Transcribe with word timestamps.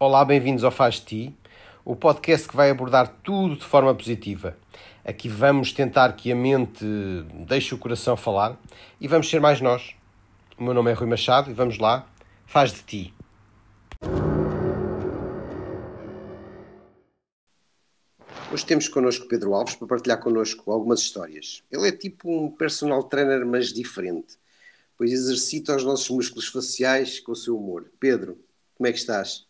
Olá, 0.00 0.24
bem-vindos 0.24 0.62
ao 0.62 0.70
Faz 0.70 1.00
Ti, 1.00 1.36
o 1.84 1.96
podcast 1.96 2.46
que 2.46 2.54
vai 2.54 2.70
abordar 2.70 3.18
tudo 3.20 3.56
de 3.56 3.64
forma 3.64 3.92
positiva. 3.92 4.56
Aqui 5.04 5.28
vamos 5.28 5.72
tentar 5.72 6.12
que 6.12 6.30
a 6.30 6.36
mente 6.36 6.84
deixe 7.48 7.74
o 7.74 7.78
coração 7.78 8.16
falar 8.16 8.56
e 9.00 9.08
vamos 9.08 9.28
ser 9.28 9.40
mais 9.40 9.60
nós. 9.60 9.96
O 10.56 10.62
meu 10.62 10.72
nome 10.72 10.92
é 10.92 10.94
Rui 10.94 11.08
Machado 11.08 11.50
e 11.50 11.52
vamos 11.52 11.78
lá, 11.78 12.08
faz 12.46 12.72
de 12.72 12.82
ti. 12.84 13.14
Hoje 18.52 18.64
temos 18.64 18.86
connosco 18.86 19.26
Pedro 19.26 19.52
Alves 19.52 19.74
para 19.74 19.88
partilhar 19.88 20.20
connosco 20.20 20.70
algumas 20.70 21.00
histórias. 21.00 21.64
Ele 21.72 21.88
é 21.88 21.90
tipo 21.90 22.30
um 22.30 22.48
personal 22.52 23.02
trainer, 23.02 23.44
mas 23.44 23.72
diferente, 23.72 24.38
pois 24.96 25.10
exercita 25.10 25.74
os 25.74 25.82
nossos 25.82 26.08
músculos 26.08 26.46
faciais 26.46 27.18
com 27.18 27.32
o 27.32 27.36
seu 27.36 27.58
humor. 27.58 27.90
Pedro, 27.98 28.38
como 28.76 28.86
é 28.86 28.92
que 28.92 28.98
estás? 28.98 29.47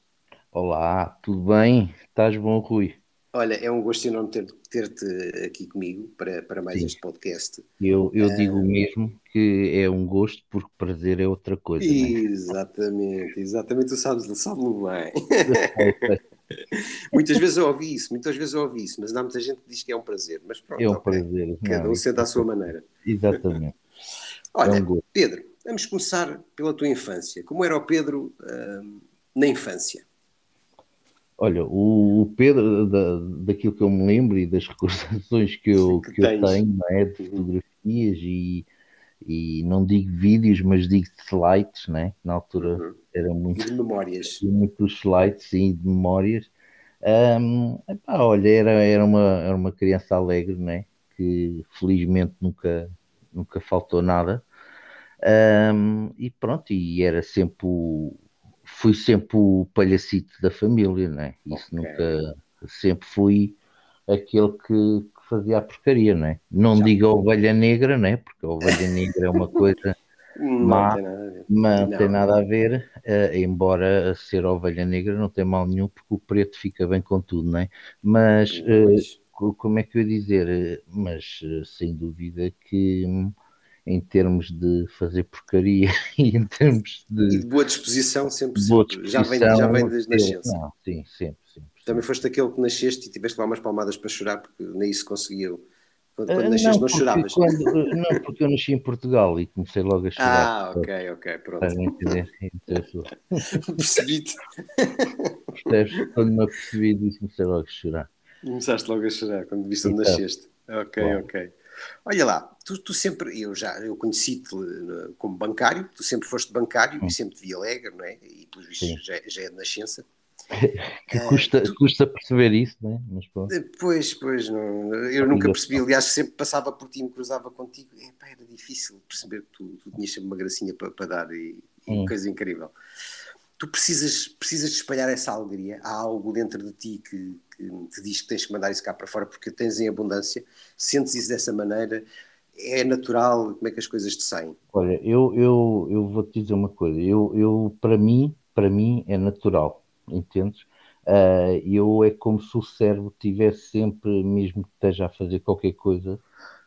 Olá, 0.51 1.07
tudo 1.23 1.41
bem? 1.47 1.95
Estás 2.05 2.37
bom, 2.37 2.59
Rui? 2.59 3.01
Olha, 3.33 3.55
é 3.55 3.71
um 3.71 3.83
gosto 3.83 4.07
enorme 4.09 4.31
ter- 4.31 4.51
ter-te 4.71 5.05
aqui 5.47 5.67
comigo 5.67 6.09
para, 6.17 6.43
para 6.43 6.63
mais 6.63 6.83
Sim. 6.83 6.85
este 6.85 7.01
podcast. 7.01 7.65
Eu, 7.81 8.11
eu 8.15 8.31
digo 8.31 8.63
Ah. 8.63 8.65
mesmo 8.65 9.21
que 9.33 9.73
é 9.75 9.91
um 9.91 10.07
gosto 10.07 10.45
porque 10.51 10.71
prazer 10.79 11.21
é 11.21 11.29
outra 11.29 11.57
coisa, 11.57 11.95
né? 11.95 12.15
Exatamente, 12.21 13.39
exatamente, 13.39 13.89
tu 13.91 13.97
sabes, 13.97 14.27
sabe-me 14.41 14.83
bem. 14.83 15.13
Muitas 17.13 17.39
vezes 17.39 17.57
eu 17.57 17.67
ouvi 17.67 17.95
isso, 17.95 18.13
muitas 18.13 18.37
vezes 18.37 18.55
eu 18.55 18.63
ouvi 18.63 18.85
isso, 18.85 19.01
mas 19.01 19.15
há 19.15 19.23
muita 19.23 19.41
gente 19.41 19.61
que 19.61 19.69
diz 19.69 19.83
que 19.83 19.93
é 19.93 19.97
um 19.97 20.03
prazer. 20.03 20.41
Mas 20.47 20.61
pronto, 20.61 20.85
É 20.85 20.89
um 20.89 20.97
ok. 20.97 21.07
prazer. 21.07 21.59
Cada 21.63 21.89
Não, 21.89 21.91
um 21.91 21.95
sente 21.95 22.21
à 22.21 22.27
sua 22.27 22.45
maneira. 22.45 22.85
Exatamente. 23.05 23.77
É 24.61 24.71
Olha, 24.71 24.73
um 24.73 24.85
gosto. 24.85 25.05
Pedro, 25.13 25.45
vamos 25.65 25.87
começar 25.87 26.41
pela 26.57 26.75
tua 26.75 26.89
infância. 26.89 27.45
Como 27.45 27.65
era 27.65 27.77
o 27.77 27.87
Pedro 27.87 28.35
hum, 28.43 29.01
na 29.37 29.47
infância? 29.47 30.07
Olha, 31.39 31.65
o, 31.65 32.23
o 32.23 32.35
Pedro, 32.37 32.87
da, 32.89 33.21
daquilo 33.45 33.75
que 33.75 33.83
eu 33.83 33.91
me 33.91 34.05
lembro 34.07 34.39
e 34.39 34.47
das 34.47 34.67
recordações 34.69 35.57
que 35.57 35.71
eu, 35.71 36.03
Que 36.03 36.13
que 36.13 36.23
eu 36.23 36.29
tenho, 36.29 36.79
é? 36.91 37.05
De 37.07 37.15
Uhum. 37.19 37.29
fotografias 37.29 38.19
e, 38.21 38.67
e 39.27 39.65
não 39.65 39.87
digo 39.87 40.13
vídeos, 40.17 40.61
mas 40.63 40.89
digo 40.89 41.07
slides, 41.29 41.89
né? 41.89 42.15
Na 42.25 42.35
altura 42.35 42.83
Uhum. 42.83 42.97
era 43.15 43.35
E 43.55 43.63
muito 43.63 43.65
de 43.65 43.71
memórias? 43.71 44.31
muitos 44.49 44.95
slides 45.01 45.45
sim, 45.51 45.75
de 45.77 45.87
memórias. 45.87 46.51
Ahm, 47.03 47.79
epá, 47.89 48.21
olha, 48.23 48.49
era, 48.51 48.71
era 48.73 49.05
uma, 49.05 49.21
era 49.43 49.57
uma 49.57 49.73
criança 49.73 50.17
alegre, 50.17 50.57
né? 50.57 50.87
Que 51.17 51.65
felizmente 51.79 52.35
nunca, 52.41 52.91
nunca 53.33 53.61
faltou 53.61 54.03
nada. 54.03 54.45
Ahm, 55.23 56.11
e 56.19 56.31
pronto, 56.31 56.73
e 56.73 57.03
era 57.03 57.23
sempre 57.23 57.67
o, 57.67 58.15
fui 58.69 58.95
sempre 58.95 59.37
o 59.37 59.67
palhacito 59.75 60.33
da 60.43 60.51
família, 60.51 61.09
né? 61.09 61.37
Isso 61.47 61.75
Ok. 61.75 61.75
nunca, 61.75 62.05
sempre 62.67 63.07
fui 63.09 63.57
aquele 64.09 64.53
que, 64.59 64.67
que 65.03 65.29
fazia 65.29 65.59
a 65.59 65.63
porcaria, 65.63 66.15
né? 66.15 66.41
Não 66.51 66.81
Já. 66.81 66.83
digo 66.83 67.07
a 67.07 67.13
ovelha 67.15 67.53
negra, 67.55 67.99
né? 67.99 68.17
Porque 68.19 68.47
a 68.47 68.49
ovelha 68.51 68.89
negra 68.89 69.27
é 69.27 69.31
uma 69.31 69.49
coisa 69.49 69.97
Não 70.37 70.89
Má, 70.89 70.91
tem 70.91 71.03
nada 71.03 71.27
a 71.27 71.31
ver. 71.31 71.47
não 71.49 71.89
Não. 71.89 71.99
tem 71.99 72.09
nada 72.09 72.39
a 72.39 72.45
ver, 72.45 72.91
eh, 73.05 73.39
embora 73.41 74.15
ser 74.15 74.45
ovelha 74.47 74.85
negra 74.85 75.15
não 75.19 75.29
tem 75.31 75.45
mal 75.45 75.67
nenhum, 75.67 75.89
porque 75.89 76.07
o 76.15 76.19
preto 76.19 76.59
fica 76.59 76.87
bem 76.87 77.01
com 77.03 77.21
tudo, 77.23 77.51
não 77.51 77.61
é? 77.61 77.69
Mas, 78.03 78.63
co- 79.33 79.55
como 79.55 79.79
é 79.79 79.83
que 79.85 79.99
eu 79.99 80.03
ia 80.03 80.09
dizer? 80.09 80.85
Mas, 80.89 81.41
eh, 81.45 81.63
sem 81.65 81.95
dúvida 81.97 82.51
que 82.63 83.05
em 83.89 84.01
termos 84.01 84.51
de 84.51 84.87
fazer 84.99 85.25
porcaria 85.25 85.89
e 86.19 86.37
em 86.37 86.47
termos 86.47 87.07
E 87.11 87.15
de 87.15 87.39
de 87.41 87.47
boa 87.47 87.65
disposição, 87.65 88.31
sempre, 88.31 88.61
boa 88.69 88.85
sempre. 88.89 89.09
Já 89.11 89.23
vem, 89.23 89.39
disposição, 89.39 89.59
já 89.59 89.67
vem 89.73 89.89
desde 89.89 90.09
eu- 90.11 90.17
nascença. 90.19 90.53
não, 90.59 90.73
sim, 90.85 91.05
sempre, 91.07 91.39
sempre. 91.55 91.71
Também 91.85 92.03
foste 92.03 92.27
aquele 92.27 92.51
que 92.53 92.61
nasceste 92.61 93.09
e 93.09 93.11
tiveste 93.11 93.39
lá 93.39 93.47
umas 93.47 93.61
palmadas 93.61 93.97
para 93.97 94.09
chorar, 94.09 94.39
porque 94.39 94.63
nem 94.63 94.91
isso 94.91 95.05
conseguiu. 95.05 95.67
Quando, 96.15 96.35
quando 96.35 96.51
nasceste, 96.51 96.73
não, 96.73 96.79
porque 96.81 96.99
choravas. 96.99 97.33
quando- 97.33 97.69
eh, 97.79 97.95
não, 97.95 98.21
porque 98.23 98.45
eu 98.45 98.51
nasci 98.51 98.73
em 98.73 98.79
Portugal 98.79 99.41
e 99.41 99.47
comecei 99.47 99.83
logo 99.83 100.07
a 100.07 100.11
chorar. 100.11 100.45
Ah, 100.45 100.73
ok, 100.77 101.11
ok, 101.13 101.39
pronto. 101.39 101.65
Estás 101.65 101.79
a 101.79 101.83
entender? 101.83 102.31
Percebi-te. 103.77 104.35
percebes? 105.53 106.13
Quando 106.15 106.33
me 106.33 106.43
apercebi 106.45 106.95
disso, 106.95 107.19
comecei 107.21 107.45
logo 107.47 107.67
a 107.67 107.71
chorar. 107.71 108.11
Começaste 108.43 108.91
logo 108.91 109.05
a 109.07 109.11
chorar 109.11 109.47
quando 109.47 109.69
viste 109.69 109.89
onde 109.89 110.01
Então. 110.03 110.13
nasceste. 110.13 110.49
Ok, 110.69 111.03
Claro. 111.03 111.21
ok. 111.25 111.53
Olha 112.05 112.25
lá, 112.25 112.57
tu, 112.65 112.79
tu 112.79 112.93
sempre, 112.95 113.41
eu 113.41 113.55
já 113.55 113.79
eu 113.81 113.97
conheci-te 113.97 114.55
eh, 114.55 115.11
como 115.19 115.37
bancário, 115.37 115.89
tu 115.95 116.03
sempre 116.03 116.29
foste 116.29 116.53
bancário 116.53 117.05
e 117.05 117.11
sempre 117.11 117.35
te 117.37 117.43
vi 117.43 117.55
alegre, 117.55 117.91
não 117.95 118.05
é? 118.05 118.19
E 118.23 118.47
pelos 118.51 118.67
vistos 118.69 119.05
já, 119.05 119.21
já 119.27 119.43
é 119.43 119.51
de 119.51 119.57
nascença. 119.57 120.05
Que 121.09 121.21
custa, 121.21 121.61
tu- 121.63 121.75
custa 121.75 122.07
perceber 122.07 122.53
isso, 122.53 122.77
né? 122.83 123.01
Mas 123.11 123.27
pronto. 123.29 123.53
Eh, 123.53 123.65
Pois, 123.79 124.15
pois, 124.15 124.49
não, 124.49 124.95
eu 125.11 125.27
nunca 125.27 125.47
Ainda- 125.47 125.53
percebi, 125.53 125.79
aliás, 125.79 126.05
sempre 126.07 126.33
passava 126.33 126.71
por 126.73 126.89
ti 126.89 127.01
e 127.01 127.03
me 127.03 127.11
cruzava 127.11 127.51
contigo, 127.51 127.91
era 128.23 128.45
difícil 128.45 129.01
perceber 129.09 129.43
que 129.43 129.49
tu, 129.53 129.69
tu 129.83 129.91
tinhas 129.91 130.13
sempre 130.13 130.27
uma 130.27 130.37
gracinha 130.37 130.73
para, 130.75 130.91
para 130.91 131.07
dar 131.07 131.31
e, 131.33 131.59
e 131.87 131.91
Hum. 131.93 132.07
coisa 132.07 132.29
incrível. 132.29 132.71
Tu 133.59 133.67
precisas, 133.67 134.29
precisas 134.29 134.71
de 134.71 134.77
espalhar 134.77 135.09
essa 135.09 135.33
alegria, 135.33 135.81
há 135.83 135.93
algo 135.93 136.33
dentro 136.33 136.63
de 136.63 136.73
ti 136.73 137.03
que, 137.09 137.41
que 137.57 137.71
te 137.91 138.03
diz 138.03 138.23
que 138.23 138.29
tens 138.29 138.47
que 138.47 138.53
mandar 138.53 138.71
isso 138.71 138.83
cá 138.83 138.95
para 138.95 139.07
fora 139.07 139.27
porque 139.27 139.51
tens 139.51 139.81
em 139.81 139.89
abundância, 139.89 140.45
sentes 140.77 141.15
isso 141.15 141.29
dessa 141.29 141.53
maneira, 141.53 142.05
é 142.57 142.85
natural, 142.85 143.55
como 143.55 143.69
é 143.69 143.71
que 143.71 143.79
as 143.79 143.87
coisas 143.87 144.17
te 144.17 144.23
saem? 144.23 144.57
Olha, 144.73 145.01
eu, 145.03 145.33
eu, 145.35 145.89
eu 145.91 146.09
vou 146.09 146.23
te 146.25 146.41
dizer 146.43 146.55
uma 146.55 146.69
coisa. 146.69 147.01
Eu, 147.01 147.33
eu, 147.35 147.77
para 147.81 147.97
mim, 147.97 148.35
para 148.55 148.69
mim 148.69 149.05
é 149.07 149.17
natural, 149.17 149.85
entendes? 150.09 150.65
Ah, 151.07 151.53
eu 151.65 152.05
é 152.05 152.11
como 152.11 152.41
se 152.41 152.57
o 152.57 152.63
cérebro 152.63 153.15
tivesse 153.19 153.71
sempre, 153.71 154.23
mesmo 154.23 154.65
que 154.65 154.71
esteja 154.75 155.07
a 155.07 155.09
fazer 155.09 155.41
qualquer 155.41 155.73
coisa, 155.73 156.19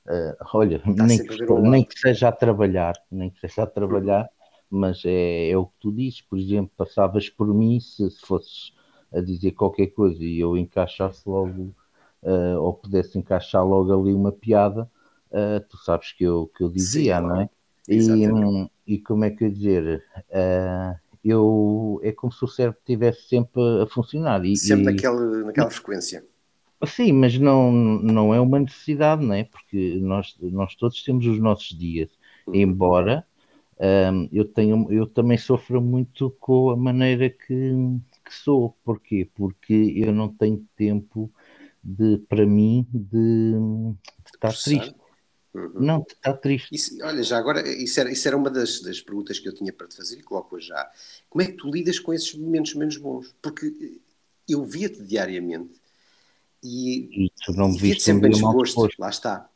ah, 0.07 0.35
olha, 0.53 0.81
nem 0.85 1.19
que, 1.19 1.43
ao 1.47 1.61
nem 1.61 1.83
que 1.83 1.99
seja 1.99 2.29
a 2.29 2.31
trabalhar, 2.31 2.93
nem 3.11 3.29
que 3.29 3.39
seja 3.39 3.63
a 3.63 3.67
trabalhar, 3.67 4.29
mas 4.71 5.03
é, 5.05 5.49
é 5.51 5.57
o 5.57 5.67
que 5.67 5.73
tu 5.79 5.91
dizes, 5.91 6.21
por 6.21 6.37
exemplo, 6.39 6.71
passavas 6.77 7.29
por 7.29 7.47
mim 7.53 7.79
se, 7.79 8.09
se 8.11 8.21
fosses 8.25 8.73
a 9.11 9.21
dizer 9.21 9.51
qualquer 9.53 9.87
coisa 9.87 10.23
e 10.23 10.39
eu 10.39 10.57
encaixasse 10.57 11.27
logo, 11.27 11.75
ah, 12.23 12.59
ou 12.59 12.73
pudesse 12.73 13.17
encaixar 13.17 13.65
logo 13.65 13.91
ali 13.93 14.13
uma 14.13 14.31
piada, 14.31 14.89
ah, 15.31 15.59
tu 15.69 15.77
sabes 15.77 16.11
que 16.13 16.23
eu, 16.23 16.47
que 16.55 16.63
eu 16.63 16.69
dizia, 16.69 17.19
Sim, 17.19 17.21
não 17.21 17.41
é? 17.41 17.49
E, 17.87 18.27
Exatamente. 18.27 18.29
hum, 18.29 18.69
e 18.87 18.99
como 18.99 19.25
é 19.25 19.31
que 19.31 19.43
eu 19.43 19.47
ia 19.49 19.53
dizer? 19.53 20.05
Ah, 20.33 20.95
eu, 21.23 21.99
é 22.03 22.11
como 22.11 22.31
se 22.33 22.43
o 22.43 22.47
cérebro 22.47 22.79
estivesse 22.79 23.27
sempre 23.27 23.61
a 23.83 23.87
funcionar. 23.87 24.43
E, 24.45 24.53
Sempre 24.53 24.85
e- 24.99 25.05
naquela, 25.05 25.43
naquela 25.43 25.69
frequência. 25.69 26.25
Sim, 26.87 27.13
mas 27.13 27.37
não, 27.37 27.71
não 27.71 28.33
é 28.33 28.39
uma 28.41 28.59
necessidade, 28.59 29.23
não 29.23 29.33
é? 29.35 29.43
Porque 29.43 29.99
nós, 29.99 30.35
nós 30.41 30.75
todos 30.75 31.03
temos 31.03 31.25
os 31.27 31.39
nossos 31.39 31.77
dias. 31.77 32.09
Uhum. 32.45 32.81
Embora 32.81 33.25
hum, 33.81 34.29
eu 34.31 34.45
tenho, 34.45 34.91
eu 34.91 35.07
também 35.07 35.37
sofro 35.37 35.81
muito 35.81 36.29
com 36.39 36.69
a 36.69 36.77
maneira 36.77 37.29
que, 37.29 37.73
que 38.23 38.33
sou. 38.33 38.77
Porquê? 38.83 39.29
Porque 39.33 39.93
eu 39.95 40.13
não 40.13 40.29
tenho 40.29 40.65
tempo 40.75 41.31
de, 41.83 42.19
para 42.29 42.45
mim, 42.45 42.87
de, 42.93 43.51
de 43.51 43.97
estar 44.33 44.53
triste. 44.53 44.95
Uhum. 45.53 45.71
Não, 45.75 45.99
de 46.01 46.13
estar 46.13 46.33
triste. 46.33 46.73
Isso, 46.73 46.97
olha, 47.03 47.21
já 47.23 47.37
agora, 47.37 47.67
isso 47.67 47.99
era, 47.99 48.09
isso 48.11 48.25
era 48.27 48.37
uma 48.37 48.49
das, 48.49 48.81
das 48.81 49.01
perguntas 49.01 49.37
que 49.37 49.47
eu 49.47 49.53
tinha 49.53 49.73
para 49.73 49.87
te 49.87 49.97
fazer 49.97 50.17
e 50.17 50.23
coloco 50.23 50.59
já. 50.59 50.89
Como 51.29 51.41
é 51.41 51.47
que 51.47 51.53
tu 51.53 51.69
lidas 51.69 51.99
com 51.99 52.13
esses 52.13 52.33
momentos 52.35 52.73
menos 52.75 52.95
bons? 52.97 53.35
Porque 53.41 53.65
eh, 53.81 53.99
eu 54.47 54.63
via-te 54.63 55.03
diariamente 55.03 55.81
e, 56.63 57.25
E 57.25 57.31
tu 57.45 57.51
não 57.53 57.67
me 57.67 57.77
via-te 57.77 57.95
viste 57.95 58.11
um 58.11 58.15
sempre 58.15 58.29
disposto, 58.29 58.63
disposto. 58.63 58.99
lá 58.99 59.09
está. 59.09 59.49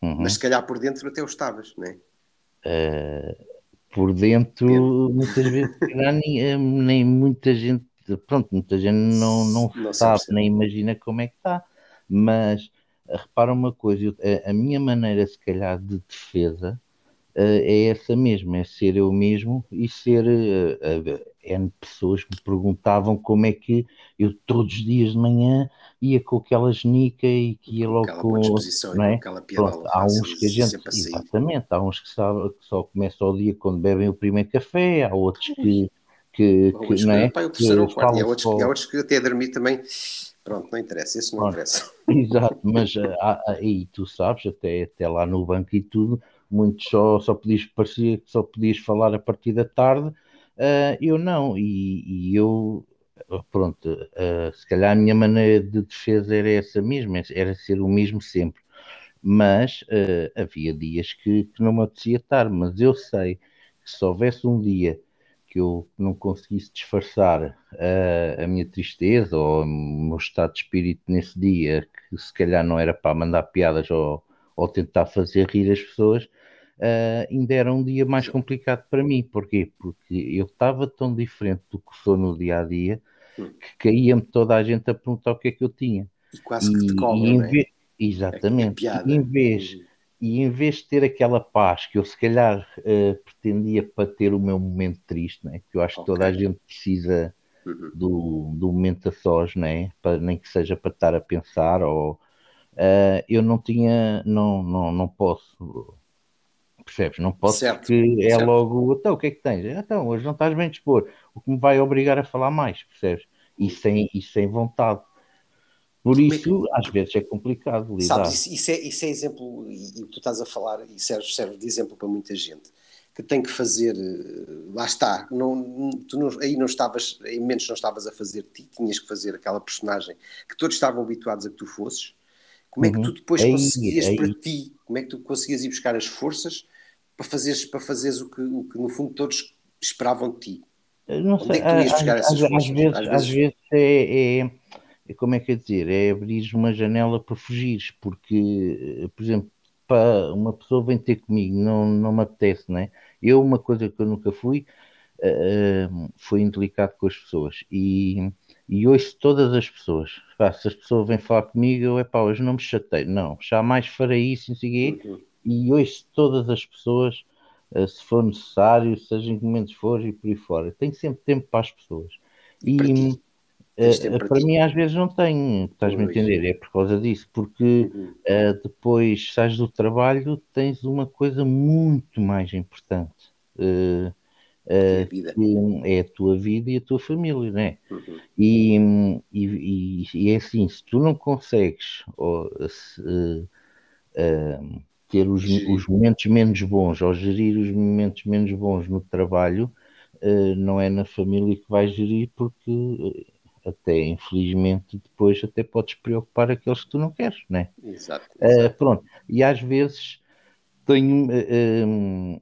Uhum. 0.00 0.16
Mas 0.20 0.34
se 0.34 0.38
calhar 0.38 0.64
por 0.64 0.78
dentro 0.78 1.08
até 1.08 1.22
o 1.22 1.26
estavas, 1.26 1.74
não 1.76 1.86
é? 1.86 1.96
Por 3.92 4.14
dentro, 4.14 5.10
muitas 5.12 5.46
vezes, 5.48 5.70
nem, 5.84 6.40
eh, 6.42 6.56
nem 6.58 7.04
muita 7.04 7.54
gente, 7.54 7.84
pronto, 8.26 8.48
muita 8.52 8.78
gente 8.78 8.94
não, 8.96 9.44
não 9.44 9.72
Não 9.74 9.92
sabe, 9.92 10.24
nem 10.30 10.46
imagina 10.48 10.94
como 10.96 11.20
é 11.20 11.28
que 11.28 11.36
está, 11.36 11.64
mas 12.08 12.70
eh, 13.08 13.16
repara 13.16 13.52
uma 13.52 13.72
coisa, 13.72 14.14
a, 14.46 14.50
a 14.50 14.52
minha 14.54 14.80
maneira, 14.80 15.26
se 15.26 15.38
calhar, 15.38 15.78
de 15.80 15.98
defesa 16.00 16.80
eh, 17.34 17.86
é 17.88 17.90
essa 17.90 18.16
mesmo, 18.16 18.56
é 18.56 18.64
ser 18.64 18.96
eu 18.96 19.12
mesmo 19.12 19.64
e 19.70 19.88
ser. 19.88 20.24
eh, 20.26 20.78
eh, 21.44 21.58
N 21.58 21.70
pessoas 21.80 22.24
me 22.30 22.36
perguntavam 22.44 23.16
como 23.18 23.46
é 23.46 23.52
que 23.52 23.86
eu 24.18 24.32
todos 24.46 24.72
os 24.74 24.84
dias 24.84 25.12
de 25.12 25.18
manhã 25.18 25.68
ia 26.02 26.22
com 26.22 26.36
aquela 26.38 26.72
genica 26.72 27.26
e 27.26 27.56
que 27.56 27.80
ia 27.80 27.88
Com 27.88 27.90
logo 27.90 28.12
aquela 28.12 28.24
boa 28.24 28.38
com. 28.38 28.40
disposição 28.40 28.92
não 28.92 29.04
é? 29.04 29.18
aquela 29.18 29.40
Pronto, 29.54 29.78
há 29.86 30.06
uns 30.06 30.34
que 30.34 30.46
a 30.46 30.50
gente, 30.50 30.78
sempre 30.78 30.88
a 30.88 30.92
sair. 30.92 31.26
exatamente, 31.30 31.66
há 31.70 31.82
uns 31.82 32.00
que, 32.00 32.08
sabe, 32.10 32.50
que 32.54 32.64
só 32.64 32.84
começam 32.84 33.28
o 33.30 33.36
dia 33.36 33.54
quando 33.54 33.78
bebem 33.80 34.08
o 34.08 34.14
primeiro 34.14 34.48
café, 34.50 35.04
há 35.04 35.14
outros 35.14 35.50
que, 35.60 35.90
que, 36.32 36.72
Há 36.72 36.78
que 36.80 36.80
outros 36.80 37.06
não 37.06 37.12
que, 37.12 37.26
é? 37.26 37.32
pá, 37.32 37.42
o 37.42 37.50
terceiro 37.50 37.82
ou 37.82 37.88
o 37.88 37.90
Que 37.90 37.94
quarto. 37.94 38.16
E 38.16 38.20
há 38.20 38.26
outros, 38.26 38.46
só- 38.46 38.60
há 38.60 38.66
outros 38.66 38.86
que 38.86 38.96
até 38.98 39.20
dormir 39.20 39.50
também. 39.50 39.82
Pronto, 40.44 40.68
não 40.72 40.78
interessa, 40.78 41.18
esse 41.18 41.34
não 41.34 41.40
Pronto. 41.40 41.50
interessa. 41.50 41.90
Exato, 42.08 42.58
mas 42.62 42.92
ah, 43.20 43.40
há- 43.48 43.60
e 43.62 43.86
tu 43.86 44.06
sabes, 44.06 44.46
até, 44.46 44.82
até 44.82 45.08
lá 45.08 45.24
no 45.26 45.44
banco 45.46 45.74
e 45.76 45.82
tudo, 45.82 46.20
muitos 46.50 46.84
só, 46.88 47.20
só 47.20 47.34
podias, 47.34 47.64
parecia 47.66 48.18
que 48.18 48.30
só 48.30 48.42
podias 48.42 48.78
falar 48.78 49.14
a 49.14 49.18
partir 49.18 49.52
da 49.52 49.64
tarde, 49.64 50.12
ah, 50.58 50.96
eu 51.00 51.16
não, 51.18 51.56
e, 51.56 52.30
e 52.32 52.36
eu 52.36 52.86
pronto, 53.50 53.88
uh, 53.92 54.52
se 54.54 54.66
calhar 54.66 54.92
a 54.92 54.94
minha 54.94 55.14
maneira 55.14 55.62
de 55.64 55.82
defesa 55.82 56.34
era 56.34 56.50
essa 56.50 56.82
mesma, 56.82 57.22
era 57.34 57.54
ser 57.54 57.80
o 57.80 57.88
mesmo 57.88 58.20
sempre. 58.20 58.62
Mas 59.22 59.82
uh, 59.82 60.40
havia 60.40 60.74
dias 60.74 61.12
que, 61.14 61.44
que, 61.44 61.62
não 61.62 61.72
me 61.72 61.82
apetecia 61.82 62.16
estar, 62.16 62.50
mas 62.50 62.80
eu 62.80 62.94
sei 62.94 63.36
que 63.36 63.90
se 63.90 64.04
houvesse 64.04 64.46
um 64.46 64.60
dia 64.60 65.00
que 65.46 65.60
eu 65.60 65.88
não 65.98 66.14
conseguisse 66.14 66.72
disfarçar 66.72 67.42
uh, 67.74 68.42
a 68.42 68.46
minha 68.46 68.66
tristeza 68.66 69.36
ou 69.36 69.62
o 69.62 69.66
meu 69.66 70.16
estado 70.16 70.52
de 70.54 70.60
espírito 70.60 71.02
nesse 71.06 71.38
dia, 71.38 71.86
que 72.10 72.16
se 72.18 72.32
calhar 72.32 72.64
não 72.64 72.78
era 72.78 72.94
para 72.94 73.14
mandar 73.14 73.42
piadas 73.44 73.90
ou, 73.90 74.24
ou 74.56 74.68
tentar 74.68 75.06
fazer 75.06 75.46
rir 75.50 75.70
as 75.70 75.80
pessoas, 75.80 76.24
uh, 76.78 77.26
ainda 77.30 77.54
era 77.54 77.72
um 77.72 77.84
dia 77.84 78.04
mais 78.06 78.28
complicado 78.28 78.84
para 78.90 79.04
mim. 79.04 79.22
Porquê? 79.22 79.72
Porque 79.78 80.14
eu 80.14 80.46
estava 80.46 80.86
tão 80.86 81.14
diferente 81.14 81.62
do 81.70 81.78
que 81.78 81.96
sou 82.02 82.16
no 82.16 82.36
dia 82.36 82.60
a 82.60 82.64
dia. 82.64 83.02
Que 83.36 83.76
caía-me 83.78 84.22
toda 84.22 84.56
a 84.56 84.62
gente 84.62 84.90
a 84.90 84.94
perguntar 84.94 85.32
o 85.32 85.38
que 85.38 85.48
é 85.48 85.52
que 85.52 85.64
eu 85.64 85.68
tinha. 85.68 86.08
E 86.34 86.38
quase 86.38 86.72
que 86.72 86.86
te 86.86 86.94
cobram, 86.94 87.42
é? 87.42 87.64
Exatamente. 87.98 88.86
É 88.86 89.02
em 89.06 89.22
vez, 89.22 89.74
hum. 89.74 89.84
e 90.20 90.40
em 90.40 90.50
vez 90.50 90.76
de 90.76 90.88
ter 90.88 91.04
aquela 91.04 91.40
paz 91.40 91.86
que 91.86 91.98
eu 91.98 92.04
se 92.04 92.18
calhar 92.18 92.66
uh, 92.78 93.22
pretendia 93.24 93.82
para 93.82 94.08
ter 94.08 94.34
o 94.34 94.40
meu 94.40 94.58
momento 94.58 95.00
triste, 95.06 95.44
né? 95.44 95.60
que 95.70 95.76
eu 95.76 95.82
acho 95.82 96.00
okay. 96.00 96.04
que 96.14 96.18
toda 96.18 96.26
a 96.26 96.32
gente 96.32 96.58
precisa 96.66 97.34
uhum. 97.64 97.90
do, 97.94 98.52
do 98.56 98.72
momento 98.72 99.08
a 99.08 99.12
sós, 99.12 99.54
né? 99.54 99.92
para, 100.00 100.18
nem 100.18 100.38
que 100.38 100.48
seja 100.48 100.76
para 100.76 100.90
estar 100.90 101.14
a 101.14 101.20
pensar, 101.20 101.82
ou 101.82 102.12
uh, 102.72 103.24
eu 103.28 103.42
não 103.42 103.58
tinha, 103.58 104.22
não, 104.24 104.62
não, 104.62 104.90
não 104.90 105.08
posso 105.08 105.96
Percebes? 106.84 107.18
Não 107.18 107.32
posso 107.32 107.58
certo, 107.58 107.80
porque 107.80 108.16
é 108.20 108.30
certo. 108.30 108.44
logo, 108.44 108.94
então, 108.94 109.14
o 109.14 109.16
que 109.16 109.28
é 109.28 109.30
que 109.30 109.42
tens? 109.42 109.64
Então, 109.64 110.06
hoje 110.08 110.24
não 110.24 110.32
estás 110.32 110.54
bem 110.54 110.68
dispor, 110.68 111.08
o 111.34 111.40
que 111.40 111.50
me 111.50 111.58
vai 111.58 111.80
obrigar 111.80 112.18
a 112.18 112.24
falar 112.24 112.50
mais, 112.50 112.82
percebes? 112.84 113.24
E 113.58 113.70
sem, 113.70 114.08
e 114.12 114.22
sem 114.22 114.48
vontade. 114.48 115.00
Por 116.02 116.18
isso, 116.18 116.66
às 116.72 116.88
vezes 116.88 117.14
é 117.14 117.20
complicado 117.20 117.96
lidar. 117.96 118.16
Sabes, 118.16 118.34
isso, 118.34 118.52
isso, 118.52 118.70
é, 118.72 118.80
isso 118.80 119.04
é 119.04 119.08
exemplo, 119.08 119.70
e 119.70 120.02
o 120.02 120.06
que 120.06 120.12
tu 120.12 120.18
estás 120.18 120.40
a 120.40 120.46
falar, 120.46 120.84
e 120.84 120.98
serve, 120.98 121.24
serve 121.26 121.56
de 121.56 121.66
exemplo 121.66 121.96
para 121.96 122.08
muita 122.08 122.34
gente, 122.34 122.72
que 123.14 123.22
tem 123.22 123.40
que 123.40 123.50
fazer, 123.50 123.94
eh, 123.96 124.72
lá 124.72 124.84
está, 124.84 125.28
não, 125.30 125.90
tu 126.08 126.18
não, 126.18 126.28
aí 126.40 126.56
não 126.56 126.66
estavas, 126.66 127.20
em 127.26 127.38
momentos 127.38 127.68
não 127.68 127.74
estavas 127.74 128.06
a 128.06 128.12
fazer 128.12 128.42
ti, 128.52 128.68
tinhas 128.74 128.98
que 128.98 129.06
fazer 129.06 129.34
aquela 129.34 129.60
personagem 129.60 130.16
que 130.48 130.56
todos 130.56 130.74
estavam 130.74 131.02
habituados 131.02 131.46
a 131.46 131.50
que 131.50 131.56
tu 131.56 131.66
fosses, 131.66 132.14
como 132.70 132.86
é 132.86 132.90
que 132.90 133.00
tu 133.00 133.08
uhum. 133.08 133.14
depois 133.14 133.42
aí, 133.42 133.52
conseguias 133.52 134.06
aí. 134.06 134.16
para 134.16 134.34
ti, 134.34 134.74
como 134.84 134.98
é 134.98 135.02
que 135.02 135.08
tu 135.08 135.18
conseguias 135.20 135.62
ir 135.62 135.68
buscar 135.68 135.94
as 135.94 136.06
forças 136.06 136.66
para 137.16 137.26
fazeres, 137.26 137.64
para 137.66 137.80
fazeres 137.80 138.20
o, 138.20 138.30
que, 138.30 138.40
o 138.40 138.64
que 138.64 138.78
no 138.78 138.88
fundo 138.88 139.12
todos 139.12 139.54
esperavam 139.80 140.30
de 140.32 140.40
ti? 140.40 140.64
Não 141.08 141.38
sei, 141.38 141.60
é 141.60 141.64
às, 141.64 141.92
às, 141.92 142.42
às, 142.42 142.68
vezes, 142.68 143.08
às 143.08 143.28
vezes 143.28 143.56
é, 143.72 144.40
é, 144.40 144.50
é, 145.08 145.14
como 145.14 145.34
é 145.34 145.40
que 145.40 145.52
é 145.52 145.56
dizer, 145.56 145.88
é 145.88 146.10
abrir 146.10 146.48
uma 146.54 146.72
janela 146.72 147.20
para 147.20 147.36
fugires, 147.36 147.90
porque, 148.00 149.10
por 149.14 149.22
exemplo, 149.22 149.50
para 149.86 150.32
uma 150.32 150.52
pessoa 150.52 150.84
vem 150.84 150.96
ter 150.96 151.16
comigo, 151.16 151.54
não, 151.54 151.86
não 151.86 152.12
me 152.12 152.22
apetece, 152.22 152.70
né? 152.70 152.90
Eu, 153.20 153.42
uma 153.42 153.58
coisa 153.58 153.88
que 153.88 154.00
eu 154.00 154.06
nunca 154.06 154.32
fui, 154.32 154.64
uh, 155.18 156.12
foi 156.16 156.40
indelicado 156.40 156.94
com 156.98 157.06
as 157.06 157.16
pessoas. 157.16 157.64
E, 157.70 158.30
e 158.68 158.86
ouço 158.86 159.16
todas 159.18 159.52
as 159.52 159.68
pessoas. 159.68 160.20
Pá, 160.38 160.52
se 160.52 160.68
as 160.68 160.74
pessoas 160.74 161.06
vêm 161.08 161.18
falar 161.18 161.42
comigo, 161.42 161.84
eu, 161.84 161.98
é 161.98 162.04
pá, 162.04 162.22
hoje 162.22 162.42
não 162.42 162.54
me 162.54 162.60
chatei, 162.60 163.04
não, 163.04 163.36
jamais 163.40 163.86
farei 163.86 164.32
isso, 164.32 164.50
não 164.50 164.56
sei 164.56 165.00
uhum. 165.04 165.20
E 165.44 165.72
hoje 165.72 166.04
todas 166.14 166.48
as 166.48 166.64
pessoas, 166.64 167.24
se 167.86 168.04
for 168.04 168.22
necessário, 168.22 168.98
seja 168.98 169.30
em 169.30 169.38
que 169.38 169.44
momentos 169.44 169.72
for 169.74 170.04
e 170.04 170.12
por 170.12 170.28
aí 170.28 170.36
fora. 170.36 170.72
Tenho 170.72 170.94
sempre 170.94 171.22
tempo 171.24 171.46
para 171.50 171.60
as 171.60 171.70
pessoas. 171.70 172.12
E, 172.64 173.10
uh, 173.10 174.18
para, 174.18 174.28
para 174.28 174.40
mim, 174.40 174.58
às 174.58 174.72
vezes, 174.72 174.96
não 174.96 175.08
tenho, 175.08 175.66
estás-me 175.66 176.02
a 176.02 176.04
entender? 176.04 176.44
É 176.46 176.54
por 176.54 176.70
causa 176.70 177.00
disso, 177.00 177.28
porque 177.32 177.90
uhum. 177.94 178.14
uh, 178.28 178.62
depois 178.62 179.32
sais 179.32 179.56
do 179.56 179.68
trabalho, 179.68 180.36
tens 180.52 180.84
uma 180.84 181.06
coisa 181.06 181.44
muito 181.44 182.20
mais 182.20 182.52
importante. 182.52 183.32
Uh, 183.56 184.12
Uh, 184.64 185.08
que 185.08 185.88
é 185.90 186.00
a 186.00 186.04
tua 186.04 186.38
vida 186.38 186.70
e 186.70 186.76
a 186.76 186.80
tua 186.80 186.98
família, 187.00 187.50
né? 187.50 187.78
Uhum. 187.90 188.20
E, 188.38 188.76
e, 189.32 190.06
e, 190.14 190.30
é 190.30 190.36
assim, 190.36 190.68
se 190.68 190.84
tu 190.84 191.00
não 191.00 191.16
consegues 191.16 192.04
ou, 192.16 192.48
se, 192.68 193.00
uh, 193.00 193.48
uh, 194.14 194.82
ter 195.12 195.28
os, 195.28 195.44
os, 195.44 195.86
momentos 195.86 196.24
menos 196.24 196.62
bons 196.62 197.02
ou 197.02 197.12
gerir 197.12 197.58
os 197.58 197.70
momentos 197.70 198.24
menos 198.24 198.50
bons 198.52 198.88
no 198.88 199.02
trabalho, 199.02 199.70
uh, 200.22 200.56
não 200.56 200.80
é 200.80 200.88
na 200.88 201.04
família 201.04 201.54
que 201.54 201.68
vais 201.68 201.92
gerir, 201.92 202.30
porque 202.34 202.70
uh, 202.70 203.26
até 203.68 204.00
infelizmente 204.00 204.98
depois 204.98 205.38
até 205.44 205.62
podes 205.62 205.96
preocupar 205.96 206.50
aqueles 206.50 206.82
que 206.82 206.90
tu 206.90 206.98
não 206.98 207.10
queres, 207.10 207.38
né? 207.46 207.68
Exato. 207.84 208.26
exato. 208.40 208.74
Uh, 208.74 208.78
pronto, 208.78 209.04
e 209.28 209.42
às 209.42 209.60
vezes 209.60 210.18
tenho. 210.86 211.28
Um, 211.30 212.40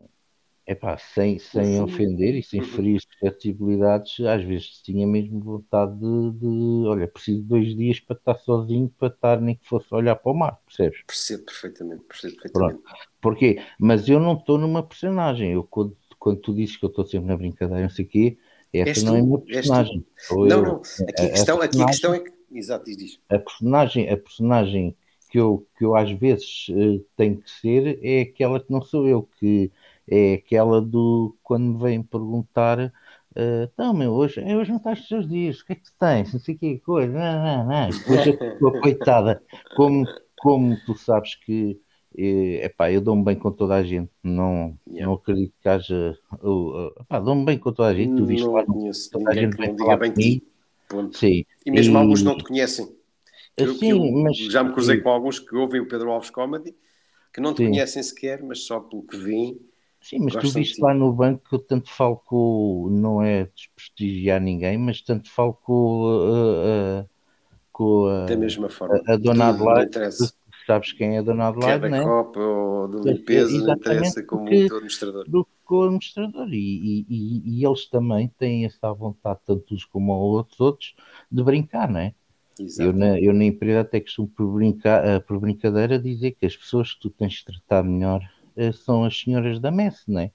epá, 0.70 0.96
sem, 0.96 1.36
sem 1.38 1.82
ofender 1.82 2.36
e 2.36 2.42
sem 2.44 2.60
uhum. 2.60 2.66
ferir 2.66 3.00
suscetibilidades, 3.00 4.20
às 4.20 4.44
vezes 4.44 4.80
tinha 4.82 5.04
mesmo 5.04 5.40
vontade 5.40 5.98
de, 5.98 6.30
de, 6.38 6.86
olha, 6.86 7.08
preciso 7.08 7.42
de 7.42 7.48
dois 7.48 7.76
dias 7.76 7.98
para 7.98 8.16
estar 8.16 8.34
sozinho, 8.36 8.88
para 8.96 9.08
estar 9.08 9.40
nem 9.40 9.56
que 9.56 9.66
fosse 9.66 9.92
olhar 9.92 10.14
para 10.14 10.30
o 10.30 10.34
mar, 10.34 10.60
percebes? 10.64 11.02
Percebo 11.04 11.44
perfeitamente, 11.44 12.04
percebo 12.04 12.34
perfeitamente. 12.34 12.82
Pronto. 12.82 12.96
Porquê? 13.20 13.60
Mas 13.80 14.08
eu 14.08 14.20
não 14.20 14.34
estou 14.34 14.58
numa 14.58 14.82
personagem, 14.82 15.52
eu 15.52 15.64
quando, 15.64 15.96
quando 16.20 16.38
tu 16.38 16.54
dizes 16.54 16.76
que 16.76 16.84
eu 16.84 16.90
estou 16.90 17.04
sempre 17.04 17.26
na 17.26 17.36
brincadeira, 17.36 17.82
não 17.82 17.90
sei 17.90 18.04
o 18.04 18.08
quê, 18.08 18.38
essa 18.72 19.04
não 19.04 19.16
é 19.16 19.22
uma 19.22 19.40
personagem. 19.40 20.06
Não, 20.30 20.48
eu, 20.48 20.62
não, 20.62 20.82
aqui 21.08 21.22
a, 21.22 21.30
questão, 21.30 21.60
a 21.60 21.64
aqui 21.64 21.82
a 21.82 21.86
questão 21.86 22.14
é 22.14 22.20
que, 22.20 22.32
exato, 22.52 22.84
diz, 22.84 22.96
diz. 22.96 23.18
A 23.28 23.40
personagem, 23.40 24.08
a 24.08 24.16
personagem 24.16 24.96
que 25.28 25.38
eu, 25.38 25.66
que 25.76 25.84
eu 25.84 25.96
às 25.96 26.10
vezes 26.12 26.68
uh, 26.68 27.04
tenho 27.16 27.38
que 27.38 27.50
ser 27.50 27.98
é 28.02 28.20
aquela 28.20 28.60
que 28.60 28.70
não 28.70 28.82
sou 28.82 29.08
eu, 29.08 29.28
que 29.38 29.72
é 30.10 30.34
aquela 30.34 30.82
do 30.82 31.36
quando 31.42 31.74
me 31.74 31.78
vêm 31.78 32.02
perguntar 32.02 32.78
uh, 32.80 33.62
então 33.72 33.94
meu, 33.94 34.12
hoje, 34.12 34.40
hoje 34.40 34.70
não 34.70 34.78
estás 34.78 35.00
os 35.00 35.08
teus 35.08 35.28
dias, 35.28 35.60
o 35.60 35.66
que 35.66 35.72
é 35.72 35.76
que 35.76 35.84
tu 35.84 35.92
tens? 35.98 36.32
Não 36.32 36.40
sei 36.40 36.54
o 36.56 36.58
que 36.58 36.78
coisa, 36.80 37.12
não, 37.12 37.44
não, 37.44 37.66
não. 37.66 37.90
Depois 37.90 38.28
a 38.28 38.32
pessoa, 38.36 38.80
coitada, 38.80 39.42
como, 39.76 40.04
como 40.36 40.76
tu 40.84 40.94
sabes 40.96 41.36
que 41.36 41.80
é 42.16 42.66
epá, 42.66 42.90
eu 42.90 43.00
dou-me 43.00 43.22
bem 43.24 43.36
com 43.36 43.52
toda 43.52 43.74
a 43.74 43.82
gente, 43.84 44.10
não, 44.22 44.76
yeah. 44.88 45.06
não 45.06 45.12
acredito 45.14 45.54
que 45.62 45.68
haja. 45.68 46.18
Uh, 46.42 46.88
uh, 46.88 47.20
dou-me 47.24 47.44
bem 47.44 47.56
com 47.56 47.72
toda 47.72 47.88
a 47.88 47.94
gente, 47.94 48.16
tu 48.16 48.26
viste 48.26 48.44
não 48.44 48.54
lá, 48.54 48.64
conheço 48.64 49.10
toda 49.10 49.30
a 49.30 49.34
gente 49.34 49.56
vem 49.56 49.78
falar 49.78 49.96
bem 49.96 50.12
comigo. 50.12 50.46
Sim. 51.12 51.44
E 51.64 51.70
mesmo 51.70 51.94
e... 51.94 51.96
alguns 51.96 52.22
não 52.22 52.36
te 52.36 52.44
conhecem. 52.44 52.88
Eu, 53.56 53.74
Sim, 53.74 53.90
eu, 53.90 54.12
mas... 54.22 54.36
Já 54.36 54.64
me 54.64 54.72
cruzei 54.72 55.00
com 55.00 55.08
alguns 55.08 55.38
que 55.38 55.54
ouvem 55.54 55.80
o 55.80 55.86
Pedro 55.86 56.10
Alves 56.10 56.30
Comedy, 56.30 56.74
que 57.32 57.40
não 57.40 57.54
te 57.54 57.58
Sim. 57.58 57.70
conhecem 57.70 58.02
sequer, 58.02 58.42
mas 58.42 58.64
só 58.64 58.80
pelo 58.80 59.02
que 59.02 59.16
vêm 59.16 59.60
Sim, 60.00 60.20
mas 60.20 60.34
tu 60.34 60.48
viste 60.50 60.80
lá 60.80 60.94
no 60.94 61.12
banco 61.12 61.48
que 61.48 61.54
eu 61.54 61.58
tanto 61.58 61.90
falo 61.90 62.16
com, 62.16 62.88
não 62.90 63.22
é 63.22 63.44
desprestigiar 63.54 64.40
ninguém, 64.40 64.78
mas 64.78 65.02
tanto 65.02 65.30
falo 65.30 65.52
com, 65.52 66.02
uh, 66.02 67.02
uh, 67.02 67.08
com 67.70 68.06
a, 68.06 68.24
da 68.24 68.36
mesma 68.36 68.68
forma. 68.68 69.00
a, 69.06 69.12
a 69.12 69.16
dona 69.16 69.48
Adelaide, 69.50 69.92
sabes 70.66 70.92
quem 70.92 71.16
é 71.16 71.18
a 71.18 71.22
dona 71.22 71.48
Adelaide, 71.48 71.80
que 71.80 71.86
é 71.86 71.90
da? 71.90 72.02
Copa 72.04 72.40
ou 72.40 72.88
do 72.88 73.02
limpeza, 73.02 73.58
não 73.58 73.74
interessa, 73.74 74.22
como 74.22 74.44
o 74.44 74.48
administrador. 74.48 75.28
Do 75.28 75.44
que 75.44 75.74
o 75.74 75.82
administrador. 75.82 76.48
E, 76.50 77.06
e, 77.08 77.60
e, 77.60 77.64
eles 77.64 77.86
também 77.86 78.28
têm 78.38 78.64
essa 78.64 78.92
vontade, 78.92 79.40
tanto 79.46 79.74
uns 79.74 79.84
como 79.84 80.40
os 80.40 80.60
outros, 80.60 80.94
de 81.30 81.42
brincar, 81.42 81.90
não 81.90 82.00
é? 82.00 82.14
Eu 82.78 82.92
na, 82.92 83.18
eu 83.18 83.32
na 83.32 83.44
empresa 83.44 83.80
até 83.80 84.00
costumo 84.00 84.28
por, 84.28 84.46
brincar, 84.52 85.20
por 85.22 85.38
brincadeira 85.38 85.98
dizer 85.98 86.32
que 86.32 86.44
as 86.44 86.56
pessoas 86.56 86.92
que 86.92 87.00
tu 87.00 87.10
tens 87.10 87.32
de 87.34 87.44
tratar 87.44 87.82
melhor 87.82 88.20
eh, 88.20 88.39
são 88.72 89.04
as 89.04 89.18
senhoras 89.18 89.60
da 89.60 89.70
messe, 89.70 90.10
não 90.10 90.20
é? 90.20 90.30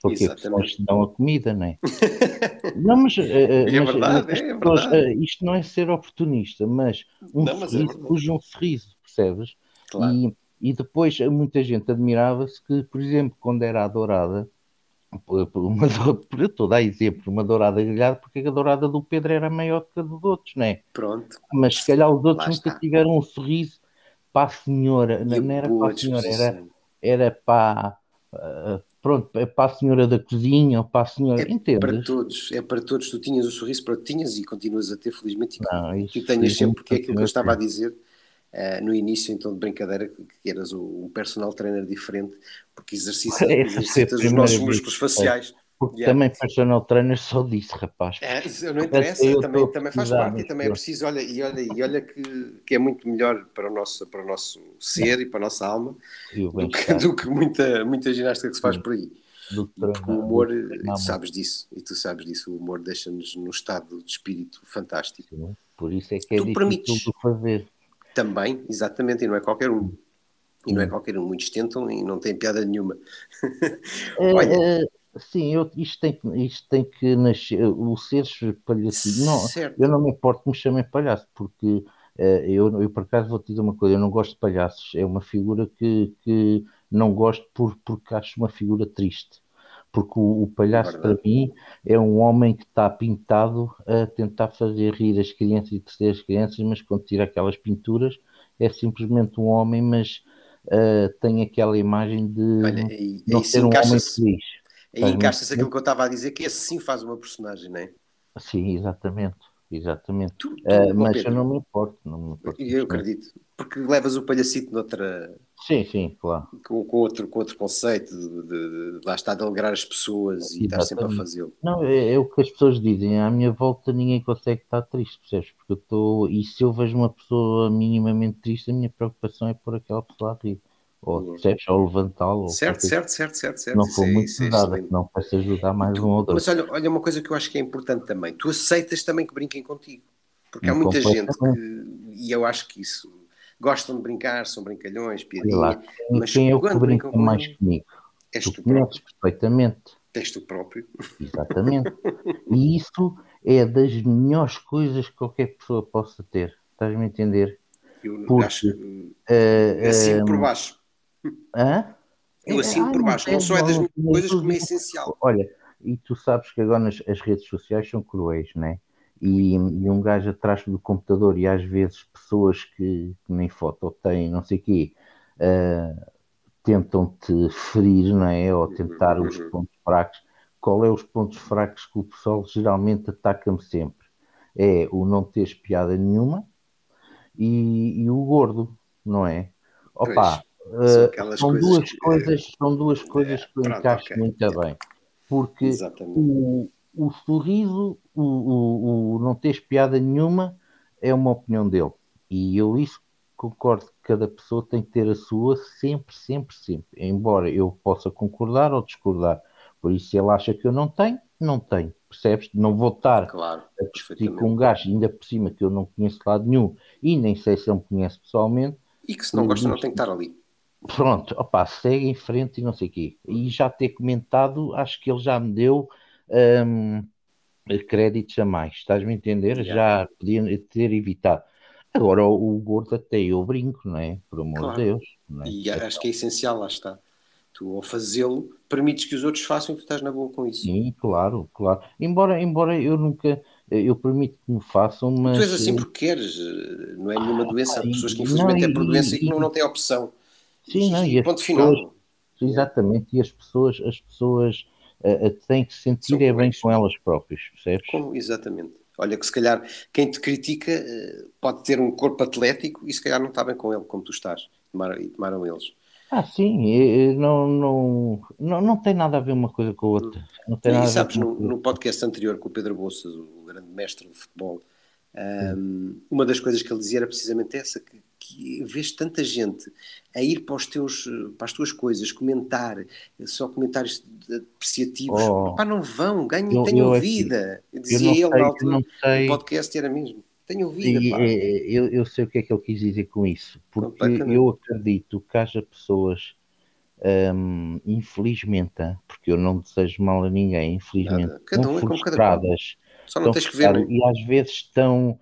Porque 0.00 0.24
Exatamente. 0.24 0.76
que 0.76 0.84
dão 0.84 1.02
a 1.02 1.08
comida, 1.08 1.52
não 1.52 1.66
é? 1.66 1.78
não, 2.76 2.96
mas, 2.96 3.16
uh, 3.16 3.22
é 3.22 3.80
mas, 3.80 3.90
verdade, 3.90 4.30
é 4.30 4.54
pessoas, 4.54 4.84
verdade. 4.84 5.24
Isto 5.24 5.44
não 5.44 5.54
é 5.54 5.62
ser 5.62 5.90
oportunista, 5.90 6.66
mas 6.66 7.04
um 7.34 7.44
não, 7.44 7.58
mas 7.58 7.74
é 7.74 7.78
sorriso, 7.78 8.30
é 8.30 8.34
um 8.34 8.40
sorriso, 8.40 8.96
percebes? 9.02 9.56
Claro. 9.90 10.14
E, 10.14 10.36
e 10.60 10.72
depois 10.72 11.18
muita 11.20 11.64
gente 11.64 11.90
admirava-se 11.90 12.62
que, 12.64 12.84
por 12.84 13.00
exemplo, 13.00 13.36
quando 13.40 13.62
era 13.62 13.84
a 13.84 13.88
dourada, 13.88 14.48
uma, 15.54 15.86
eu 16.38 16.46
estou 16.46 16.66
a 16.66 16.70
dar 16.70 16.82
exemplo, 16.82 17.32
uma 17.32 17.42
dourada 17.42 17.82
grelhada, 17.82 18.16
porque 18.16 18.40
a 18.40 18.50
dourada 18.50 18.88
do 18.88 19.02
Pedro 19.02 19.32
era 19.32 19.50
maior 19.50 19.80
que 19.80 19.98
a 19.98 20.02
dos 20.02 20.22
outros, 20.22 20.54
não 20.54 20.66
é? 20.66 20.82
Pronto. 20.92 21.40
Mas 21.52 21.78
se 21.78 21.86
calhar 21.86 22.10
os 22.10 22.24
outros 22.24 22.56
nunca 22.56 22.78
tiveram 22.78 23.16
um 23.16 23.22
sorriso 23.22 23.80
para 24.32 24.46
a 24.46 24.50
senhora, 24.50 25.24
não, 25.24 25.40
não 25.40 25.54
era 25.54 25.68
para 25.68 25.88
a 25.88 25.96
senhora, 25.96 26.28
era 26.28 26.64
era 27.02 27.30
para 27.30 27.96
uh, 28.32 28.82
pronto, 29.00 29.38
é 29.38 29.46
para 29.46 29.72
a 29.72 29.74
senhora 29.74 30.06
da 30.06 30.18
cozinha 30.18 30.78
ou 30.78 30.84
para 30.84 31.02
a 31.02 31.06
senhora. 31.06 31.42
É 31.42 31.50
Entendes? 31.50 31.80
para 31.80 32.02
todos, 32.02 32.50
é 32.52 32.62
para 32.62 32.80
todos. 32.80 33.10
Tu 33.10 33.18
tinhas 33.20 33.46
o 33.46 33.50
sorriso 33.50 33.84
para 33.84 33.96
tinhas 33.96 34.36
e 34.36 34.44
continuas 34.44 34.92
a 34.92 34.96
ter, 34.96 35.12
felizmente, 35.12 35.58
e 35.96 36.06
que 36.06 36.20
tu 36.20 36.26
tenhas 36.26 36.56
sempre, 36.56 36.74
porque 36.76 36.94
é 36.94 36.96
aquilo 36.98 37.16
que 37.16 37.22
eu 37.22 37.26
estava 37.26 37.52
a 37.52 37.56
dizer 37.56 37.94
uh, 38.52 38.84
no 38.84 38.94
início, 38.94 39.32
então, 39.32 39.52
de 39.52 39.58
brincadeira, 39.58 40.08
que 40.08 40.50
eras 40.50 40.72
um 40.72 41.08
personal 41.12 41.52
trainer 41.52 41.84
diferente, 41.84 42.36
porque 42.74 42.94
exercitas, 42.94 43.40
exercitas 43.48 44.20
os 44.20 44.32
nossos 44.32 44.58
músculos 44.58 44.94
faciais. 44.96 45.54
Porque 45.78 46.02
yeah. 46.02 46.12
também 46.12 46.30
personal 46.36 46.80
trainer 46.80 47.16
só 47.16 47.42
disse, 47.42 47.72
rapaz. 47.72 48.18
É, 48.20 48.42
não 48.72 48.84
interessa, 48.84 49.40
também, 49.40 49.70
também 49.70 49.92
faz 49.92 50.10
parte 50.10 50.40
e 50.40 50.44
também 50.44 50.66
é 50.66 50.70
preciso, 50.70 51.06
olha, 51.06 51.22
e 51.22 51.40
olha, 51.40 51.60
e 51.60 51.82
olha 51.82 52.00
que, 52.00 52.22
que 52.66 52.74
é 52.74 52.78
muito 52.78 53.08
melhor 53.08 53.44
para 53.54 53.70
o 53.70 53.74
nosso, 53.74 54.04
para 54.06 54.22
o 54.22 54.26
nosso 54.26 54.60
ser 54.80 55.20
e 55.20 55.26
para 55.26 55.38
a 55.38 55.42
nossa 55.42 55.66
alma 55.66 55.96
do 56.34 56.68
que, 56.68 56.94
do 56.94 57.14
que, 57.14 57.28
muita, 57.28 57.84
muita 57.84 58.12
ginástica 58.12 58.48
que 58.48 58.56
se 58.56 58.60
faz 58.60 58.76
por 58.76 58.92
aí. 58.92 59.08
Porque 59.78 60.10
o 60.10 60.18
humor, 60.18 60.52
e 60.52 60.82
tu 60.82 60.98
sabes 60.98 61.30
disso, 61.30 61.68
e 61.74 61.80
tu 61.80 61.94
sabes 61.94 62.26
disso, 62.26 62.52
o 62.52 62.56
humor 62.56 62.80
deixa-nos 62.80 63.36
num 63.36 63.48
estado 63.48 64.02
de 64.02 64.10
espírito 64.10 64.60
fantástico. 64.64 65.28
Sim, 65.34 65.56
por 65.76 65.92
isso 65.92 66.12
é 66.12 66.18
que 66.18 66.34
é 66.34 66.38
tu 66.38 66.44
difícil 66.44 66.54
permites, 66.54 66.94
de 66.96 67.12
fazer. 67.22 67.68
Também, 68.14 68.64
exatamente, 68.68 69.24
e 69.24 69.28
não 69.28 69.36
é 69.36 69.40
qualquer 69.40 69.70
um. 69.70 69.92
E 70.66 70.72
não 70.72 70.82
é 70.82 70.86
qualquer 70.86 71.16
um, 71.16 71.24
muitos 71.24 71.48
tentam 71.50 71.88
e 71.90 72.02
não 72.02 72.18
tem 72.18 72.36
piada 72.36 72.62
nenhuma. 72.64 72.98
É, 74.18 74.32
Olha, 74.34 74.54
é, 74.54 74.84
sim, 75.16 75.54
eu, 75.54 75.70
isto, 75.76 76.00
tem, 76.00 76.18
isto 76.44 76.68
tem 76.68 76.84
que 76.84 77.16
nascer, 77.16 77.62
o 77.64 77.96
seres 77.96 78.30
palhacinho, 78.64 79.26
não, 79.26 79.38
eu 79.78 79.88
não 79.88 80.00
me 80.00 80.10
importo 80.10 80.42
que 80.42 80.50
me 80.50 80.54
chamem 80.54 80.84
palhaço, 80.84 81.26
porque 81.34 81.66
uh, 81.66 82.22
eu, 82.46 82.82
eu 82.82 82.90
por 82.90 83.02
acaso 83.02 83.28
vou 83.28 83.38
te 83.38 83.48
dizer 83.48 83.60
uma 83.60 83.74
coisa, 83.74 83.96
eu 83.96 84.00
não 84.00 84.10
gosto 84.10 84.32
de 84.32 84.38
palhaços, 84.38 84.92
é 84.94 85.04
uma 85.04 85.20
figura 85.20 85.66
que, 85.78 86.14
que 86.22 86.64
não 86.90 87.14
gosto 87.14 87.46
por, 87.54 87.76
porque 87.84 88.14
acho 88.14 88.38
uma 88.38 88.48
figura 88.48 88.86
triste. 88.86 89.40
Porque 89.90 90.12
o, 90.16 90.42
o 90.42 90.52
palhaço, 90.54 90.96
é 90.96 91.00
para 91.00 91.18
mim, 91.24 91.50
é 91.84 91.98
um 91.98 92.18
homem 92.18 92.54
que 92.54 92.64
está 92.64 92.90
pintado 92.90 93.74
a 93.86 94.06
tentar 94.06 94.48
fazer 94.48 94.92
rir 94.92 95.18
as 95.18 95.32
crianças 95.32 95.72
e 95.72 95.80
terceiro 95.80 96.14
as 96.14 96.22
crianças, 96.22 96.58
mas 96.58 96.82
quando 96.82 97.04
tira 97.04 97.24
aquelas 97.24 97.56
pinturas, 97.56 98.18
é 98.60 98.68
simplesmente 98.68 99.40
um 99.40 99.46
homem, 99.46 99.80
mas 99.80 100.22
uh, 100.66 101.12
tem 101.20 101.42
aquela 101.42 101.78
imagem 101.78 102.26
de 102.26 102.62
Olha, 102.64 102.88
não 103.26 103.42
ser 103.42 103.64
um 103.64 103.68
homem 103.68 104.00
feliz. 104.00 104.44
Aí 104.94 105.10
encaixa-se 105.10 105.52
aquilo 105.52 105.70
que 105.70 105.76
eu 105.76 105.80
estava 105.80 106.04
a 106.04 106.08
dizer, 106.08 106.30
que 106.30 106.44
esse 106.44 106.60
sim 106.60 106.80
faz 106.80 107.02
uma 107.02 107.16
personagem, 107.16 107.70
não 107.70 107.80
é? 107.80 107.92
Sim, 108.38 108.76
exatamente. 108.76 109.36
Exatamente. 109.70 110.32
Tu, 110.38 110.56
tu, 110.56 110.62
uh, 110.62 110.94
mas 110.94 111.12
Pedro, 111.12 111.30
eu 111.30 111.34
não 111.34 111.48
me 111.48 111.58
importo. 111.58 111.98
Não 112.04 112.18
me 112.18 112.32
importo 112.32 112.62
eu 112.62 112.84
acredito. 112.84 113.28
Porque 113.54 113.80
levas 113.80 114.16
o 114.16 114.22
palhacito 114.22 114.72
noutra. 114.72 115.36
Sim, 115.66 115.84
sim, 115.84 116.16
claro. 116.18 116.46
Com, 116.66 116.84
com 116.84 116.96
outro, 116.96 117.28
com 117.28 117.40
outro 117.40 117.56
conceito 117.56 118.16
de, 118.16 118.42
de, 118.42 119.00
de 119.00 119.00
lá 119.04 119.14
está 119.14 119.34
de 119.34 119.42
alegrar 119.42 119.72
as 119.72 119.84
pessoas 119.84 120.52
e 120.52 120.64
estar 120.64 120.80
sempre 120.82 121.04
a 121.04 121.10
fazê-lo. 121.10 121.52
Não, 121.62 121.84
é, 121.84 122.14
é, 122.14 122.18
o 122.18 122.24
que 122.24 122.40
as 122.40 122.50
pessoas 122.50 122.80
dizem. 122.80 123.20
À 123.20 123.30
minha 123.30 123.52
volta 123.52 123.92
ninguém 123.92 124.22
consegue 124.22 124.62
estar 124.62 124.80
triste, 124.82 125.18
percebes? 125.20 125.50
Porque 125.50 125.72
eu 125.72 125.76
estou. 125.76 126.30
E 126.30 126.44
se 126.44 126.62
eu 126.62 126.72
vejo 126.72 126.96
uma 126.96 127.10
pessoa 127.10 127.68
minimamente 127.68 128.38
triste, 128.40 128.70
a 128.70 128.74
minha 128.74 128.88
preocupação 128.88 129.48
é 129.48 129.54
por 129.54 129.74
aquela 129.74 130.02
pessoa 130.02 130.32
a 130.32 130.38
rir 130.42 130.60
ou 131.00 131.32
percebes, 131.32 131.68
ou 131.68 131.86
levantá-lo. 131.86 132.48
Certo, 132.48 132.80
certo, 132.86 133.08
certo, 133.08 133.34
certo, 133.34 133.58
certo. 133.58 133.76
Não 133.76 133.86
foi 133.86 134.08
é, 134.08 134.12
muito 134.12 134.50
nada, 134.50 134.86
não 134.90 135.10
vai 135.14 135.24
ajudar 135.40 135.72
mais 135.72 135.94
tu, 135.94 136.06
um 136.06 136.10
ou 136.10 136.24
dois. 136.24 136.46
Mas 136.46 136.48
olha, 136.48 136.70
olha 136.70 136.90
uma 136.90 137.00
coisa 137.00 137.22
que 137.22 137.30
eu 137.30 137.36
acho 137.36 137.50
que 137.50 137.58
é 137.58 137.60
importante 137.60 138.06
também, 138.06 138.34
tu 138.34 138.50
aceitas 138.50 139.02
também 139.02 139.26
que 139.26 139.34
brinquem 139.34 139.62
contigo, 139.62 140.02
porque 140.50 140.68
há 140.68 140.74
muita 140.74 141.00
gente 141.00 141.32
que, 141.38 142.14
e 142.14 142.30
eu 142.30 142.44
acho 142.44 142.68
que 142.68 142.80
isso, 142.80 143.12
gostam 143.60 143.96
de 143.96 144.02
brincar, 144.02 144.46
são 144.46 144.62
brincalhões, 144.62 145.24
piadinha, 145.24 145.80
mas 146.10 146.32
quem 146.32 146.50
é 146.50 146.54
o 146.54 146.60
que 146.60 146.74
brinca 146.74 147.10
mais 147.12 147.46
comigo? 147.56 147.86
És 148.32 148.44
tu, 148.44 148.52
tu 148.52 148.62
próprio. 148.62 149.02
perfeitamente. 149.20 149.98
És 150.14 150.30
tu 150.30 150.40
próprio. 150.42 150.86
Exatamente. 151.20 151.92
e 152.50 152.76
isso 152.76 153.16
é 153.44 153.64
das 153.64 154.02
melhores 154.02 154.58
coisas 154.58 155.08
que 155.08 155.16
qualquer 155.16 155.56
pessoa 155.56 155.82
possa 155.82 156.22
ter. 156.22 156.56
Estás-me 156.72 157.04
a 157.04 157.06
entender? 157.06 157.58
Eu 158.02 158.24
Porque, 158.26 158.44
acho 158.44 158.72
que 158.72 159.14
uh, 159.30 159.88
assim 159.88 160.20
uh, 160.20 160.24
por 160.24 160.38
baixo. 160.38 160.77
Hã? 161.54 161.94
Eu 162.46 162.60
assino 162.60 162.86
ah, 162.86 162.92
por 162.92 163.02
baixo, 163.02 163.30
não, 163.30 163.40
só 163.40 163.56
é 163.56 163.62
das 163.62 163.76
coisas 163.76 164.30
como 164.30 164.52
é 164.52 164.56
essencial. 164.56 165.16
Olha, 165.20 165.48
e 165.80 165.96
tu 165.96 166.16
sabes 166.16 166.50
que 166.52 166.60
agora 166.60 166.88
as, 166.88 167.02
as 167.06 167.20
redes 167.20 167.46
sociais 167.46 167.88
são 167.88 168.02
cruéis, 168.02 168.50
né? 168.54 168.78
E, 169.20 169.54
e 169.54 169.90
um 169.90 170.00
gajo 170.00 170.30
atrás 170.30 170.64
do 170.64 170.78
computador 170.78 171.38
e 171.38 171.46
às 171.46 171.62
vezes 171.62 172.04
pessoas 172.04 172.64
que, 172.64 173.14
que 173.24 173.32
nem 173.32 173.48
foto 173.48 173.90
têm, 174.02 174.30
não 174.30 174.42
sei 174.44 174.58
o 174.58 174.62
quê, 174.62 174.94
uh, 175.40 176.12
tentam-te 176.62 177.48
ferir, 177.50 178.14
não 178.14 178.26
é? 178.26 178.54
Ou 178.54 178.68
tentar 178.68 179.18
uhum. 179.18 179.26
os 179.26 179.38
pontos 179.50 179.74
fracos. 179.84 180.18
Qual 180.60 180.84
é 180.84 180.90
os 180.90 181.02
pontos 181.02 181.38
fracos 181.38 181.86
que 181.86 181.98
o 181.98 182.04
pessoal 182.04 182.44
geralmente 182.46 183.10
ataca-me 183.10 183.62
sempre? 183.62 184.06
É 184.56 184.88
o 184.90 185.04
não 185.04 185.22
teres 185.22 185.54
piada 185.54 185.96
nenhuma 185.96 186.46
e, 187.36 188.02
e 188.02 188.10
o 188.10 188.24
gordo, 188.24 188.76
não 189.04 189.26
é? 189.26 189.50
Opa, 189.94 190.42
Uh, 190.70 191.36
são, 191.36 191.52
duas 191.52 191.90
que, 191.90 191.96
coisas, 191.98 192.52
são 192.58 192.76
duas 192.76 193.02
coisas 193.02 193.40
é, 193.40 193.44
que 193.44 193.58
eu 193.58 193.62
pronto, 193.62 193.78
encaixo 193.78 194.04
okay. 194.04 194.16
muito 194.16 194.60
bem. 194.60 194.76
Porque 195.28 195.70
o, 196.00 196.70
o 196.94 197.10
sorriso, 197.24 197.98
o, 198.14 198.22
o, 198.22 199.16
o 199.16 199.18
não 199.18 199.34
ter 199.34 199.66
piada 199.66 199.98
nenhuma, 199.98 200.56
é 201.00 201.12
uma 201.12 201.30
opinião 201.30 201.68
dele. 201.68 201.92
E 202.30 202.56
eu 202.56 202.76
isso 202.76 203.00
concordo 203.36 203.86
que 203.86 203.92
cada 204.02 204.26
pessoa 204.26 204.66
tem 204.68 204.82
que 204.82 204.90
ter 204.90 205.08
a 205.08 205.14
sua 205.14 205.56
sempre, 205.56 206.14
sempre, 206.14 206.54
sempre. 206.56 206.86
Embora 206.96 207.48
eu 207.48 207.78
possa 207.82 208.10
concordar 208.10 208.72
ou 208.72 208.84
discordar. 208.84 209.40
Por 209.80 209.92
isso, 209.92 210.10
se 210.10 210.18
ele 210.18 210.30
acha 210.30 210.52
que 210.52 210.66
eu 210.66 210.72
não 210.72 210.88
tenho, 210.88 211.18
não 211.40 211.60
tenho. 211.60 211.94
Percebes? 212.08 212.50
Não 212.52 212.76
vou 212.76 212.88
estar 212.88 213.26
claro, 213.26 213.62
a 213.80 213.84
discutir 213.94 214.34
com 214.34 214.50
um 214.50 214.56
gajo, 214.56 214.88
ainda 214.88 215.08
por 215.08 215.24
cima, 215.24 215.50
que 215.50 215.62
eu 215.62 215.70
não 215.70 215.86
conheço 215.86 216.18
de 216.18 216.22
lado 216.26 216.44
nenhum 216.44 216.74
e 217.02 217.16
nem 217.16 217.36
sei 217.36 217.56
se 217.56 217.70
ele 217.70 217.78
me 217.78 217.84
conhece 217.84 218.18
pessoalmente. 218.18 218.76
E 219.06 219.14
que 219.14 219.24
se 219.24 219.36
não 219.36 219.46
gosta, 219.46 219.68
não 219.68 219.78
tem 219.78 219.90
que 219.90 220.00
estar 220.00 220.10
ali. 220.12 220.34
Pronto, 220.86 221.34
opa, 221.36 221.66
segue 221.66 222.06
em 222.06 222.14
frente 222.14 222.60
e 222.60 222.64
não 222.64 222.72
sei 222.72 222.88
o 222.88 222.90
quê. 222.90 223.16
E 223.26 223.48
já 223.48 223.68
ter 223.68 223.90
comentado, 223.90 224.74
acho 224.74 225.00
que 225.00 225.10
ele 225.10 225.18
já 225.18 225.38
me 225.38 225.52
deu 225.52 225.88
um, 226.30 227.04
créditos 227.88 228.38
a 228.38 228.44
mais, 228.44 228.74
estás-me 228.74 229.12
a 229.12 229.16
entender? 229.16 229.58
Yeah. 229.58 229.74
Já 229.74 230.08
podia 230.18 230.58
ter 230.70 230.92
evitado. 230.92 231.42
Agora 231.92 232.24
o, 232.24 232.56
o 232.56 232.58
gordo 232.60 232.94
até 232.94 233.18
eu 233.18 233.44
brinco, 233.44 233.80
não 233.84 233.98
é? 233.98 234.18
Por 234.30 234.40
amor 234.40 234.58
claro. 234.58 234.76
de 234.76 234.84
Deus. 234.84 235.04
É? 235.44 235.48
E 235.48 235.70
acho 235.70 235.98
que 235.98 236.06
é 236.06 236.10
essencial, 236.10 236.58
lá 236.58 236.66
está. 236.66 236.98
Tu 237.52 237.74
ao 237.74 237.82
fazê-lo, 237.82 238.48
permites 238.68 239.06
que 239.06 239.16
os 239.16 239.24
outros 239.24 239.44
façam 239.44 239.74
e 239.74 239.78
tu 239.78 239.80
estás 239.80 240.00
na 240.00 240.12
boa 240.12 240.30
com 240.30 240.46
isso. 240.46 240.62
Sim, 240.62 240.94
claro, 241.00 241.50
claro. 241.52 241.80
Embora, 241.98 242.40
embora 242.40 242.80
eu 242.80 242.96
nunca, 242.96 243.42
eu 243.68 243.96
permito 243.96 244.38
que 244.46 244.52
me 244.52 244.60
façam, 244.60 245.10
mas. 245.10 245.36
Tu 245.36 245.42
és 245.42 245.52
assim 245.52 245.74
porque 245.74 246.06
queres, 246.06 246.38
não 246.96 247.10
é 247.10 247.18
nenhuma 247.18 247.42
ah, 247.42 247.48
doença. 247.48 247.80
Há 247.80 247.82
pessoas 247.82 248.14
que 248.14 248.22
infelizmente 248.22 248.60
não, 248.60 248.70
é 248.70 248.72
por 248.72 248.86
doença 248.86 249.14
e, 249.14 249.18
e 249.18 249.20
que 249.20 249.30
não, 249.30 249.40
não 249.40 249.50
têm 249.50 249.64
opção. 249.64 250.12
Sim, 250.70 250.90
não, 250.90 251.04
e, 251.04 251.22
ponto 251.22 251.44
pessoas, 251.44 251.78
final. 251.78 251.94
Exatamente, 252.40 253.16
e 253.16 253.20
as 253.20 253.30
pessoas, 253.30 253.80
as 253.84 254.00
pessoas 254.00 254.66
uh, 255.00 255.30
têm 255.46 255.64
que 255.64 255.74
sentir 255.74 256.20
é 256.22 256.32
bem 256.32 256.50
com 256.60 256.70
elas 256.70 256.96
próprias, 256.98 257.40
percebes? 257.52 257.86
Como, 257.90 258.14
exatamente. 258.14 258.74
Olha 258.98 259.16
que 259.16 259.24
se 259.24 259.32
calhar 259.32 259.62
quem 259.92 260.10
te 260.10 260.20
critica 260.20 260.72
uh, 260.72 261.30
pode 261.40 261.64
ter 261.64 261.80
um 261.80 261.90
corpo 261.90 262.22
atlético 262.22 262.86
e 262.86 262.92
se 262.92 263.02
calhar 263.02 263.20
não 263.20 263.28
está 263.28 263.42
bem 263.44 263.56
com 263.56 263.72
ele, 263.72 263.84
como 263.84 264.02
tu 264.02 264.12
estás, 264.12 264.48
e 265.00 265.08
tomaram 265.08 265.46
eles. 265.46 265.72
Ah, 266.10 266.24
sim, 266.24 267.14
não, 267.16 267.46
não, 267.46 268.20
não, 268.38 268.60
não 268.62 268.76
tem 268.78 268.94
nada 268.94 269.18
a 269.18 269.20
ver 269.20 269.32
uma 269.32 269.50
coisa 269.50 269.74
com 269.74 269.86
a 269.86 269.90
outra. 269.90 270.24
Não 270.48 270.56
tem 270.56 270.72
nada 270.72 270.86
e 270.86 270.88
sabes, 270.88 271.16
no, 271.16 271.38
no, 271.38 271.58
podcast 271.58 272.02
anterior 272.02 272.38
com 272.38 272.48
o 272.48 272.50
Pedro 272.50 272.74
Bolsas, 272.74 273.14
o 273.14 273.44
grande 273.46 273.68
mestre 273.68 274.08
do 274.08 274.14
futebol, 274.14 274.62
um, 275.14 276.00
uma 276.10 276.24
das 276.24 276.40
coisas 276.40 276.62
que 276.62 276.72
ele 276.72 276.80
dizia 276.80 277.00
era 277.00 277.06
precisamente 277.06 277.56
essa, 277.56 277.80
que 277.80 278.02
que 278.18 278.62
vês 278.64 278.92
tanta 278.92 279.22
gente 279.22 279.70
a 280.14 280.20
ir 280.20 280.40
para, 280.40 280.56
os 280.56 280.66
teus, 280.66 281.08
para 281.36 281.44
as 281.46 281.52
tuas 281.52 281.72
coisas, 281.72 282.12
comentar, 282.12 282.76
só 283.24 283.48
comentários 283.48 284.04
apreciativos, 284.56 285.22
oh, 285.22 285.54
pá, 285.54 285.64
não 285.64 285.80
vão, 285.80 286.26
ganhem, 286.26 286.62
tenham 286.64 286.94
eu, 286.94 287.00
vida. 287.00 287.62
Eu 287.72 287.80
dizia 287.80 288.10
ele 288.10 288.28
na 288.28 288.46
altura, 288.46 288.78
no 288.78 289.26
podcast 289.28 289.78
era 289.78 289.88
mesmo. 289.88 290.24
Tenham 290.46 290.70
vida, 290.70 290.98
e, 290.98 291.12
é, 291.12 291.70
eu, 291.70 291.88
eu 291.88 292.06
sei 292.06 292.24
o 292.24 292.26
que 292.26 292.38
é 292.38 292.42
que 292.42 292.52
ele 292.52 292.62
quis 292.62 292.80
dizer 292.80 293.04
com 293.04 293.26
isso, 293.26 293.60
porque 293.70 294.02
eu 294.28 294.48
acredito 294.48 295.20
que 295.20 295.36
haja 295.36 295.62
pessoas, 295.62 296.34
hum, 297.34 297.78
infelizmente, 297.84 298.96
porque 299.06 299.30
eu 299.30 299.36
não 299.36 299.58
desejo 299.58 300.02
mal 300.02 300.24
a 300.24 300.30
ninguém, 300.30 300.76
infelizmente, 300.76 301.34
cada 301.44 301.68
um 301.68 301.78
é 301.78 301.84
um. 301.84 301.88
Só 303.08 303.20
não 303.20 303.30
tens 303.30 303.48
que 303.48 303.56
ver. 303.56 303.88
E 303.88 304.04
às 304.04 304.26
vezes 304.26 304.52
estão 304.52 305.18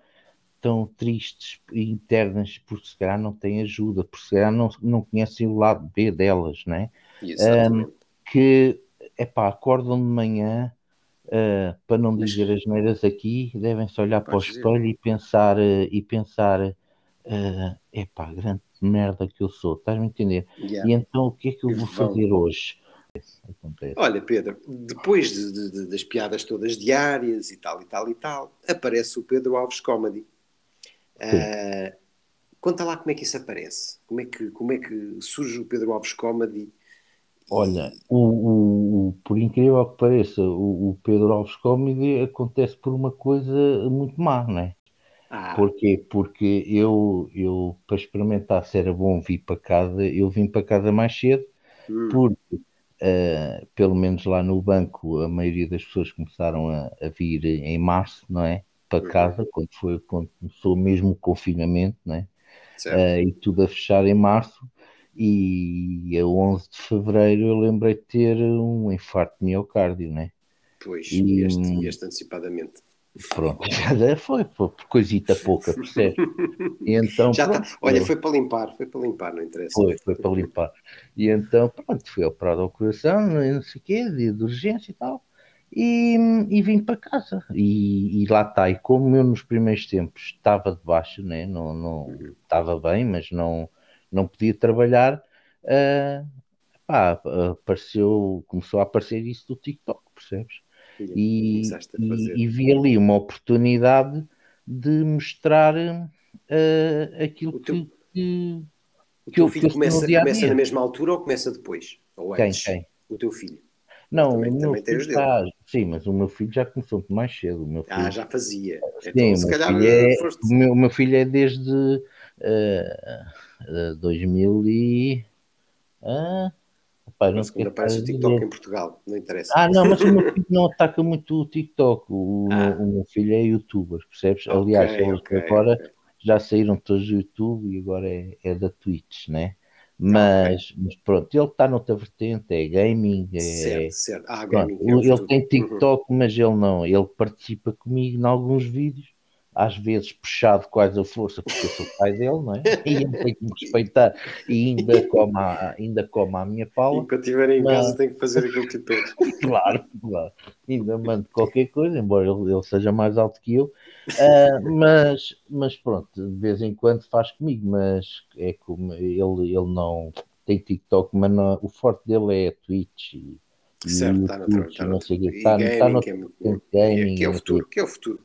tão 0.59 0.87
tristes 0.97 1.59
internas 1.71 2.57
porque 2.65 2.87
se 2.87 2.97
calhar 2.97 3.19
não 3.19 3.31
têm 3.31 3.61
ajuda, 3.61 4.03
porque 4.03 4.25
se 4.25 4.31
calhar 4.31 4.51
não, 4.51 4.69
não 4.81 5.01
conhecem 5.01 5.47
o 5.47 5.57
lado 5.57 5.89
B 5.95 6.11
delas, 6.11 6.63
né? 6.65 6.89
Um, 7.71 7.91
que 8.29 8.79
epá, 9.17 9.47
acordam 9.47 9.97
de 9.97 10.03
manhã 10.03 10.71
uh, 11.25 11.75
para 11.85 11.97
não 11.97 12.15
dizer 12.15 12.51
as 12.51 12.65
neiras 12.65 13.03
aqui, 13.03 13.51
devem-se 13.55 13.99
olhar 14.01 14.21
para 14.21 14.35
o 14.35 14.39
espelho 14.39 14.85
e 14.85 14.93
pensar, 14.95 15.57
uh, 15.57 15.87
e 15.91 16.01
pensar 16.01 16.61
uh, 16.61 17.75
epá, 17.91 18.33
grande 18.33 18.61
merda 18.81 19.27
que 19.27 19.41
eu 19.41 19.49
sou, 19.49 19.75
estás-me 19.75 20.05
a 20.05 20.07
entender? 20.07 20.45
Yeah. 20.59 20.89
E 20.89 20.93
então 20.93 21.27
o 21.27 21.31
que 21.31 21.49
é 21.49 21.51
que 21.51 21.65
eu 21.65 21.75
vou 21.75 21.87
fazer 21.87 22.31
hoje? 22.31 22.77
Olha, 23.95 24.21
Pedro, 24.21 24.57
depois 24.67 25.31
de, 25.31 25.71
de, 25.71 25.85
das 25.87 26.03
piadas 26.03 26.43
todas 26.43 26.77
diárias 26.77 27.51
e 27.51 27.57
tal 27.57 27.81
e 27.81 27.85
tal 27.85 28.09
e 28.09 28.15
tal, 28.15 28.57
aparece 28.67 29.19
o 29.19 29.23
Pedro 29.23 29.55
Alves 29.55 29.79
Comedy. 29.79 30.25
Uh, 31.15 31.95
conta 32.59 32.83
lá 32.83 32.97
como 32.97 33.11
é 33.11 33.13
que 33.15 33.23
isso 33.23 33.37
aparece, 33.37 33.99
como 34.05 34.21
é 34.21 34.25
que, 34.25 34.51
como 34.51 34.71
é 34.71 34.77
que 34.77 35.17
surge 35.21 35.59
o 35.59 35.65
Pedro 35.65 35.93
Alves 35.93 36.13
Comedy 36.13 36.71
Olha, 37.49 37.93
o, 38.09 38.17
o, 38.17 39.07
o, 39.07 39.13
por 39.23 39.37
incrível 39.37 39.85
que 39.85 39.97
pareça, 39.97 40.41
o, 40.41 40.89
o 40.89 40.99
Pedro 41.01 41.31
Alves 41.31 41.55
Comedy 41.55 42.19
acontece 42.21 42.75
por 42.75 42.93
uma 42.93 43.11
coisa 43.11 43.89
muito 43.89 44.19
má, 44.21 44.45
não 44.45 44.59
é? 44.59 44.75
Ah. 45.29 45.55
Porquê? 45.55 46.05
Porque 46.09 46.65
eu, 46.67 47.29
eu, 47.33 47.77
para 47.87 47.95
experimentar 47.95 48.65
se 48.65 48.77
era 48.77 48.93
bom 48.93 49.21
vir 49.21 49.39
para 49.39 49.57
casa, 49.57 50.05
eu 50.05 50.29
vim 50.29 50.47
para 50.47 50.63
casa 50.63 50.91
mais 50.91 51.17
cedo, 51.17 51.45
hum. 51.89 52.09
porque, 52.11 52.61
uh, 53.01 53.65
pelo 53.75 53.95
menos 53.95 54.25
lá 54.25 54.41
no 54.43 54.61
banco, 54.61 55.19
a 55.21 55.27
maioria 55.27 55.67
das 55.67 55.83
pessoas 55.83 56.11
começaram 56.11 56.69
a, 56.69 56.91
a 57.01 57.09
vir 57.09 57.45
em 57.45 57.77
março, 57.77 58.25
não 58.29 58.43
é? 58.43 58.63
Para 58.89 59.03
uhum. 59.03 59.11
casa, 59.11 59.47
quando, 59.51 59.69
foi, 59.71 59.99
quando 59.99 60.29
começou 60.39 60.75
mesmo 60.75 61.11
o 61.11 61.15
confinamento, 61.15 61.97
não 62.05 62.15
é? 62.15 62.27
Uh, 62.85 63.27
e 63.27 63.31
tudo 63.33 63.63
a 63.63 63.67
fechar 63.67 64.05
em 64.05 64.13
março. 64.13 64.65
E 65.15 66.15
a 66.19 66.25
11 66.25 66.69
de 66.69 66.77
fevereiro 66.77 67.47
eu 67.47 67.59
lembrei 67.59 67.95
de 67.95 68.01
ter 68.01 68.37
um 68.37 68.91
infarto 68.91 69.35
de 69.39 69.45
miocárdio, 69.45 70.11
né? 70.11 70.31
Pois, 70.83 71.11
e, 71.11 71.41
este, 71.41 71.85
este 71.87 72.05
antecipadamente. 72.05 72.83
Pronto, 73.29 73.67
já 73.97 74.15
foi, 74.15 74.43
foi 74.43 74.69
por 74.69 74.85
coisita 74.87 75.35
pouca, 75.35 75.73
percebe? 75.73 76.15
E 76.85 76.95
então, 76.95 77.33
já 77.33 77.45
tá. 77.45 77.53
pronto, 77.53 77.69
tá. 77.69 77.77
Olha, 77.81 78.05
foi 78.05 78.15
para 78.15 78.31
limpar, 78.31 78.75
foi 78.75 78.85
para 78.85 79.01
limpar, 79.01 79.33
não 79.33 79.43
interessa. 79.43 79.73
Foi, 79.73 79.97
foi 79.97 80.15
para 80.15 80.31
limpar. 80.31 80.71
E 81.15 81.29
então, 81.29 81.69
pronto, 81.69 82.09
fui 82.11 82.23
operado 82.23 82.61
ao 82.61 82.69
coração, 82.69 83.21
não 83.27 83.61
sei 83.61 83.81
o 83.81 83.83
quê, 83.83 84.09
de, 84.09 84.31
de 84.31 84.43
urgência 84.43 84.91
e 84.91 84.93
tal, 84.93 85.23
e, 85.71 86.17
e 86.49 86.61
vim 86.61 86.79
para 86.79 86.97
casa. 86.97 87.43
E, 87.53 88.23
e, 88.23 88.27
lá 88.27 88.41
está. 88.41 88.69
E 88.69 88.75
como 88.79 89.15
eu 89.15 89.23
nos 89.23 89.43
primeiros 89.43 89.85
tempos 89.85 90.33
estava 90.35 90.71
de 90.71 90.83
baixo, 90.83 91.23
né? 91.23 91.45
não, 91.45 91.73
não 91.73 92.07
uhum. 92.07 92.35
estava 92.43 92.79
bem, 92.79 93.05
mas 93.05 93.31
não 93.31 93.69
não 94.11 94.27
podia 94.27 94.53
trabalhar, 94.53 95.21
uh, 95.63 96.27
pá, 96.85 97.21
apareceu, 97.51 98.43
começou 98.47 98.79
a 98.79 98.83
aparecer 98.83 99.25
isso 99.25 99.47
do 99.47 99.55
TikTok, 99.55 100.01
percebes? 100.15 100.61
E, 100.99 101.61
e, 101.61 102.43
e, 102.43 102.47
vi 102.47 102.71
ali 102.71 102.97
uma 102.97 103.15
oportunidade 103.15 104.23
de 104.65 105.03
mostrar 105.03 105.75
uh, 105.75 107.23
aquilo 107.23 107.59
teu, 107.59 107.75
que, 107.75 107.91
que, 108.13 108.63
o 109.25 109.31
teu 109.31 109.49
filho 109.49 109.71
começa, 109.71 110.05
começa 110.05 110.47
na 110.47 110.55
mesma 110.55 110.81
altura 110.81 111.13
ou 111.13 111.21
começa 111.21 111.51
depois? 111.51 111.99
Ou 112.15 112.33
quem, 112.33 112.51
quem? 112.51 112.85
O 113.09 113.17
teu 113.17 113.31
filho. 113.31 113.59
Não, 114.09 114.31
também, 114.31 114.49
o 114.49 114.53
meu 114.53 114.61
também 114.61 114.85
filho 114.85 115.01
está, 115.01 115.43
sim, 115.65 115.85
mas 115.85 116.07
o 116.07 116.13
meu 116.13 116.29
filho 116.29 116.51
já 116.51 116.65
começou 116.65 116.99
muito 116.99 117.13
mais 117.13 117.37
cedo. 117.37 117.63
O 117.63 117.67
meu 117.67 117.85
ah, 117.89 117.95
filho, 117.95 118.07
ah, 118.07 118.11
já 118.11 118.25
fazia. 118.25 118.79
Sim, 119.01 119.11
então, 119.13 119.35
se 119.35 119.49
calhar, 119.49 119.83
é, 119.83 120.15
foste... 120.17 120.39
o, 120.45 120.55
meu, 120.55 120.71
o 120.71 120.75
meu 120.75 120.89
filho 120.89 121.15
é 121.15 121.25
desde 121.25 121.71
uh, 121.71 122.01
2000 123.99 124.63
e... 124.65 125.25
Ah, 126.01 126.51
Rapaz, 127.19 127.33
não 127.33 127.53
quando 127.53 127.67
aparece 127.67 127.99
o 127.99 128.03
TikTok 128.03 128.33
dizer. 128.35 128.45
em 128.45 128.49
Portugal, 128.49 129.01
não 129.07 129.17
interessa. 129.17 129.53
Ah, 129.55 129.67
não, 129.67 129.85
mas 129.89 129.99
o 130.01 130.13
meu 130.13 130.21
filho 130.33 130.45
não 130.49 130.65
ataca 130.67 131.01
muito 131.01 131.41
o 131.41 131.45
TikTok. 131.45 132.05
O, 132.09 132.47
ah. 132.51 132.69
meu, 132.69 132.81
o 132.81 132.93
meu, 132.93 133.05
filho 133.05 133.33
é 133.33 133.41
youtuber, 133.41 133.99
percebes? 134.07 134.45
Okay, 134.45 134.61
Aliás, 134.61 134.91
okay, 135.19 135.39
agora 135.39 135.73
okay. 135.73 135.89
já 136.19 136.39
saíram 136.39 136.77
todos 136.77 137.07
do 137.07 137.15
YouTube 137.15 137.75
e 137.75 137.79
agora 137.79 138.07
é, 138.07 138.37
é 138.43 138.53
da 138.53 138.69
Twitch, 138.69 139.29
né? 139.29 139.55
Mas, 139.99 140.75
mas 140.77 140.95
pronto, 140.97 141.35
ele 141.35 141.45
está 141.47 141.67
noutra 141.67 141.95
vertente, 141.95 142.53
é 142.53 142.67
gaming. 142.67 143.27
É, 143.33 143.39
certo, 143.39 143.91
certo. 143.93 144.25
Ah, 144.27 144.45
gaming 144.45 144.77
pronto, 144.77 145.03
é 145.03 145.09
ele 145.09 145.25
tem 145.25 145.39
uhum. 145.39 145.47
TikTok, 145.47 146.05
uhum. 146.11 146.17
mas 146.19 146.33
ele 146.33 146.55
não. 146.55 146.85
Ele 146.85 147.07
participa 147.17 147.73
comigo 147.73 148.21
em 148.21 148.25
alguns 148.25 148.63
vídeos 148.63 149.16
às 149.57 149.75
vezes 149.75 150.13
puxado 150.13 150.67
quase 150.69 150.99
a 150.99 151.03
força, 151.03 151.41
porque 151.41 151.65
eu 151.65 151.69
sou 151.69 151.85
pai 151.97 152.11
dele, 152.11 152.29
não 152.29 152.53
é? 152.53 152.61
E 152.85 152.93
ele 152.93 153.17
tem 153.23 153.33
que 153.33 153.43
me 153.43 153.49
respeitar 153.59 154.13
e 154.47 154.67
ainda 154.67 155.07
come 155.07 155.33
a, 155.35 155.75
ainda 155.79 156.07
come 156.07 156.35
a 156.35 156.45
minha 156.45 156.67
pala. 156.67 156.97
Enquanto 156.97 157.21
estiver 157.21 157.49
em 157.49 157.63
mas... 157.63 157.77
casa 157.77 157.97
tem 157.97 158.13
que 158.13 158.19
fazer 158.19 158.45
aquilo 158.45 158.67
que 158.67 158.77
todos. 158.77 159.13
claro, 159.41 159.83
claro. 159.99 160.31
Ainda 160.69 160.97
mando 160.99 161.27
qualquer 161.33 161.65
coisa, 161.67 161.97
embora 161.97 162.29
ele, 162.29 162.53
ele 162.53 162.63
seja 162.63 162.91
mais 162.91 163.17
alto 163.17 163.41
que 163.41 163.55
eu. 163.55 163.65
Uh, 163.65 164.75
mas, 164.75 165.35
mas 165.49 165.75
pronto, 165.75 166.07
de 166.15 166.39
vez 166.39 166.61
em 166.61 166.75
quando 166.75 167.01
faz 167.09 167.31
comigo, 167.31 167.67
mas 167.67 168.05
é 168.37 168.53
como 168.53 168.93
ele, 168.93 169.55
ele 169.55 169.73
não 169.73 170.13
tem 170.45 170.59
TikTok, 170.59 171.17
mas 171.17 171.31
não, 171.31 171.57
o 171.63 171.67
forte 171.67 172.01
dele 172.05 172.45
é 172.45 172.47
a 172.49 172.51
Twitch 172.51 173.15
e, 173.15 173.39
certo, 173.89 174.21
está 174.21 174.37
no, 174.37 174.45
Twitch, 174.45 174.79
não 174.81 175.01
sei 175.01 175.17
o 175.17 175.19
que, 175.19 175.27
está, 175.29 175.59
está 175.59 175.89
no, 175.89 175.99
que 175.99 176.11
é, 176.11 177.15
que 177.15 177.23
é 177.23 177.27
o 177.27 177.33
futuro, 177.33 177.67
que 177.67 177.79
é 177.79 177.83
o 177.83 177.87
futuro 177.87 178.19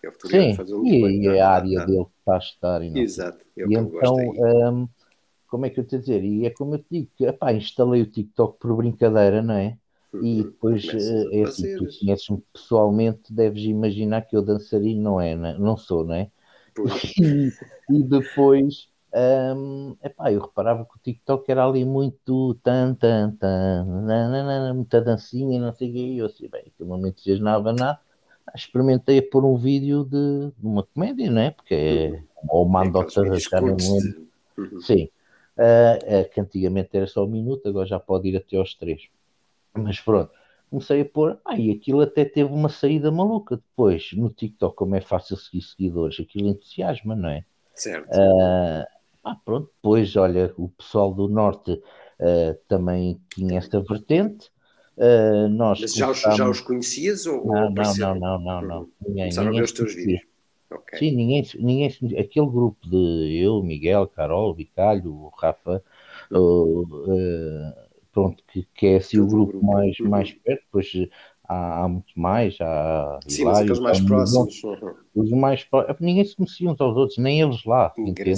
que 0.00 0.06
é 0.06 0.10
o 0.10 0.12
Sim, 0.28 0.54
fazer 0.54 0.74
um 0.74 0.86
e, 0.86 1.24
e 1.24 1.28
é 1.28 1.40
a 1.40 1.50
área 1.50 1.86
dele 1.86 2.04
que 2.04 2.18
está 2.18 2.34
a 2.34 2.38
estar. 2.38 2.82
E, 2.82 2.90
não. 2.90 2.96
Exato, 2.98 3.44
é 3.56 3.62
e 3.62 3.74
então, 3.74 4.16
um, 4.16 4.88
como 5.48 5.66
é 5.66 5.70
que 5.70 5.80
eu 5.80 5.84
te 5.84 5.98
dizer? 5.98 6.22
E 6.22 6.46
é 6.46 6.50
como 6.50 6.74
eu 6.74 6.78
te 6.78 6.86
digo, 6.90 7.10
epá, 7.20 7.52
instalei 7.52 8.02
o 8.02 8.10
TikTok 8.10 8.58
por 8.58 8.76
brincadeira, 8.76 9.42
não 9.42 9.54
é? 9.54 9.76
Uhum. 10.12 10.24
E 10.24 10.42
depois, 10.44 10.84
eh, 10.86 11.40
é 11.40 11.42
assim, 11.42 11.76
tu 11.76 11.84
conheces-me 11.98 12.42
pessoalmente, 12.52 13.32
deves 13.32 13.64
imaginar 13.64 14.22
que 14.22 14.36
eu 14.36 14.42
dançarino 14.42 15.02
não 15.02 15.20
é, 15.20 15.34
não, 15.34 15.74
é? 15.74 15.76
sou, 15.76 16.04
não 16.04 16.14
é? 16.14 16.30
E, 17.18 17.52
e, 17.90 18.02
depois, 18.04 18.88
um, 19.56 19.96
epá, 20.02 20.30
eu 20.30 20.40
reparava 20.40 20.84
que 20.84 20.94
o 20.94 21.00
TikTok 21.02 21.50
era 21.50 21.64
ali 21.64 21.84
muito 21.84 22.54
tan, 22.62 22.94
tan, 22.94 23.32
tan, 23.32 23.84
nanana, 23.84 24.72
muita 24.74 25.00
dancinha, 25.00 25.58
não 25.58 25.72
sei 25.72 25.90
o 25.90 25.92
quê, 25.92 25.98
e 25.98 26.18
eu 26.18 26.26
assim, 26.26 26.48
bem, 26.48 26.62
aquilo 26.66 26.90
não 26.90 26.98
me 26.98 27.08
entusiasmava 27.08 27.72
nada, 27.72 27.98
experimentei 28.54 29.20
pôr 29.22 29.44
um 29.44 29.56
vídeo 29.56 30.04
de, 30.04 30.52
de 30.58 30.66
uma 30.66 30.82
comédia, 30.82 31.30
não 31.30 31.42
é? 31.42 31.50
Porque 31.50 31.74
é, 31.74 32.10
uhum. 32.10 32.22
ou 32.48 32.68
mando 32.68 33.00
é 33.00 33.08
já 33.38 33.60
não 33.60 33.76
lembro. 33.76 34.28
Uhum. 34.56 34.80
Sim, 34.80 35.08
uh, 35.56 36.20
uh, 36.20 36.30
que 36.30 36.40
antigamente 36.40 36.96
era 36.96 37.06
só 37.06 37.24
um 37.24 37.28
minuto, 37.28 37.68
agora 37.68 37.86
já 37.86 38.00
pode 38.00 38.28
ir 38.28 38.36
até 38.36 38.56
aos 38.56 38.74
três. 38.74 39.08
Mas 39.74 40.00
pronto, 40.00 40.32
comecei 40.70 41.00
a 41.00 41.04
pôr, 41.04 41.38
ah, 41.44 41.56
e 41.56 41.70
aquilo 41.70 42.00
até 42.00 42.24
teve 42.24 42.52
uma 42.52 42.68
saída 42.68 43.10
maluca 43.10 43.56
depois, 43.56 44.10
no 44.14 44.30
TikTok, 44.30 44.76
como 44.76 44.96
é 44.96 45.00
fácil 45.00 45.36
seguir 45.36 45.62
seguidores, 45.62 46.18
aquilo 46.20 46.48
entusiasma, 46.48 47.14
não 47.14 47.28
é? 47.28 47.44
Certo. 47.74 48.08
Uh, 48.08 48.84
ah, 49.24 49.36
pronto, 49.44 49.70
depois, 49.76 50.16
olha, 50.16 50.52
o 50.56 50.68
pessoal 50.68 51.12
do 51.14 51.28
Norte 51.28 51.72
uh, 51.72 52.58
também 52.66 53.20
tinha 53.34 53.58
esta 53.58 53.80
vertente, 53.80 54.50
Uh, 54.98 55.48
nós 55.48 55.80
Mas 55.80 55.94
já 55.94 56.10
os, 56.10 56.20
já 56.20 56.48
os 56.48 56.60
conhecias 56.60 57.24
ou, 57.24 57.46
não, 57.46 57.66
ou 57.66 57.70
não, 57.70 57.94
não, 57.94 58.14
não, 58.14 58.38
não, 58.40 58.62
não, 58.62 58.80
uhum. 58.80 58.90
Ninguém, 59.06 59.24
Começaram 59.24 59.50
ninguém 59.50 59.60
a 59.60 59.62
ver 59.62 59.64
os 59.64 59.72
teus 59.72 59.94
vídeos. 59.94 60.20
Okay. 60.70 60.98
Sim, 60.98 61.16
ninguém, 61.16 61.46
ninguém, 61.60 62.18
aquele 62.18 62.46
grupo 62.46 62.76
de 62.84 63.38
eu, 63.40 63.62
Miguel, 63.62 64.08
Carol, 64.08 64.52
Vicalho, 64.54 65.30
Rafa, 65.38 65.82
uh, 66.32 66.80
uh, 66.82 67.72
pronto, 68.12 68.42
que, 68.48 68.66
que 68.74 68.86
é 68.86 68.96
assim 68.96 69.20
o 69.20 69.26
grupo, 69.26 69.52
grupo. 69.52 69.66
mais, 69.66 69.98
uhum. 70.00 70.08
mais 70.08 70.32
perto, 70.32 70.62
depois 70.64 70.92
há, 71.48 71.84
há 71.84 71.88
muito 71.88 72.12
mais, 72.16 72.56
há 72.60 73.20
Sim, 73.26 73.42
Hilário, 73.42 73.68
mas 73.68 73.78
aqueles 73.78 73.80
mais 73.80 74.00
próximos. 74.00 74.64
Uhum. 74.64 74.94
Os 75.14 75.30
mais 75.30 75.64
próximos, 75.64 76.00
ninguém 76.00 76.24
se 76.24 76.36
conhecia 76.36 76.70
uns 76.70 76.80
aos 76.80 76.96
outros, 76.96 77.18
nem 77.18 77.40
eles 77.40 77.64
lá. 77.64 77.92
E, 77.98 78.12
Quer 78.12 78.32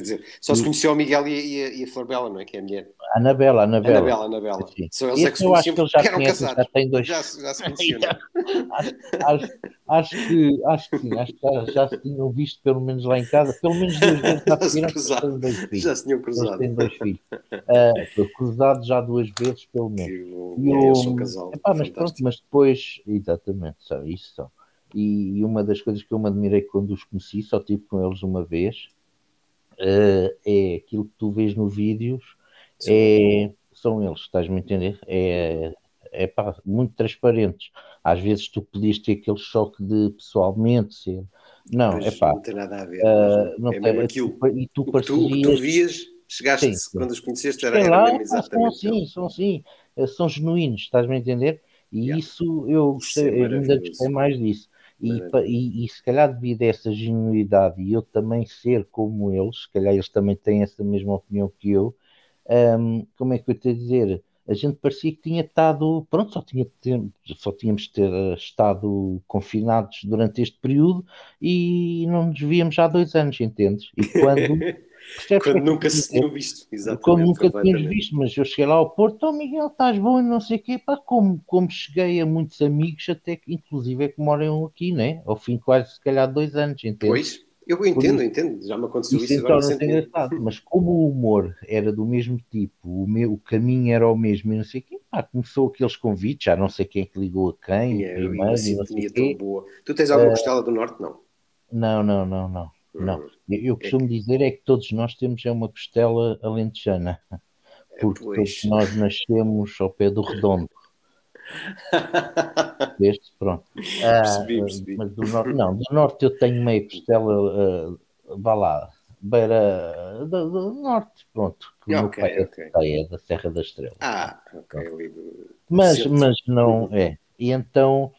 dizer, 0.00 0.24
só 0.40 0.52
e, 0.52 0.56
se 0.56 0.62
conheceu 0.62 0.92
o 0.92 0.96
Miguel 0.96 1.26
e, 1.28 1.62
a, 1.62 1.68
e 1.74 1.84
a 1.84 1.86
Flor 1.86 2.06
Bela, 2.06 2.28
não 2.28 2.40
é? 2.40 2.44
Que 2.44 2.56
é 2.56 2.60
a 2.60 2.62
mulher. 2.62 2.90
A 3.12 3.18
Anabela, 3.18 3.62
Anabela. 3.64 3.98
Anabela, 3.98 4.24
Anabela. 4.24 4.66
Sim. 4.68 4.88
São 4.90 5.08
eles 5.10 5.24
é 5.24 5.30
que 5.30 5.38
se 5.38 5.44
conheciam 5.44 5.74
que 5.74 5.86
já, 5.86 6.00
eram 6.00 6.24
casados. 6.24 6.56
Já, 6.56 6.64
tem 6.72 6.90
dois... 6.90 7.06
já, 7.06 7.16
já 7.16 7.54
se 7.54 7.62
conheciam. 7.62 8.00
É? 8.02 8.18
acho, 9.24 9.48
acho, 9.88 10.28
que, 10.28 10.62
acho 10.66 10.90
que 10.90 10.98
sim, 10.98 11.18
acho 11.18 11.32
que 11.32 11.40
já, 11.42 11.64
já 11.72 11.88
se 11.88 11.98
tinham 11.98 12.30
visto 12.30 12.60
pelo 12.62 12.80
menos 12.80 13.04
lá 13.04 13.18
em 13.18 13.24
casa, 13.26 13.56
pelo 13.60 13.74
menos 13.74 13.98
duas 13.98 14.20
vezes 14.20 14.42
já 14.46 14.60
se 14.60 14.80
viram 14.80 15.38
dois 15.38 15.56
filhos. 15.56 15.84
Já 15.84 15.96
se 15.96 16.04
tinham 16.04 16.22
cruzado. 16.22 16.48
Eles 16.48 16.58
têm 16.58 16.74
dois 16.74 16.92
filhos. 16.94 17.20
Uh, 17.52 18.36
cruzado 18.36 18.84
já 18.84 19.00
duas 19.00 19.28
vezes 19.38 19.66
pelo 19.66 19.90
menos. 19.90 20.06
Que, 20.06 20.60
e 20.60 20.74
o, 20.74 21.10
um 21.10 21.16
casal. 21.16 21.50
Epá, 21.54 21.74
mas 21.74 21.90
pronto, 21.90 22.14
mas 22.22 22.40
depois, 22.40 23.00
exatamente, 23.06 23.76
só 23.80 24.02
isso 24.04 24.34
só. 24.34 24.50
E, 24.94 25.44
uma 25.44 25.62
das 25.64 25.80
coisas 25.82 26.02
que 26.02 26.12
eu 26.12 26.18
me 26.18 26.28
admirei 26.28 26.62
quando 26.62 26.92
os 26.92 27.04
conheci, 27.04 27.42
só 27.42 27.60
tive 27.60 27.82
com 27.82 28.04
eles 28.04 28.22
uma 28.22 28.44
vez, 28.44 28.88
uh, 29.74 30.34
é 30.44 30.76
aquilo 30.76 31.04
que 31.06 31.14
tu 31.18 31.30
vês 31.30 31.54
no 31.54 31.68
vídeos, 31.68 32.22
é, 32.86 33.50
são 33.72 34.02
eles, 34.02 34.20
estás-me 34.20 34.56
a 34.56 34.58
entender? 34.58 34.98
É, 35.06 35.74
é 36.12 36.26
pá, 36.26 36.56
muito 36.64 36.94
transparentes. 36.94 37.70
Às 38.02 38.20
vezes 38.20 38.48
tu 38.48 38.62
podias 38.62 38.98
ter 38.98 39.12
aquele 39.12 39.38
choque 39.38 39.82
de 39.82 40.10
pessoalmente 40.10 40.94
ser. 40.94 41.24
Não, 41.70 41.98
é 41.98 42.10
pá. 42.10 42.32
Não 42.32 42.42
tem 42.42 42.54
nada 42.54 42.82
a 42.82 42.86
ver. 42.86 43.02
Uh, 43.02 43.60
não 43.60 43.72
é 43.72 43.80
tem, 43.80 44.00
aquilo. 44.00 44.38
E 44.54 44.68
tu, 44.68 44.82
o 44.82 45.00
tu, 45.02 45.42
tu 45.42 45.56
vias, 45.56 46.06
chegaste, 46.28 46.74
sim, 46.74 46.90
quando 46.98 47.10
os 47.10 47.20
conheceste, 47.20 47.66
era, 47.66 47.80
era 47.80 48.20
exatamente. 48.20 48.78
São 48.78 48.90
assim, 48.90 49.06
são 49.06 49.26
assim, 49.26 49.64
são 50.16 50.28
genuínos, 50.28 50.82
estás-me 50.82 51.16
a 51.16 51.18
entender? 51.18 51.62
E 51.92 52.06
yeah. 52.06 52.18
isso 52.18 52.64
eu, 52.68 52.94
gostei, 52.94 53.28
eu 53.28 53.44
ainda 53.44 53.78
gostei 53.78 54.08
mais 54.08 54.38
disso. 54.38 54.68
E, 55.00 55.24
e, 55.44 55.84
e, 55.84 55.88
se 55.88 56.02
calhar 56.02 56.32
devido 56.34 56.62
a 56.62 56.66
essa 56.66 56.92
genuidade 56.92 57.82
e 57.82 57.92
eu 57.92 58.02
também 58.02 58.46
ser 58.46 58.86
como 58.90 59.32
eles, 59.32 59.62
se 59.64 59.72
calhar 59.72 59.92
eles 59.94 60.08
também 60.08 60.36
têm 60.36 60.62
essa 60.62 60.82
mesma 60.84 61.14
opinião 61.14 61.50
que 61.58 61.70
eu, 61.70 61.94
um, 62.78 63.06
como 63.18 63.34
é 63.34 63.38
que 63.40 63.50
eu 63.50 63.58
te 63.58 63.74
dizer? 63.74 64.24
A 64.48 64.54
gente 64.54 64.76
parecia 64.76 65.12
que 65.12 65.22
tinha 65.22 65.42
estado, 65.42 66.06
pronto, 66.10 66.32
só, 66.32 66.42
tinha, 66.42 66.66
só 67.36 67.52
tínhamos 67.52 67.88
ter 67.88 68.12
eh, 68.12 68.34
estado 68.34 69.20
confinados 69.26 70.00
durante 70.04 70.42
este 70.42 70.58
período 70.60 71.04
e 71.40 72.06
não 72.08 72.28
nos 72.28 72.40
víamos 72.40 72.78
há 72.78 72.86
dois 72.86 73.14
anos, 73.14 73.40
entendes? 73.40 73.90
E 73.96 74.06
quando, 74.06 74.58
Quando 75.42 75.64
nunca 75.64 75.88
se 75.88 76.08
tinham 76.08 76.30
visto, 76.30 76.66
exatamente. 76.70 77.04
Quando 77.04 77.24
nunca 77.24 77.50
tínhamos 77.50 77.86
visto, 77.86 78.16
mas 78.16 78.36
eu 78.36 78.44
cheguei 78.44 78.66
lá 78.66 78.74
ao 78.74 78.90
Porto, 78.90 79.26
oh 79.26 79.32
Miguel, 79.32 79.68
estás 79.68 79.98
bom 79.98 80.18
e 80.20 80.22
não 80.22 80.40
sei 80.40 80.56
o 80.56 80.62
quê, 80.62 80.78
pá, 80.78 80.96
como, 80.96 81.40
como 81.46 81.70
cheguei 81.70 82.20
a 82.20 82.26
muitos 82.26 82.60
amigos, 82.60 83.08
até 83.08 83.36
que 83.36 83.54
inclusive 83.54 84.04
é 84.04 84.08
que 84.08 84.20
moram 84.20 84.64
aqui, 84.64 84.92
né? 84.92 85.22
Ao 85.24 85.36
fim 85.36 85.58
quase, 85.58 85.94
se 85.94 86.00
calhar, 86.00 86.32
dois 86.32 86.56
anos, 86.56 86.82
entende? 86.84 87.06
Pois, 87.06 87.45
eu 87.66 87.84
entendo, 87.84 88.22
entendo, 88.22 88.64
já 88.64 88.78
me 88.78 88.84
aconteceu 88.84 89.18
isso, 89.18 89.32
isso 89.32 89.46
agora 89.46 89.74
engraçado, 89.74 90.40
mas 90.40 90.60
como 90.60 90.90
o 90.92 91.10
humor 91.10 91.56
era 91.66 91.92
do 91.92 92.06
mesmo 92.06 92.40
tipo, 92.48 93.02
o, 93.02 93.08
meu, 93.08 93.32
o 93.32 93.38
caminho 93.38 93.92
era 93.92 94.08
o 94.08 94.16
mesmo 94.16 94.52
e 94.52 94.56
não 94.56 94.64
sei 94.64 94.80
quê, 94.80 95.00
pá, 95.10 95.24
começou 95.24 95.66
aqueles 95.66 95.96
convites, 95.96 96.44
já 96.44 96.56
não 96.56 96.68
sei 96.68 96.84
quem 96.84 97.02
é 97.02 97.06
que 97.06 97.18
ligou 97.18 97.50
a 97.50 97.66
quem, 97.66 98.04
é, 98.04 98.14
primeiro, 98.14 98.44
uma 98.44 98.56
sintonia 98.56 99.12
tão 99.12 99.34
boa. 99.34 99.64
Tu 99.84 99.94
tens 99.94 100.10
alguma 100.12 100.28
uh, 100.28 100.34
costela 100.34 100.62
do 100.62 100.70
Norte, 100.70 101.02
não? 101.02 101.20
Não, 101.72 102.02
não, 102.04 102.24
não, 102.24 102.48
não. 102.48 102.70
Não, 102.94 103.18
hum. 103.18 103.28
eu 103.48 103.76
costumo 103.76 104.04
é 104.04 104.08
dizer 104.08 104.40
é 104.40 104.50
que 104.50 104.62
todos 104.64 104.90
nós 104.92 105.14
temos 105.14 105.44
é 105.44 105.50
uma 105.50 105.68
costela 105.68 106.38
alentejana, 106.42 107.20
é, 107.30 107.36
porque 108.00 108.24
todos 108.24 108.64
nós 108.64 108.96
nascemos 108.96 109.74
ao 109.80 109.90
pé 109.90 110.08
do 110.08 110.22
redondo. 110.22 110.70
Este, 113.00 113.32
pronto. 113.38 113.64
Ah, 114.04 114.22
percebi, 114.22 114.60
percebi. 114.60 114.96
Mas 114.96 115.10
do 115.12 115.26
norte, 115.26 115.52
não, 115.52 115.76
do 115.76 115.84
norte 115.90 116.24
eu 116.24 116.38
tenho 116.38 116.64
meia 116.64 116.84
costela, 116.84 117.90
uh, 117.90 117.98
vá 118.38 118.54
lá, 118.54 118.90
beira 119.20 120.24
do, 120.26 120.50
do 120.50 120.74
norte, 120.74 121.26
pronto. 121.32 121.72
Que 121.84 121.94
okay, 121.94 121.98
o 121.98 122.02
meu 122.02 122.10
pai 122.10 122.42
okay. 122.42 122.70
é, 122.74 123.02
é 123.02 123.08
da 123.08 123.18
Serra 123.18 123.50
da 123.50 123.60
Estrela. 123.60 123.96
Ah, 124.00 124.40
ok. 124.54 124.80
Mas, 125.68 126.06
mas 126.06 126.36
não 126.46 126.88
é. 126.92 127.18
E 127.38 127.50
então 127.50 128.12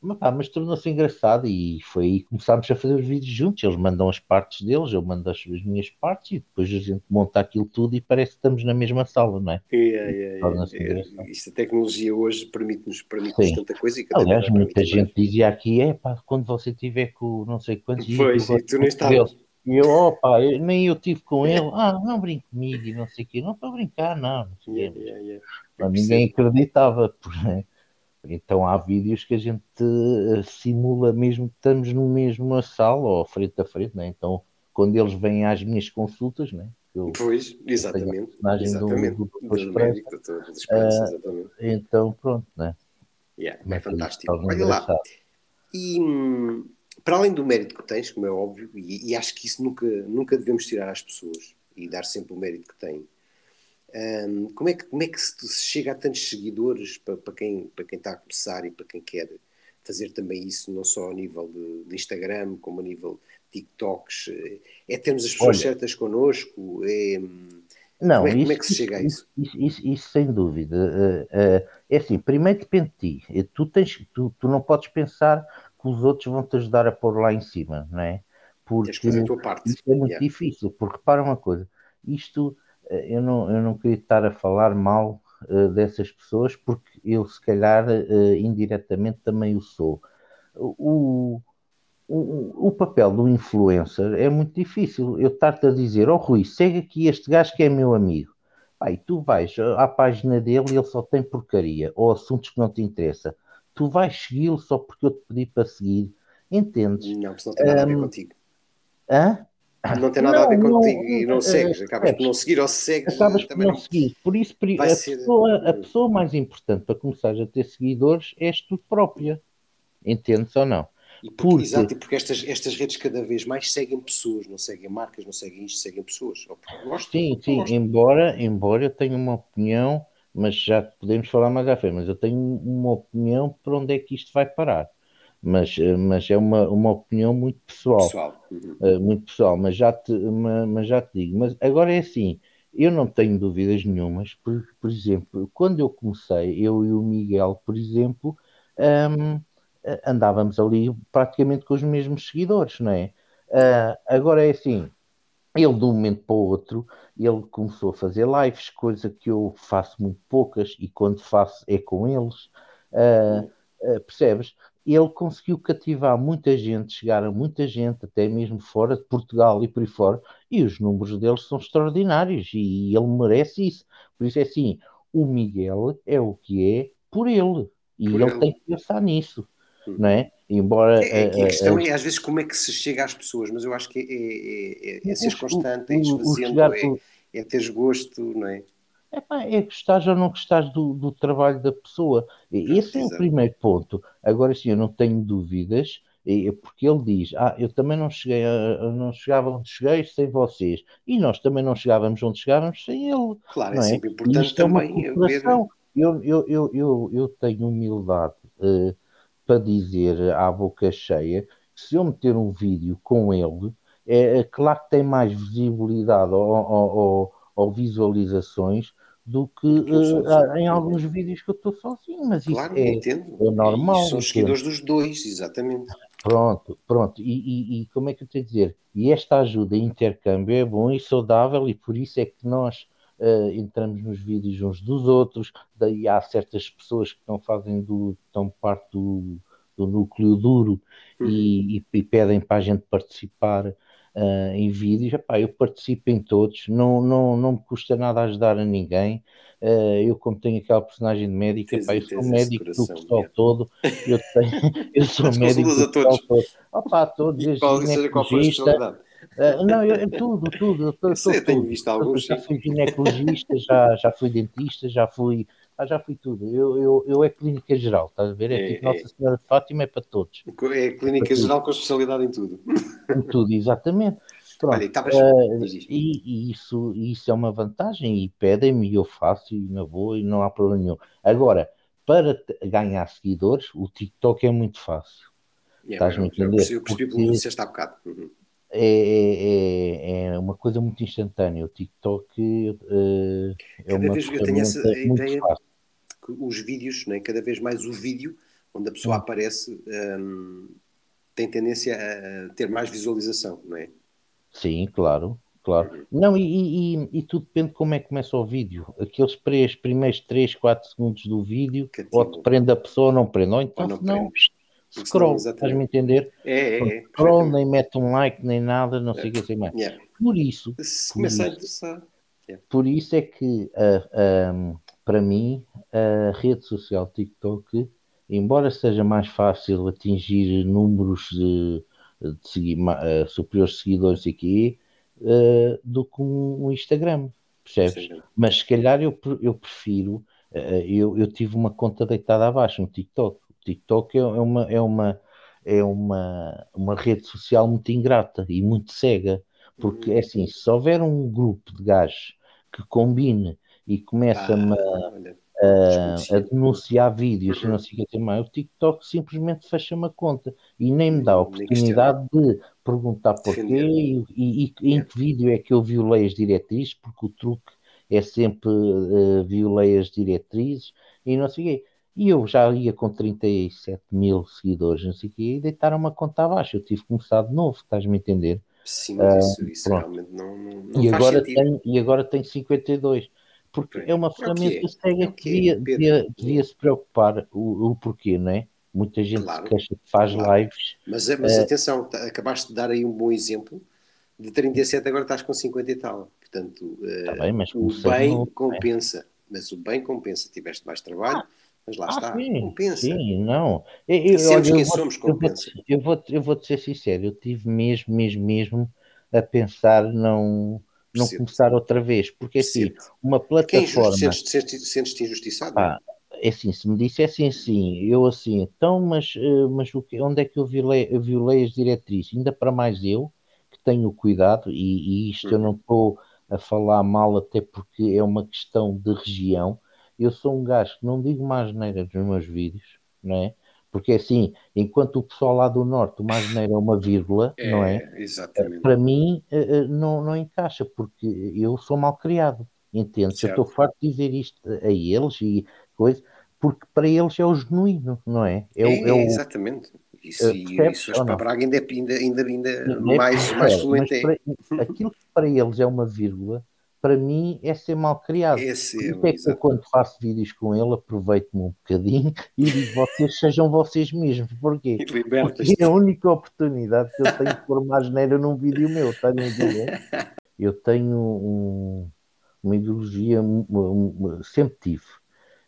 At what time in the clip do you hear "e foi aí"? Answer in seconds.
1.46-2.20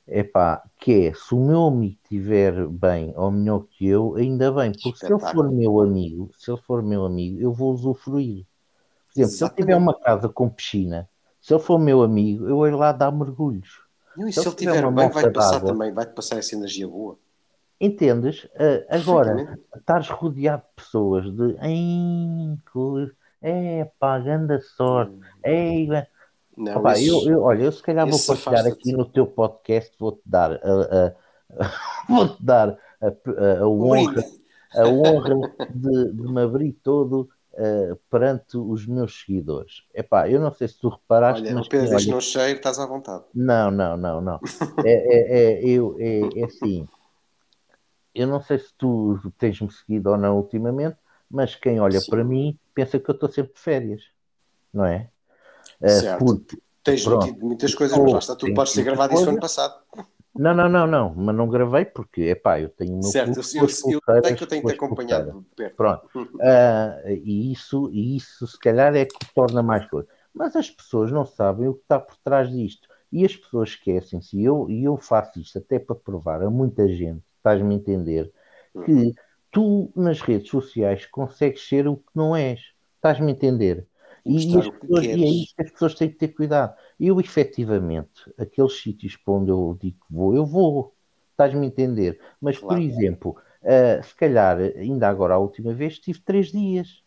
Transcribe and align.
é 0.05 0.25
pá, 0.25 0.61
que 0.81 1.07
é 1.07 1.15
se 1.15 1.33
o 1.33 1.39
meu 1.39 1.67
amigo 1.67 1.97
estiver 2.03 2.67
bem 2.67 3.15
ou 3.17 3.31
melhor 3.31 3.67
que 3.71 3.87
eu, 3.87 4.17
ainda 4.17 4.51
bem, 4.51 4.73
porque 4.73 4.99
se 4.99 5.07
ele 5.07 5.21
for 5.21 5.49
meu 5.49 5.81
amigo, 5.81 6.29
se 6.37 6.51
ele 6.51 6.61
for 6.63 6.83
meu 6.83 7.07
amigo, 7.07 7.41
eu 7.41 7.53
vou 7.53 7.73
usufruir. 7.73 8.45
Por 9.15 9.21
exemplo, 9.21 9.33
Exatamente. 9.33 9.37
se 9.37 9.45
ele 9.45 9.55
tiver 9.55 9.77
uma 9.77 9.97
casa 10.01 10.29
com 10.29 10.51
piscina 10.51 11.09
se 11.41 11.55
ele 11.55 11.63
for 11.63 11.79
meu 11.79 12.03
amigo, 12.03 12.49
eu 12.49 12.57
vou 12.57 12.71
lá 12.71 12.93
dar 12.93 13.11
mergulhos. 13.11 13.81
Não, 14.17 14.29
e 14.29 14.33
se, 14.33 14.41
se 14.41 14.49
ele 14.49 14.55
estiver 14.55 14.91
bem, 14.91 15.09
vai-te 15.09 15.33
passar 15.33 15.61
também, 15.61 15.93
vai-te 15.93 16.13
passar 16.13 16.39
essa 16.39 16.55
energia 16.55 16.87
boa. 16.87 17.19
Entendes? 17.81 18.45
Uh, 18.45 18.85
agora, 18.91 19.59
estás 19.75 20.09
rodeado 20.09 20.63
de 20.63 20.75
pessoas 20.77 21.25
de 21.25 21.57
é 23.43 23.91
pá, 23.99 24.19
grande 24.19 24.61
sorte, 24.61 25.15
hum. 25.15 25.21
ei, 25.43 25.89
não, 26.55 26.77
Opa, 26.77 27.01
eu, 27.01 27.23
eu, 27.27 27.43
olha, 27.43 27.65
eu 27.65 27.73
se 27.73 27.83
calhar 27.83 28.07
vou 28.07 28.19
partilhar 28.19 28.67
aqui 28.67 28.93
no 28.93 29.07
teu 29.07 29.27
podcast, 29.27 29.97
vou-te 29.99 30.21
dar 30.27 30.53
a, 30.63 31.15
vou-te 32.07 32.45
dar 32.45 32.77
a, 33.01 33.07
a, 33.07 33.61
a 33.61 33.67
honra, 33.67 34.23
a 34.75 34.87
honra 34.87 35.55
de, 35.75 36.13
de 36.13 36.23
me 36.31 36.43
abrir 36.43 36.73
todo 36.83 37.31
uh, 37.55 37.97
perante 38.11 38.57
os 38.57 38.87
meus 38.87 39.21
seguidores. 39.21 39.85
Epá, 39.95 40.29
eu 40.29 40.41
não 40.41 40.53
sei 40.53 40.69
se 40.69 40.79
tu 40.79 40.89
reparaste. 40.89 41.43
Olha, 41.43 41.55
mas 41.55 41.69
Pedro, 41.69 41.95
olha, 41.95 42.07
não 42.07 42.21
cheio, 42.21 42.57
estás 42.57 42.79
à 42.79 42.87
vontade. 42.87 43.25
Não, 43.35 43.71
não, 43.71 43.97
não, 43.97 44.21
não. 44.21 44.41
é, 44.85 44.93
é, 44.93 45.39
é, 45.39 45.65
eu, 45.65 45.97
é, 45.99 46.41
é 46.41 46.45
assim. 46.45 46.87
Eu 48.15 48.27
não 48.27 48.43
sei 48.43 48.59
se 48.59 48.73
tu 48.77 49.19
tens-me 49.39 49.71
seguido 49.71 50.11
ou 50.11 50.17
não 50.17 50.37
ultimamente, 50.37 50.97
mas 51.31 51.55
quem 51.55 51.81
olha 51.81 52.01
Sim. 52.01 52.11
para 52.11 52.25
mim 52.25 52.59
pensa 52.75 52.99
que 52.99 53.09
eu 53.09 53.15
estou 53.15 53.31
sempre 53.31 53.55
de 53.55 53.61
férias, 53.61 54.03
não 54.73 54.85
é? 54.85 55.09
Eh, 55.81 55.89
certo. 55.89 56.25
Uh, 56.25 56.27
porque, 56.27 56.59
Tens 56.83 57.05
pronto, 57.05 57.39
muitas 57.39 57.75
coisas, 57.75 57.97
mas 57.97 58.13
lá 58.13 58.19
está, 58.19 58.35
tudo 58.35 58.55
pode 58.55 58.71
ser 58.71 58.83
gravado 58.83 59.15
isso 59.15 59.29
ano 59.29 59.39
passado. 59.39 59.83
Não, 60.41 60.55
não, 60.55 60.71
não, 60.71 60.87
não, 60.87 61.15
mas 61.15 61.37
não 61.37 61.47
gravei 61.51 61.85
porque, 61.85 62.23
é 62.23 62.35
pá, 62.35 62.59
eu 62.59 62.71
tenho 62.71 62.93
o 62.93 63.01
meu 63.01 63.03
Certo, 63.03 63.29
eu, 63.29 63.43
eu, 63.57 63.63
eu 63.63 63.69
sei 63.69 64.35
que 64.35 64.43
eu 64.43 64.47
tenho 64.47 64.65
que 64.65 64.73
acompanhar 64.73 65.27
perto. 65.55 65.77
Pronto, 65.77 66.09
uh, 66.17 67.09
e, 67.11 67.53
isso, 67.53 67.91
e 67.93 68.17
isso 68.17 68.47
se 68.47 68.59
calhar 68.59 68.97
é 68.97 69.05
que 69.05 69.35
torna 69.35 69.63
mais 69.63 69.87
coisa. 69.91 70.09
Mas 70.33 70.57
as 70.57 70.71
pessoas 70.71 71.13
não 71.13 71.27
sabem 71.27 71.69
o 71.69 71.75
que 71.75 71.83
está 71.83 71.99
por 71.99 72.17
trás 72.25 72.51
disto. 72.51 72.89
E 73.13 73.23
as 73.23 73.37
pessoas 73.37 73.71
esquecem-se, 73.71 74.39
e 74.39 74.45
eu, 74.45 74.71
e 74.71 74.85
eu 74.85 74.97
faço 74.97 75.39
isto 75.39 75.59
até 75.59 75.79
para 75.79 75.95
provar 75.95 76.43
a 76.43 76.49
muita 76.49 76.89
gente, 76.89 77.23
estás-me 77.37 77.75
a 77.75 77.77
entender, 77.77 78.33
que 78.87 78.93
uhum. 78.93 79.13
tu 79.51 79.93
nas 79.95 80.23
redes 80.23 80.49
sociais 80.49 81.05
consegues 81.05 81.69
ser 81.69 81.87
o 81.87 81.97
que 81.97 82.13
não 82.15 82.35
és. 82.35 82.61
Estás-me 82.97 83.31
a 83.31 83.35
entender? 83.35 83.87
E, 84.25 84.37
e, 84.37 84.55
pessoas, 84.55 85.05
e 85.05 85.11
é 85.11 85.17
isso 85.17 85.55
que 85.55 85.63
as 85.63 85.71
pessoas 85.71 85.95
têm 85.97 86.09
que 86.09 86.17
ter 86.17 86.29
cuidado. 86.29 86.75
Eu, 87.01 87.19
efetivamente, 87.19 88.31
aqueles 88.39 88.79
sítios 88.79 89.17
para 89.17 89.33
onde 89.33 89.51
eu 89.51 89.75
digo 89.81 89.97
que 90.07 90.15
vou, 90.15 90.37
eu 90.37 90.45
vou. 90.45 90.95
Estás-me 91.31 91.65
a 91.65 91.69
entender? 91.69 92.21
Mas, 92.39 92.59
claro. 92.59 92.75
por 92.75 92.83
exemplo, 92.83 93.37
uh, 93.63 94.05
se 94.05 94.15
calhar, 94.15 94.59
ainda 94.59 95.09
agora 95.09 95.33
a 95.33 95.39
última 95.39 95.73
vez, 95.73 95.99
tive 95.99 96.21
três 96.21 96.53
dias 96.53 97.03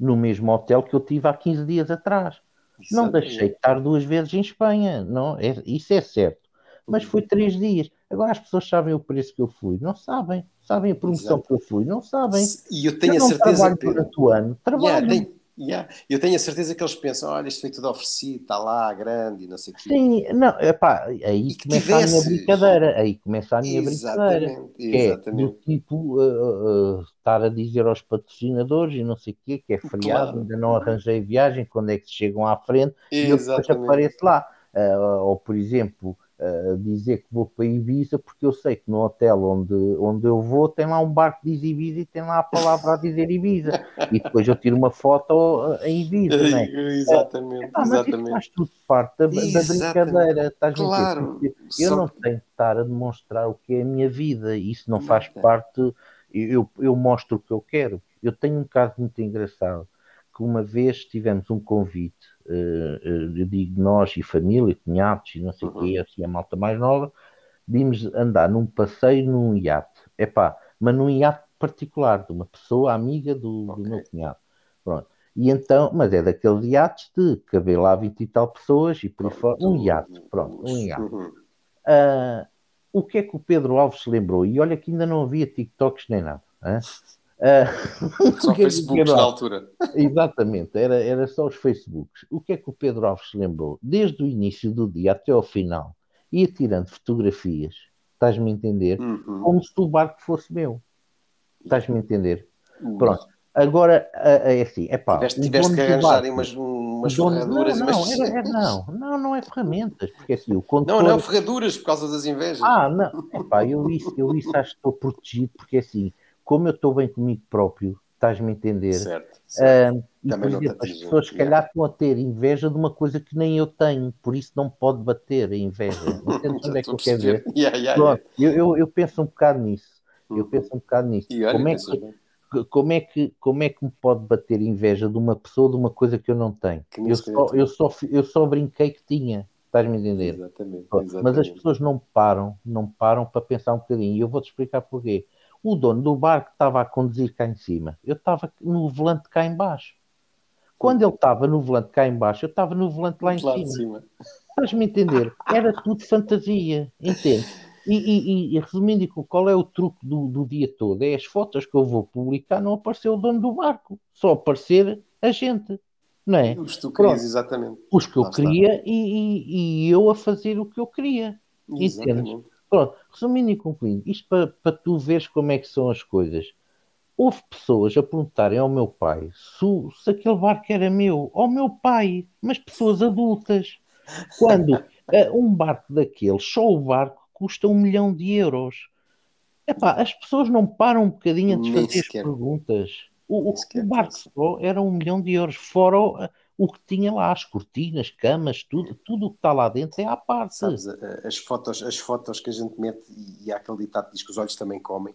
no 0.00 0.16
mesmo 0.16 0.50
hotel 0.50 0.82
que 0.82 0.94
eu 0.94 1.00
tive 1.00 1.28
há 1.28 1.34
15 1.34 1.66
dias 1.66 1.90
atrás. 1.90 2.40
Exatamente. 2.80 2.92
Não 2.92 3.10
deixei 3.10 3.48
de 3.50 3.54
estar 3.54 3.78
duas 3.78 4.04
vezes 4.04 4.32
em 4.32 4.40
Espanha, 4.40 5.04
não, 5.04 5.38
é, 5.38 5.62
isso 5.66 5.92
é 5.92 6.00
certo. 6.00 6.46
Mas 6.86 7.02
foi 7.02 7.20
três 7.20 7.58
dias. 7.58 7.90
Agora 8.08 8.30
as 8.30 8.38
pessoas 8.38 8.68
sabem 8.68 8.94
o 8.94 9.00
preço 9.00 9.34
que 9.34 9.42
eu 9.42 9.48
fui, 9.48 9.76
não 9.80 9.94
sabem. 9.94 10.46
Sabem 10.62 10.92
a 10.92 10.94
promoção 10.94 11.38
Exato. 11.38 11.48
que 11.48 11.52
eu 11.52 11.58
fui, 11.58 11.84
não 11.84 12.00
sabem. 12.00 12.46
E 12.70 12.86
eu 12.86 12.98
tenho 12.98 13.14
eu 13.14 13.24
a 13.24 13.28
certeza 13.28 13.56
trabalho 13.56 13.76
que 13.76 13.86
durante 13.86 14.20
o 14.20 14.28
ano, 14.30 14.58
trabalho. 14.62 15.10
Yeah, 15.12 15.30
Yeah. 15.58 15.88
Eu 16.08 16.20
tenho 16.20 16.36
a 16.36 16.38
certeza 16.38 16.74
que 16.74 16.82
eles 16.82 16.94
pensam: 16.94 17.30
olha, 17.30 17.48
isto 17.48 17.62
foi 17.62 17.70
tudo 17.70 17.88
oferecido, 17.88 18.42
está 18.42 18.58
lá, 18.58 18.92
grande 18.92 19.44
e 19.44 19.46
não 19.46 19.56
sei 19.56 19.72
o 19.72 19.76
quê. 19.76 19.88
Sim, 19.88 20.32
não, 20.34 20.48
epá, 20.60 21.06
aí 21.06 21.56
começa 21.56 21.80
tivesses... 21.80 22.26
a 22.26 22.28
minha 22.28 22.36
brincadeira. 22.36 23.00
Aí 23.00 23.14
começa 23.16 23.56
a 23.56 23.62
minha 23.62 23.80
exatamente, 23.80 24.44
brincadeira. 24.44 24.68
Exatamente. 24.78 25.42
É 25.42 25.46
do 25.46 25.52
tipo 25.52 26.20
uh, 26.20 26.98
uh, 26.98 27.02
estar 27.02 27.42
a 27.42 27.48
dizer 27.48 27.86
aos 27.86 28.02
patrocinadores 28.02 28.96
e 28.96 29.02
não 29.02 29.16
sei 29.16 29.32
o 29.32 29.36
quê, 29.46 29.62
que 29.66 29.72
é 29.72 29.78
feriado, 29.78 30.32
claro. 30.32 30.40
ainda 30.40 30.56
não 30.58 30.76
arranjei 30.76 31.20
viagem, 31.22 31.64
quando 31.64 31.90
é 31.90 31.98
que 31.98 32.10
chegam 32.10 32.46
à 32.46 32.56
frente 32.58 32.94
exatamente. 33.10 33.26
e 33.26 33.30
eu 33.30 33.38
depois 33.38 33.70
apareço 33.70 34.18
lá. 34.22 34.46
Uh, 34.74 35.22
ou, 35.22 35.36
por 35.36 35.56
exemplo, 35.56 36.18
uh, 36.38 36.76
dizer 36.78 37.18
que 37.18 37.26
vou 37.30 37.46
para 37.46 37.64
Ibiza 37.64 38.18
porque 38.18 38.44
eu 38.44 38.52
sei 38.52 38.76
que 38.76 38.90
no 38.90 38.98
hotel 38.98 39.42
onde, 39.42 39.74
onde 39.98 40.26
eu 40.26 40.40
vou 40.40 40.68
tem 40.68 40.86
lá 40.86 41.00
um 41.00 41.12
barco 41.12 41.40
que 41.42 41.50
diz 41.50 41.62
Ibiza 41.62 42.00
e 42.00 42.06
tem 42.06 42.22
lá 42.22 42.38
a 42.38 42.42
palavra 42.42 42.94
a 42.94 42.96
dizer 42.96 43.30
Ibiza. 43.30 43.84
E 44.12 44.20
depois 44.20 44.46
eu 44.46 44.56
tiro 44.56 44.76
uma 44.76 44.90
foto 44.90 45.74
eh, 45.80 45.90
em 45.90 46.02
Ibiza, 46.02 46.50
não 46.50 46.58
é? 46.58 46.66
Exatamente, 46.96 47.70
mas 47.74 47.88
exatamente. 47.88 48.30
faz 48.30 48.48
tudo 48.48 48.70
parte 48.86 49.18
da, 49.18 49.26
da 49.26 49.32
brincadeira. 49.66 50.46
Estás 50.46 50.74
claro. 50.74 51.40
Eu 51.42 51.88
Só... 51.88 51.96
não 51.96 52.08
tenho 52.08 52.40
que 52.40 52.46
estar 52.50 52.78
a 52.78 52.82
demonstrar 52.82 53.48
o 53.48 53.54
que 53.54 53.74
é 53.74 53.82
a 53.82 53.84
minha 53.84 54.08
vida. 54.08 54.56
Isso 54.56 54.90
não 54.90 55.00
faz 55.00 55.28
parte. 55.28 55.94
Eu, 56.32 56.68
eu 56.78 56.94
mostro 56.94 57.36
o 57.36 57.40
que 57.40 57.52
eu 57.52 57.60
quero. 57.60 58.02
Eu 58.22 58.32
tenho 58.32 58.58
um 58.58 58.64
caso 58.64 58.94
muito 58.98 59.20
engraçado 59.22 59.86
que 60.34 60.42
uma 60.42 60.62
vez 60.62 61.04
tivemos 61.04 61.50
um 61.50 61.58
convite 61.58 62.35
eu 62.48 63.46
digo 63.46 63.80
nós 63.80 64.16
e 64.16 64.22
família, 64.22 64.76
cunhados 64.84 65.34
e 65.34 65.40
não 65.40 65.52
sei 65.52 65.68
o 65.68 65.72
uhum. 65.72 65.80
quê, 65.80 65.98
assim 65.98 66.24
a 66.24 66.28
malta 66.28 66.56
mais 66.56 66.78
nova, 66.78 67.12
vimos 67.66 68.06
andar 68.14 68.48
num 68.48 68.66
passeio 68.66 69.30
num 69.30 69.56
iate. 69.56 70.00
Epá, 70.18 70.56
mas 70.78 70.94
num 70.94 71.10
iate 71.10 71.44
particular, 71.58 72.24
de 72.26 72.32
uma 72.32 72.46
pessoa 72.46 72.92
amiga 72.92 73.34
do, 73.34 73.70
okay. 73.70 73.82
do 73.82 73.90
meu 73.90 74.04
cunhado. 74.04 74.36
Pronto. 74.84 75.08
E 75.34 75.50
então, 75.50 75.90
mas 75.92 76.12
é 76.12 76.22
daqueles 76.22 76.64
iates 76.64 77.10
de 77.14 77.36
caber 77.46 77.78
lá 77.78 77.94
20 77.94 78.20
e 78.20 78.26
tal 78.26 78.48
pessoas 78.48 79.02
e 79.04 79.08
por 79.08 79.26
aí 79.26 79.32
fora. 79.32 79.56
Um 79.60 79.82
iate, 79.82 80.20
pronto, 80.30 80.62
um 80.66 80.78
iate. 80.78 81.02
Uh, 81.02 82.46
o 82.92 83.02
que 83.02 83.18
é 83.18 83.22
que 83.22 83.36
o 83.36 83.38
Pedro 83.38 83.76
Alves 83.76 84.00
se 84.00 84.08
lembrou? 84.08 84.46
E 84.46 84.58
olha 84.58 84.76
que 84.76 84.90
ainda 84.90 85.04
não 85.04 85.22
havia 85.22 85.46
TikToks 85.46 86.06
nem 86.08 86.22
nada. 86.22 86.42
Hein? 86.64 86.78
Uh, 87.38 88.32
só 88.40 88.54
Facebooks 88.54 89.12
na 89.12 89.20
altura. 89.20 89.68
Exatamente, 89.94 90.78
era, 90.78 91.02
era 91.02 91.26
só 91.26 91.46
os 91.46 91.54
Facebooks. 91.54 92.24
O 92.30 92.40
que 92.40 92.54
é 92.54 92.56
que 92.56 92.70
o 92.70 92.72
Pedro 92.72 93.06
Alves 93.06 93.30
se 93.30 93.36
lembrou? 93.36 93.78
Desde 93.82 94.22
o 94.22 94.26
início 94.26 94.72
do 94.72 94.88
dia 94.88 95.12
até 95.12 95.32
ao 95.32 95.42
final, 95.42 95.94
ia 96.32 96.46
tirando 96.46 96.88
fotografias, 96.88 97.74
estás-me 98.14 98.50
a 98.50 98.54
entender? 98.54 99.00
Uhum. 99.00 99.42
Como 99.42 99.62
se 99.62 99.72
o 99.76 99.88
barco 99.88 100.20
fosse 100.20 100.52
meu. 100.52 100.80
Estás-me 101.62 101.96
a 101.96 101.98
entender? 101.98 102.48
Uhum. 102.80 102.96
Pronto. 102.96 103.26
Agora 103.54 104.10
é 104.14 104.60
assim, 104.60 104.86
é 104.90 104.98
pá. 104.98 105.16
Tiveste, 105.16 105.40
tiveste 105.40 105.74
que 105.74 105.80
arranjar 105.80 106.22
umas, 106.24 106.54
umas 106.54 107.14
dono, 107.14 107.36
ferraduras. 107.36 107.78
Não, 107.78 107.86
não, 107.86 108.12
era, 108.12 108.28
era, 108.28 108.48
não, 108.50 108.86
não, 108.86 109.18
não 109.18 109.34
é 109.34 109.40
ferramentas, 109.40 110.10
porque 110.10 110.34
assim, 110.34 110.54
o 110.54 110.60
condutor... 110.60 111.02
Não, 111.02 111.10
não, 111.10 111.18
ferraduras 111.18 111.78
por 111.78 111.86
causa 111.86 112.06
das 112.06 112.26
invejas. 112.26 112.62
Ah, 112.62 112.90
não, 112.90 113.28
é 113.32 113.42
pá, 113.42 113.64
eu 113.64 113.88
isso, 113.88 114.12
eu 114.18 114.34
isso 114.34 114.54
acho 114.54 114.72
que 114.72 114.76
estou 114.76 114.92
protegido, 114.92 115.52
porque 115.56 115.78
assim, 115.78 116.12
como 116.46 116.68
eu 116.68 116.72
estou 116.72 116.94
bem 116.94 117.08
comigo 117.08 117.42
próprio, 117.50 117.98
estás-me 118.14 118.48
a 118.48 118.52
entender? 118.52 118.92
Certo. 118.92 119.40
certo. 119.48 119.96
Uh, 119.96 120.04
e, 120.22 120.28
por 120.28 120.46
exemplo, 120.46 120.76
as 120.80 120.92
pessoas, 120.92 121.26
se 121.26 121.34
calhar, 121.34 121.66
estão 121.66 121.84
a 121.84 121.88
ter 121.88 122.16
inveja 122.18 122.70
de 122.70 122.76
uma 122.76 122.90
coisa 122.90 123.18
que 123.18 123.36
nem 123.36 123.58
eu 123.58 123.66
tenho, 123.66 124.14
por 124.22 124.36
isso 124.36 124.52
não 124.54 124.70
pode 124.70 125.02
bater 125.02 125.50
a 125.50 125.56
inveja. 125.56 125.98
Entende 126.08 126.60
onde 126.64 126.78
é 126.78 126.82
que 126.82 126.88
eu 126.88 126.96
quero 126.96 127.20
ver? 127.20 127.44
Yeah, 127.56 127.76
yeah, 127.76 128.00
Pronto, 128.00 128.22
yeah. 128.38 128.56
Eu, 128.56 128.68
eu, 128.68 128.76
eu, 128.78 128.86
penso 128.86 129.20
um 129.20 129.24
bocado 129.24 129.58
nisso. 129.58 130.00
Eu 130.30 130.36
uhum. 130.36 130.50
penso 130.50 130.68
um 130.72 130.78
bocado 130.78 131.08
nisso. 131.08 131.28
Olha, 131.32 131.52
como, 131.52 131.68
é 131.68 131.74
que, 131.74 132.64
como, 132.70 132.92
é 132.92 133.00
que, 133.00 133.34
como 133.40 133.62
é 133.64 133.68
que 133.68 133.84
me 133.84 133.90
pode 134.00 134.24
bater 134.24 134.60
inveja 134.60 135.08
de 135.08 135.18
uma 135.18 135.34
pessoa 135.34 135.68
de 135.68 135.76
uma 135.76 135.90
coisa 135.90 136.16
que 136.16 136.30
eu 136.30 136.36
não 136.36 136.52
tenho? 136.52 136.86
Eu 136.96 137.16
só, 137.16 137.46
eu, 137.52 137.66
só, 137.66 137.92
eu 138.08 138.22
só 138.22 138.46
brinquei 138.46 138.92
que 138.92 139.04
tinha. 139.04 139.48
Estás-me 139.66 139.96
a 139.96 140.00
entender? 140.00 140.34
Exatamente, 140.34 140.86
exatamente. 140.90 141.22
Mas 141.24 141.38
as 141.38 141.50
pessoas 141.50 141.80
não 141.80 142.00
param, 142.14 142.56
não 142.64 142.86
param 142.86 143.26
para 143.26 143.40
pensar 143.40 143.74
um 143.74 143.78
bocadinho. 143.78 144.16
E 144.16 144.20
eu 144.20 144.28
vou-te 144.28 144.48
explicar 144.48 144.80
porquê 144.80 145.26
o 145.66 145.74
dono 145.74 146.00
do 146.00 146.14
barco 146.14 146.52
estava 146.52 146.80
a 146.80 146.84
conduzir 146.84 147.34
cá 147.34 147.44
em 147.44 147.56
cima. 147.56 147.98
Eu 148.04 148.14
estava 148.14 148.52
no 148.60 148.88
volante 148.88 149.28
cá 149.28 149.44
em 149.44 149.56
baixo. 149.56 149.94
Quando 150.78 151.02
ele 151.02 151.12
estava 151.12 151.48
no 151.48 151.60
volante 151.60 151.90
cá 151.90 152.06
em 152.06 152.16
baixo, 152.16 152.44
eu 152.44 152.50
estava 152.50 152.72
no 152.72 152.88
volante 152.88 153.24
lá 153.24 153.34
em 153.34 153.42
lá 153.42 153.54
cima. 153.54 153.66
cima. 153.66 154.04
Estás-me 154.50 154.84
a 154.84 154.88
entender? 154.88 155.34
Era 155.48 155.72
tudo 155.72 156.04
fantasia, 156.04 156.92
entende? 157.00 157.46
E, 157.84 157.96
e, 157.96 158.56
e, 158.56 158.60
resumindo, 158.60 159.06
qual 159.28 159.48
é 159.48 159.56
o 159.56 159.64
truque 159.64 160.06
do, 160.06 160.26
do, 160.26 160.44
dia 160.44 160.72
todo? 160.72 161.02
É 161.02 161.14
as 161.14 161.24
fotos 161.24 161.66
que 161.66 161.74
eu 161.74 161.84
vou 161.84 162.04
publicar, 162.04 162.60
não 162.60 162.74
apareceu 162.74 163.14
o 163.14 163.16
dono 163.16 163.40
do 163.40 163.52
barco, 163.52 163.98
só 164.12 164.32
aparecer 164.32 165.02
a 165.22 165.30
gente, 165.30 165.80
não 166.24 166.38
é? 166.38 166.56
Os 166.58 166.76
que 166.76 166.80
tu 166.82 166.92
querias, 166.92 167.24
exatamente. 167.24 167.80
Os 167.92 168.06
que 168.06 168.16
eu 168.16 168.30
queria 168.30 168.82
e, 168.84 169.86
e, 169.86 169.90
eu 169.90 170.10
a 170.10 170.14
fazer 170.14 170.58
o 170.58 170.66
que 170.66 170.80
eu 170.80 170.86
queria. 170.86 171.40
Exatamente. 171.78 172.30
Entendes? 172.30 172.55
Pronto, 172.68 172.94
resumindo 173.12 173.50
e 173.50 173.56
concluindo, 173.56 174.02
isto 174.06 174.28
para, 174.28 174.46
para 174.48 174.76
tu 174.76 174.98
veres 174.98 175.28
como 175.28 175.52
é 175.52 175.58
que 175.58 175.68
são 175.68 175.88
as 175.88 176.02
coisas. 176.02 176.46
Houve 177.16 177.42
pessoas 177.48 177.96
a 177.96 178.02
perguntarem 178.02 178.58
ao 178.58 178.68
meu 178.68 178.86
pai 178.86 179.30
se, 179.32 180.02
se 180.02 180.10
aquele 180.10 180.36
barco 180.36 180.66
era 180.68 180.90
meu, 180.90 181.30
ao 181.32 181.48
meu 181.48 181.70
pai, 181.70 182.26
mas 182.42 182.58
pessoas 182.58 183.02
adultas. 183.02 183.78
Quando 184.38 184.74
uh, 184.74 185.38
um 185.38 185.52
barco 185.52 185.92
daqueles, 185.92 186.44
só 186.44 186.66
o 186.68 186.80
barco, 186.80 187.26
custa 187.32 187.66
um 187.66 187.74
milhão 187.74 188.14
de 188.14 188.32
euros. 188.32 188.88
Epá, 189.66 189.92
as 189.92 190.12
pessoas 190.12 190.48
não 190.48 190.66
param 190.66 191.04
um 191.04 191.10
bocadinho 191.10 191.56
a 191.56 191.60
desfazer 191.60 192.00
as 192.00 192.08
perguntas. 192.08 192.90
O, 193.28 193.50
o, 193.50 193.54
o 193.54 193.84
barco 193.84 194.12
só 194.12 194.58
era 194.60 194.80
um 194.80 194.92
milhão 194.92 195.20
de 195.20 195.32
euros, 195.32 195.56
fora 195.56 196.30
o 196.58 196.72
que 196.72 196.80
tinha 196.86 197.12
lá, 197.12 197.32
as 197.32 197.44
cortinas, 197.44 198.10
camas, 198.10 198.64
tudo, 198.64 198.94
tudo 199.04 199.26
o 199.26 199.30
que 199.30 199.36
está 199.36 199.52
lá 199.52 199.68
dentro 199.68 200.00
é 200.00 200.06
à 200.06 200.16
parte. 200.16 200.56
Sabes, 200.56 200.86
as 201.24 201.36
fotos, 201.36 201.82
as 201.82 201.98
fotos 201.98 202.40
que 202.40 202.48
a 202.48 202.52
gente 202.52 202.80
mete, 202.80 203.04
e 203.44 203.52
há 203.52 203.56
aquele 203.56 203.78
ditado 203.78 204.06
que 204.06 204.12
diz 204.12 204.22
que 204.22 204.30
os 204.30 204.38
olhos 204.38 204.56
também 204.56 204.80
comem. 204.80 205.14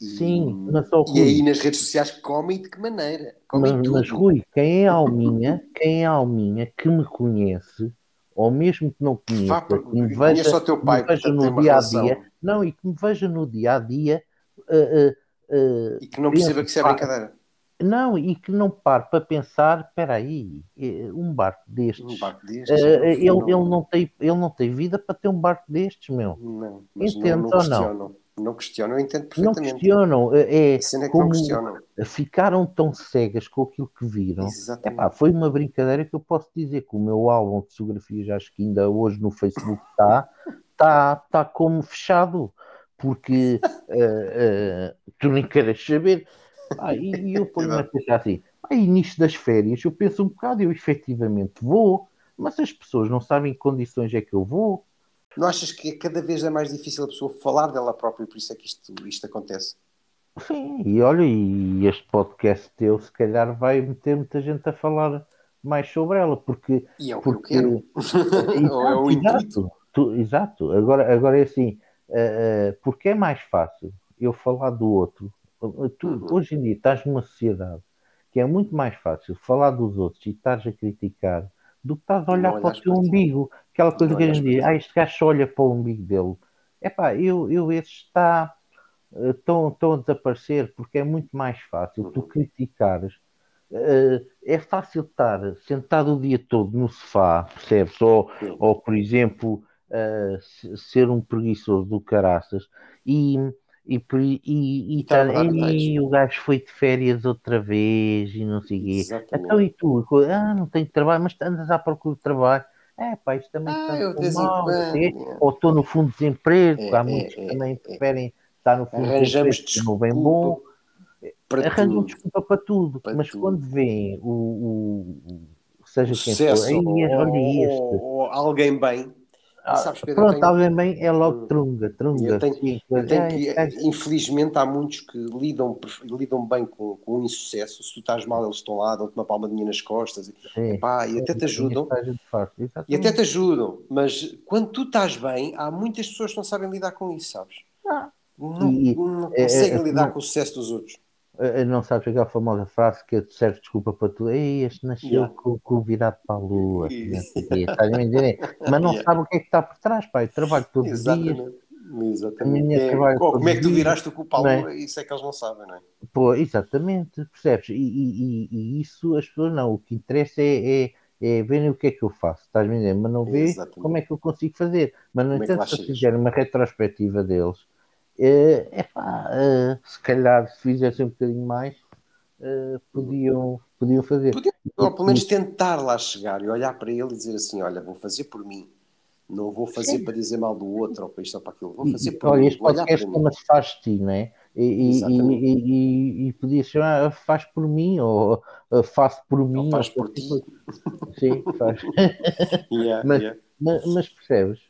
E, 0.00 0.06
Sim, 0.16 0.68
mas 0.72 0.88
só 0.88 1.04
E 1.14 1.20
aí 1.20 1.42
nas 1.42 1.60
redes 1.60 1.80
sociais 1.80 2.10
comem 2.10 2.62
de 2.62 2.70
que 2.70 2.80
maneira? 2.80 3.36
Comem 3.46 3.72
mas, 3.72 3.82
tudo. 3.82 3.98
mas 3.98 4.10
Rui, 4.10 4.42
quem 4.52 4.84
é 4.84 4.88
alminha, 4.88 5.62
quem 5.74 6.02
é 6.02 6.06
alminha 6.06 6.72
que 6.76 6.88
me 6.88 7.04
conhece, 7.04 7.92
ou 8.34 8.50
mesmo 8.50 8.90
que 8.90 9.04
não 9.04 9.16
conheça, 9.16 9.60
que 9.60 10.00
me 10.00 10.14
veja, 10.14 10.44
só 10.44 10.58
teu 10.58 10.80
pai, 10.80 11.04
veja 11.04 11.28
no 11.28 11.60
dia 11.60 11.76
a 11.76 11.80
dia, 11.80 12.22
não, 12.42 12.64
e 12.64 12.72
que 12.72 12.86
me 12.86 12.94
veja 13.00 13.28
no 13.28 13.46
dia 13.46 13.74
a 13.74 13.78
dia. 13.78 14.24
Uh, 14.58 14.74
uh, 14.74 15.10
uh, 15.54 15.98
e 16.00 16.06
que 16.06 16.20
não 16.20 16.30
perceba 16.30 16.62
que 16.64 16.70
isso 16.70 16.78
é 16.78 16.82
brincadeira 16.82 17.41
não, 17.80 18.18
e 18.18 18.34
que 18.34 18.50
não 18.50 18.70
pare 18.70 19.04
para 19.10 19.20
pensar, 19.20 19.80
espera 19.80 20.14
aí, 20.14 20.64
eh, 20.76 21.10
um 21.12 21.32
barco 21.32 21.62
destes, 21.66 22.04
um 22.04 22.18
barco 22.18 22.46
destes 22.46 22.82
uh, 22.82 23.04
ele, 23.04 23.26
não... 23.26 23.48
ele, 23.48 23.68
não 23.68 23.82
tem, 23.82 24.12
ele 24.20 24.36
não 24.36 24.50
tem 24.50 24.74
vida 24.74 24.98
para 24.98 25.14
ter 25.14 25.28
um 25.28 25.38
barco 25.38 25.64
destes, 25.68 26.14
meu. 26.14 26.36
Não, 26.40 26.84
mas 26.94 27.14
Entendes 27.14 27.68
não, 27.68 27.88
ou 27.88 27.94
não? 27.94 28.22
Não 28.38 28.54
questionam, 28.54 28.98
eu 28.98 29.04
entendo 29.04 29.26
perfeitamente. 29.26 29.72
Não 29.72 29.78
questionam, 29.78 30.34
é, 30.34 30.74
é 30.74 31.08
como 31.10 31.30
questionam. 31.30 31.78
ficaram 32.04 32.64
tão 32.64 32.92
cegas 32.94 33.46
com 33.46 33.62
aquilo 33.62 33.90
que 33.98 34.06
viram. 34.06 34.46
Epá, 34.84 35.10
foi 35.10 35.30
uma 35.30 35.50
brincadeira 35.50 36.04
que 36.04 36.14
eu 36.14 36.20
posso 36.20 36.48
dizer 36.56 36.82
que 36.82 36.96
o 36.96 36.98
meu 36.98 37.28
álbum 37.28 37.60
de 37.60 37.76
fotografias, 37.76 38.30
acho 38.30 38.54
que 38.54 38.62
ainda 38.62 38.88
hoje 38.88 39.20
no 39.20 39.30
Facebook 39.30 39.82
está, 39.90 40.28
está, 40.70 41.22
está 41.26 41.44
como 41.44 41.82
fechado, 41.82 42.50
porque 42.96 43.60
uh, 43.90 43.96
uh, 43.96 45.12
tu 45.18 45.28
nem 45.28 45.46
queres 45.46 45.84
saber. 45.84 46.26
Ah, 46.78 46.94
e, 46.94 47.10
e 47.10 47.34
eu 47.34 47.46
ponho-me 47.52 47.76
a 47.76 47.84
pensar 47.84 48.16
assim, 48.16 48.42
ah, 48.62 48.74
início 48.74 49.18
das 49.18 49.34
férias, 49.34 49.84
eu 49.84 49.92
penso 49.92 50.22
um 50.22 50.28
bocado, 50.28 50.62
eu 50.62 50.72
efetivamente 50.72 51.54
vou, 51.62 52.08
mas 52.36 52.58
as 52.58 52.72
pessoas 52.72 53.08
não 53.10 53.20
sabem 53.20 53.52
que 53.52 53.58
condições 53.58 54.12
é 54.14 54.20
que 54.20 54.34
eu 54.34 54.44
vou. 54.44 54.84
Não 55.36 55.48
achas 55.48 55.72
que 55.72 55.92
cada 55.92 56.20
vez 56.20 56.44
é 56.44 56.50
mais 56.50 56.70
difícil 56.70 57.04
a 57.04 57.08
pessoa 57.08 57.32
falar 57.40 57.68
dela 57.68 57.94
própria, 57.94 58.26
por 58.26 58.36
isso 58.36 58.52
é 58.52 58.56
que 58.56 58.66
isto, 58.66 58.92
isto 59.06 59.26
acontece? 59.26 59.76
Sim, 60.38 60.82
e 60.86 61.00
olha, 61.02 61.24
e 61.24 61.86
este 61.86 62.06
podcast 62.10 62.70
teu 62.76 62.98
se 62.98 63.12
calhar 63.12 63.56
vai 63.58 63.80
meter 63.80 64.16
muita 64.16 64.40
gente 64.40 64.66
a 64.66 64.72
falar 64.72 65.26
mais 65.62 65.88
sobre 65.88 66.18
ela, 66.18 66.36
porque. 66.36 66.86
E 66.98 67.12
é 67.12 67.16
o 67.16 67.20
porque... 67.20 67.48
que 67.48 67.54
eu 67.54 67.62
quero. 67.62 67.84
exato, 68.56 68.80
é 68.80 68.96
o 68.96 69.10
intuito. 69.10 69.70
Tu, 69.92 70.14
exato, 70.14 70.72
agora, 70.72 71.12
agora 71.12 71.38
é 71.38 71.42
assim, 71.42 71.78
uh, 72.08 72.74
porque 72.82 73.10
é 73.10 73.14
mais 73.14 73.40
fácil 73.42 73.92
eu 74.18 74.32
falar 74.32 74.70
do 74.70 74.90
outro. 74.90 75.32
Tu, 75.98 76.08
uhum. 76.08 76.26
Hoje 76.32 76.54
em 76.56 76.62
dia 76.62 76.72
estás 76.72 77.04
numa 77.04 77.22
sociedade 77.22 77.82
que 78.32 78.40
é 78.40 78.46
muito 78.46 78.74
mais 78.74 78.94
fácil 78.96 79.34
falar 79.36 79.70
dos 79.70 79.98
outros 79.98 80.24
e 80.26 80.30
estás 80.30 80.66
a 80.66 80.72
criticar 80.72 81.48
do 81.84 81.96
que 81.96 82.02
estás 82.02 82.26
a 82.26 82.32
olhar 82.32 82.60
para 82.60 82.76
o 82.76 82.80
teu 82.80 82.92
umbigo. 82.94 83.50
Aquela 83.72 83.92
coisa 83.92 84.16
que 84.16 84.22
a 84.22 84.32
gente 84.32 84.42
diz, 84.42 84.64
ah, 84.64 84.74
este 84.74 84.92
gajo 84.94 85.18
só 85.18 85.26
olha 85.26 85.46
para 85.46 85.62
o 85.62 85.72
umbigo 85.72 86.02
dele. 86.02 86.34
É 86.80 86.88
pá, 86.88 87.14
eu, 87.14 87.50
eu 87.50 87.70
esse 87.70 87.90
está 87.90 88.54
estão, 89.28 89.68
estão 89.68 89.92
a 89.92 89.96
desaparecer 89.98 90.72
porque 90.74 90.98
é 90.98 91.04
muito 91.04 91.28
mais 91.36 91.60
fácil 91.70 92.10
tu 92.10 92.20
uhum. 92.20 92.28
criticares. 92.28 93.14
Uh, 93.70 94.26
é 94.44 94.58
fácil 94.58 95.02
estar 95.02 95.40
sentado 95.66 96.16
o 96.16 96.20
dia 96.20 96.38
todo 96.38 96.76
no 96.76 96.88
sofá, 96.88 97.44
percebes? 97.44 98.00
Ou, 98.02 98.30
ou 98.58 98.80
por 98.80 98.94
exemplo, 98.94 99.62
ser 100.76 101.10
um 101.10 101.20
preguiçoso 101.20 101.88
do 101.88 102.00
caraças 102.00 102.68
e, 103.04 103.36
e, 103.84 104.00
e, 104.44 105.00
e, 105.00 105.04
tá, 105.04 105.24
e 105.72 105.98
o 105.98 106.08
gajo 106.08 106.40
foi 106.42 106.58
de 106.58 106.70
férias 106.70 107.24
outra 107.24 107.60
vez 107.60 108.34
e 108.34 108.44
não 108.44 108.62
sei 108.62 108.78
o 108.78 108.84
quê. 108.84 109.02
Então 109.32 109.60
e 109.60 109.70
tu? 109.70 110.04
Ah, 110.30 110.54
não 110.54 110.66
tenho 110.66 110.86
trabalho, 110.86 111.24
mas 111.24 111.36
andas 111.42 111.70
à 111.70 111.78
procura 111.78 112.14
de 112.14 112.22
trabalho. 112.22 112.64
É, 112.96 113.16
pá, 113.16 113.36
isto 113.36 113.50
também 113.50 113.74
ah, 113.74 114.14
está 114.20 114.42
mal, 114.42 114.70
é. 114.70 115.12
ou 115.40 115.50
estou 115.50 115.74
no 115.74 115.82
fundo 115.82 116.10
de 116.10 116.18
desemprego, 116.18 116.82
é, 116.82 116.96
há 116.96 117.02
muitos 117.02 117.32
é, 117.32 117.40
que 117.40 117.46
também 117.46 117.72
é, 117.72 117.76
preferem 117.76 118.34
está 118.58 118.76
no 118.76 118.86
fundo 118.86 119.04
Arranjamos 119.04 119.56
desculpa 119.56 120.06
bem 120.06 120.14
bom. 120.14 120.60
Arranjam 121.52 122.04
desculpa 122.04 122.42
para 122.42 122.56
tudo, 122.58 123.00
para 123.00 123.14
mas 123.14 123.28
tudo. 123.28 123.40
quando 123.40 123.60
vem 123.60 124.18
o, 124.22 124.30
o, 125.26 125.40
seja 125.84 126.14
quem 126.14 126.34
for, 126.34 126.66
aí, 126.66 127.14
olha 127.14 127.66
este. 127.66 127.82
Ou, 127.82 128.26
alguém 128.26 128.78
bem, 128.78 129.12
ah, 129.64 129.76
Sabes, 129.76 130.00
Pedro, 130.00 130.26
Pronto, 130.26 130.40
tenho... 130.40 130.74
bem 130.74 131.04
é 131.04 131.12
logo 131.12 131.44
hum. 131.44 131.46
trunga, 131.46 131.90
trunga. 131.90 132.26
Eu 132.26 132.38
tenho, 132.38 132.80
eu 132.90 133.06
tenho 133.06 133.28
que, 133.28 133.48
é, 133.48 133.64
é. 133.64 133.68
infelizmente, 133.82 134.58
há 134.58 134.66
muitos 134.66 135.00
que 135.00 135.16
lidam, 135.16 135.78
lidam 136.04 136.44
bem 136.44 136.66
com, 136.66 136.96
com 136.96 137.20
o 137.20 137.24
insucesso. 137.24 137.82
Se 137.82 137.94
tu 137.94 138.00
estás 138.00 138.26
mal, 138.26 138.44
eles 138.44 138.56
estão 138.56 138.78
lá, 138.78 138.96
dão-te 138.96 139.14
uma 139.14 139.24
palmadinha 139.24 139.64
nas 139.64 139.80
costas 139.80 140.28
e, 140.28 140.34
epá, 140.74 141.06
e 141.06 141.20
até 141.20 141.34
te 141.34 141.44
ajudam. 141.44 141.88
E 142.88 142.96
até 142.96 143.12
te 143.12 143.20
ajudam, 143.20 143.78
mas 143.88 144.36
quando 144.46 144.68
tu 144.68 144.82
estás 144.82 145.16
bem, 145.16 145.54
há 145.56 145.70
muitas 145.70 146.08
pessoas 146.08 146.32
que 146.32 146.36
não 146.36 146.44
sabem 146.44 146.68
lidar 146.68 146.92
com 146.92 147.12
isso, 147.12 147.30
sabes? 147.30 147.56
Ah. 147.86 148.10
Não, 148.38 148.72
e, 148.72 148.94
não 148.96 149.30
conseguem 149.30 149.78
é, 149.78 149.80
é, 149.80 149.82
lidar 149.82 150.06
não, 150.06 150.12
com 150.12 150.18
o 150.18 150.22
sucesso 150.22 150.54
dos 150.54 150.70
outros. 150.72 150.98
É, 151.44 151.64
não 151.64 151.82
sabes 151.82 152.06
aquela 152.08 152.26
famosa 152.26 152.66
frase 152.66 153.04
que 153.06 153.24
serve 153.30 153.60
desculpa 153.60 153.92
para 153.92 154.08
tu, 154.08 154.28
Ei, 154.28 154.64
este 154.64 154.86
nasceu 154.86 155.10
yeah. 155.10 155.34
com, 155.34 155.58
com, 155.58 155.74
o 155.76 155.82
virado 155.82 156.16
para 156.26 156.36
a 156.36 156.38
lua, 156.38 156.88
mas 158.70 158.80
não 158.80 158.90
yeah. 158.90 159.02
sabe 159.02 159.20
o 159.20 159.26
que 159.26 159.36
é 159.36 159.40
que 159.40 159.46
está 159.46 159.60
por 159.60 159.76
trás, 159.78 160.06
pai. 160.06 160.28
Trabalho 160.28 160.66
todos 160.72 160.92
os 160.92 161.02
dias. 161.02 161.38
Exatamente. 162.00 162.74
É, 162.74 162.96
como 163.16 163.48
é 163.48 163.54
que 163.54 163.60
tu 163.60 163.70
viraste 163.70 164.08
o 164.08 164.12
cu 164.12 164.24
para 164.24 164.38
a 164.38 164.60
lua? 164.60 164.74
Isso 164.74 165.00
é 165.00 165.04
que 165.04 165.12
eles 165.12 165.22
não 165.22 165.32
sabem, 165.32 165.66
não 165.66 165.74
é? 165.74 165.80
Pô, 166.12 166.34
exatamente, 166.34 167.24
percebes? 167.26 167.70
E, 167.70 167.74
e, 167.74 168.48
e, 168.50 168.80
isso 168.80 169.16
as 169.16 169.26
pessoas 169.26 169.52
não. 169.52 169.74
O 169.74 169.78
que 169.78 169.94
interessa 169.94 170.40
é, 170.40 170.84
é 170.84 170.92
é 171.22 171.42
verem 171.44 171.70
o 171.70 171.74
que 171.74 171.86
é 171.86 171.90
que 171.92 172.02
eu 172.02 172.10
faço, 172.10 172.42
estás 172.42 172.68
me 172.68 172.74
entendendo? 172.74 173.00
Mas 173.00 173.12
não 173.12 173.24
vê 173.24 173.54
como 173.74 173.96
é 173.96 174.02
que 174.02 174.10
eu 174.10 174.18
consigo 174.18 174.56
fazer. 174.56 174.92
Mas, 175.14 175.24
no 175.24 175.36
entanto, 175.36 175.68
se 175.68 175.86
fizer 175.86 176.16
uma 176.16 176.30
retrospectiva 176.30 177.22
deles, 177.22 177.58
é, 178.24 178.80
epá, 178.80 179.30
uh, 179.32 179.88
se 179.88 180.00
calhar 180.00 180.48
se 180.48 180.60
fizessem 180.60 181.06
um 181.06 181.08
bocadinho 181.08 181.44
mais, 181.44 181.74
uh, 182.38 182.80
podiam, 182.92 183.60
podiam 183.80 184.02
fazer. 184.04 184.30
Podiam, 184.30 184.54
ou 184.76 184.94
pelo 184.94 185.06
menos 185.06 185.24
tentar 185.24 185.76
lá 185.82 185.98
chegar 185.98 186.40
e 186.40 186.48
olhar 186.48 186.78
para 186.78 186.92
ele 186.92 187.02
e 187.02 187.16
dizer 187.16 187.34
assim: 187.34 187.62
olha, 187.62 187.82
vou 187.82 187.96
fazer 187.96 188.24
por 188.24 188.44
mim. 188.44 188.70
Não 189.28 189.50
vou 189.50 189.66
fazer 189.66 189.98
Sim. 189.98 190.04
para 190.04 190.14
dizer 190.14 190.36
mal 190.36 190.54
do 190.54 190.66
outro 190.66 191.04
ou 191.04 191.08
para 191.08 191.22
isto 191.22 191.34
ou 191.34 191.40
para 191.40 191.52
aquilo. 191.52 191.72
Vou 191.72 191.90
fazer 191.90 192.12
por 192.12 192.28
olha, 192.30 192.42
mim. 192.42 192.46
Este 192.48 192.58
podcast 192.60 193.04
chama-se 193.04 193.44
Faz 193.46 193.72
Ti, 193.82 193.96
não 193.96 194.10
é? 194.10 194.32
E, 194.54 194.62
e, 194.62 195.04
e, 195.08 196.28
e, 196.28 196.32
podia 196.34 196.62
chamar 196.62 197.10
Faz 197.10 197.44
por 197.46 197.66
mim 197.66 197.98
ou 197.98 198.42
Faço 198.84 199.22
por 199.28 199.48
mim. 199.48 199.64
Ou 199.64 199.70
faz 199.70 199.88
por 199.88 200.10
ti. 200.10 200.28
Sim, 201.18 201.42
faz. 201.56 201.80
yeah, 202.70 203.02
mas, 203.08 203.22
yeah. 203.22 203.40
Mas, 203.58 203.86
mas, 203.86 204.08
percebes? 204.10 204.60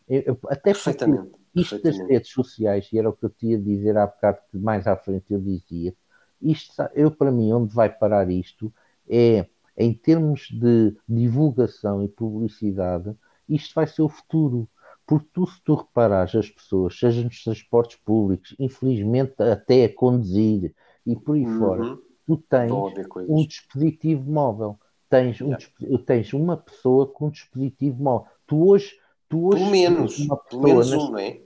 Até 0.48 0.72
Perfeitamente 0.72 1.41
isto 1.54 1.82
das 1.82 1.98
redes 1.98 2.30
sociais, 2.30 2.88
e 2.92 2.98
era 2.98 3.08
o 3.08 3.12
que 3.12 3.24
eu 3.24 3.30
tinha 3.30 3.56
a 3.56 3.60
dizer 3.60 3.96
há 3.96 4.06
bocado, 4.06 4.38
que 4.50 4.58
mais 4.58 4.86
à 4.86 4.96
frente 4.96 5.32
eu 5.32 5.40
dizia, 5.40 5.94
isto, 6.40 6.74
eu 6.94 7.10
para 7.10 7.30
mim, 7.30 7.52
onde 7.52 7.74
vai 7.74 7.88
parar 7.88 8.30
isto 8.30 8.72
é, 9.08 9.46
em 9.76 9.92
termos 9.92 10.48
de 10.50 10.96
divulgação 11.08 12.02
e 12.02 12.08
publicidade, 12.08 13.14
isto 13.48 13.74
vai 13.74 13.86
ser 13.86 14.02
o 14.02 14.08
futuro. 14.08 14.68
Porque 15.06 15.28
tu, 15.32 15.46
se 15.46 15.60
tu 15.64 15.74
reparares 15.74 16.34
as 16.34 16.48
pessoas, 16.48 16.98
seja 16.98 17.22
nos 17.24 17.42
transportes 17.42 17.96
públicos, 17.96 18.54
infelizmente 18.58 19.34
até 19.42 19.84
a 19.84 19.94
conduzir 19.94 20.74
e 21.04 21.16
por 21.16 21.34
aí 21.34 21.44
uhum. 21.44 21.58
fora, 21.58 21.98
tu 22.26 22.36
tens 22.36 22.72
um 23.28 23.46
dispositivo 23.46 24.30
móvel. 24.30 24.78
Tens, 25.10 25.40
um, 25.42 25.52
tens 26.06 26.32
uma 26.32 26.56
pessoa 26.56 27.06
com 27.06 27.26
um 27.26 27.30
dispositivo 27.30 28.02
móvel. 28.02 28.26
Tu 28.46 28.66
hoje 28.66 28.94
Hoje, 29.32 29.58
pelo 29.58 29.70
menos, 29.70 30.26
pelo 30.50 30.62
menos 30.62 30.92
um, 30.92 31.10
não 31.10 31.18
é? 31.18 31.40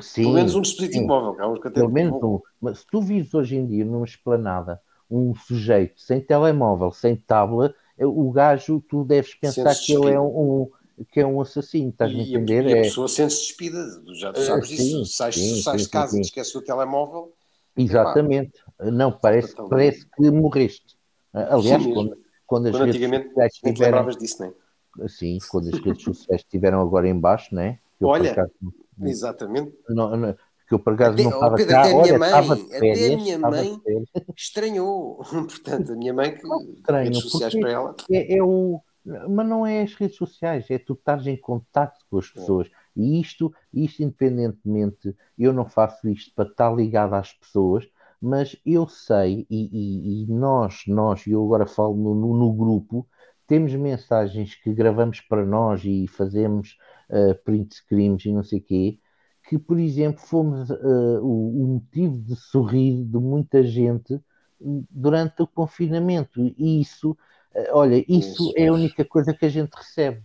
Sim, 0.00 0.22
pelo 0.22 0.34
menos 0.34 0.54
um 0.54 0.60
dispositivo 0.62 1.02
sim. 1.02 1.06
móvel. 1.06 1.60
Que 1.60 1.70
pelo 1.70 1.90
menos 1.90 2.22
um. 2.22 2.40
Mas 2.60 2.80
se 2.80 2.86
tu 2.90 3.00
vires 3.00 3.32
hoje 3.34 3.56
em 3.56 3.66
dia 3.66 3.84
numa 3.84 4.06
esplanada 4.06 4.80
um 5.10 5.34
sujeito 5.34 6.00
sem 6.00 6.20
telemóvel, 6.20 6.90
sem 6.90 7.16
tablet, 7.16 7.74
é, 7.98 8.06
o 8.06 8.30
gajo, 8.30 8.82
tu 8.88 9.04
deves 9.04 9.34
pensar 9.34 9.74
que 9.74 9.92
ele 9.92 10.10
é 10.10 10.20
um, 10.20 10.70
que 11.10 11.20
é 11.20 11.26
um 11.26 11.40
assassino, 11.40 11.90
estás 11.90 12.10
a 12.10 12.14
entender? 12.14 12.64
E 12.64 12.72
a, 12.72 12.76
é... 12.78 12.82
pessoa 12.82 13.08
sente-se 13.08 13.40
despida, 13.40 13.84
já 14.14 14.30
é, 14.30 14.40
sabes 14.40 14.68
disso. 14.68 15.04
Sais, 15.04 15.34
sim, 15.34 15.60
sais 15.60 15.82
de 15.82 15.88
casa 15.88 16.16
e 16.16 16.20
esqueces 16.22 16.54
o 16.54 16.62
telemóvel. 16.62 17.32
Exatamente. 17.76 18.52
Não, 18.80 19.12
parece, 19.12 19.54
parece 19.68 20.06
que 20.06 20.30
morreste. 20.30 20.96
Aliás, 21.32 21.84
quando, 21.86 22.16
quando, 22.46 22.66
as 22.66 22.72
quando 22.72 22.88
antigamente 22.88 23.30
não 23.34 23.48
te 23.48 23.82
lembravas 23.82 24.16
disso, 24.16 24.42
não 24.42 24.48
é? 24.48 24.61
Assim, 25.00 25.38
quando 25.50 25.68
as 25.68 25.80
redes 25.80 26.02
sociais 26.02 26.42
estiveram 26.42 26.80
agora 26.80 27.08
em 27.08 27.18
baixo, 27.18 27.54
né? 27.54 27.78
Eu, 28.00 28.08
Olha, 28.08 28.32
acaso, 28.32 28.52
exatamente. 29.00 29.72
Não, 29.88 30.16
não, 30.16 30.36
que 30.72 30.74
eu 30.74 30.78
por 30.78 30.94
acaso 30.94 31.14
até, 31.14 31.22
não 31.24 31.30
estava 31.30 31.56
Pedro, 31.56 31.72
cá. 31.72 31.80
Até 31.82 31.92
a 31.92 32.02
minha 32.02 32.18
mãe, 32.18 32.30
férias, 32.30 32.72
até 32.72 33.12
a 33.12 33.16
minha 33.16 33.38
mãe 33.38 33.82
estranhou. 34.36 35.16
Portanto, 35.30 35.92
a 35.92 35.96
minha 35.96 36.14
mãe 36.14 36.34
que 36.34 36.46
estranho, 36.76 37.04
redes 37.04 37.20
sociais 37.20 37.54
para 37.54 37.70
ela. 37.70 37.96
É, 38.10 38.36
é, 38.36 38.42
o, 38.42 38.80
mas 39.04 39.48
não 39.48 39.66
é 39.66 39.82
as 39.82 39.94
redes 39.94 40.16
sociais, 40.16 40.70
é 40.70 40.78
tu 40.78 40.94
estares 40.94 41.26
em 41.26 41.36
contato 41.36 41.98
com 42.10 42.18
as 42.18 42.28
pessoas. 42.28 42.68
É. 42.68 42.70
E 42.96 43.20
isto, 43.20 43.52
isto 43.72 44.02
independentemente, 44.02 45.16
eu 45.38 45.52
não 45.52 45.64
faço 45.64 46.08
isto 46.08 46.32
para 46.34 46.48
estar 46.48 46.74
ligado 46.74 47.14
às 47.14 47.32
pessoas, 47.32 47.88
mas 48.20 48.56
eu 48.64 48.86
sei, 48.86 49.46
e, 49.50 49.68
e, 49.72 50.22
e 50.22 50.26
nós, 50.28 50.84
nós, 50.86 51.26
e 51.26 51.32
eu 51.32 51.44
agora 51.44 51.66
falo 51.66 51.96
no, 51.96 52.14
no, 52.14 52.36
no 52.36 52.52
grupo, 52.52 53.06
temos 53.52 53.74
mensagens 53.74 54.54
que 54.54 54.72
gravamos 54.72 55.20
para 55.20 55.44
nós 55.44 55.82
e 55.84 56.08
fazemos 56.08 56.78
uh, 57.10 57.34
print 57.44 57.74
screens 57.74 58.24
e 58.24 58.32
não 58.32 58.42
sei 58.42 58.60
o 58.60 58.62
quê, 58.62 58.98
que, 59.46 59.58
por 59.58 59.78
exemplo, 59.78 60.22
fomos 60.22 60.70
uh, 60.70 61.20
o, 61.20 61.62
o, 61.62 61.66
motivo 61.74 62.16
de 62.16 62.34
sorrir 62.34 63.04
de 63.04 63.18
muita 63.18 63.62
gente 63.62 64.18
durante 64.58 65.42
o 65.42 65.46
confinamento. 65.46 66.40
E 66.56 66.80
isso, 66.80 67.10
uh, 67.10 67.66
olha, 67.72 68.02
isso, 68.08 68.48
isso, 68.48 68.54
é 68.56 68.68
a 68.68 68.72
única 68.72 69.04
coisa 69.04 69.34
que 69.34 69.44
a 69.44 69.50
gente 69.50 69.74
recebe. 69.74 70.22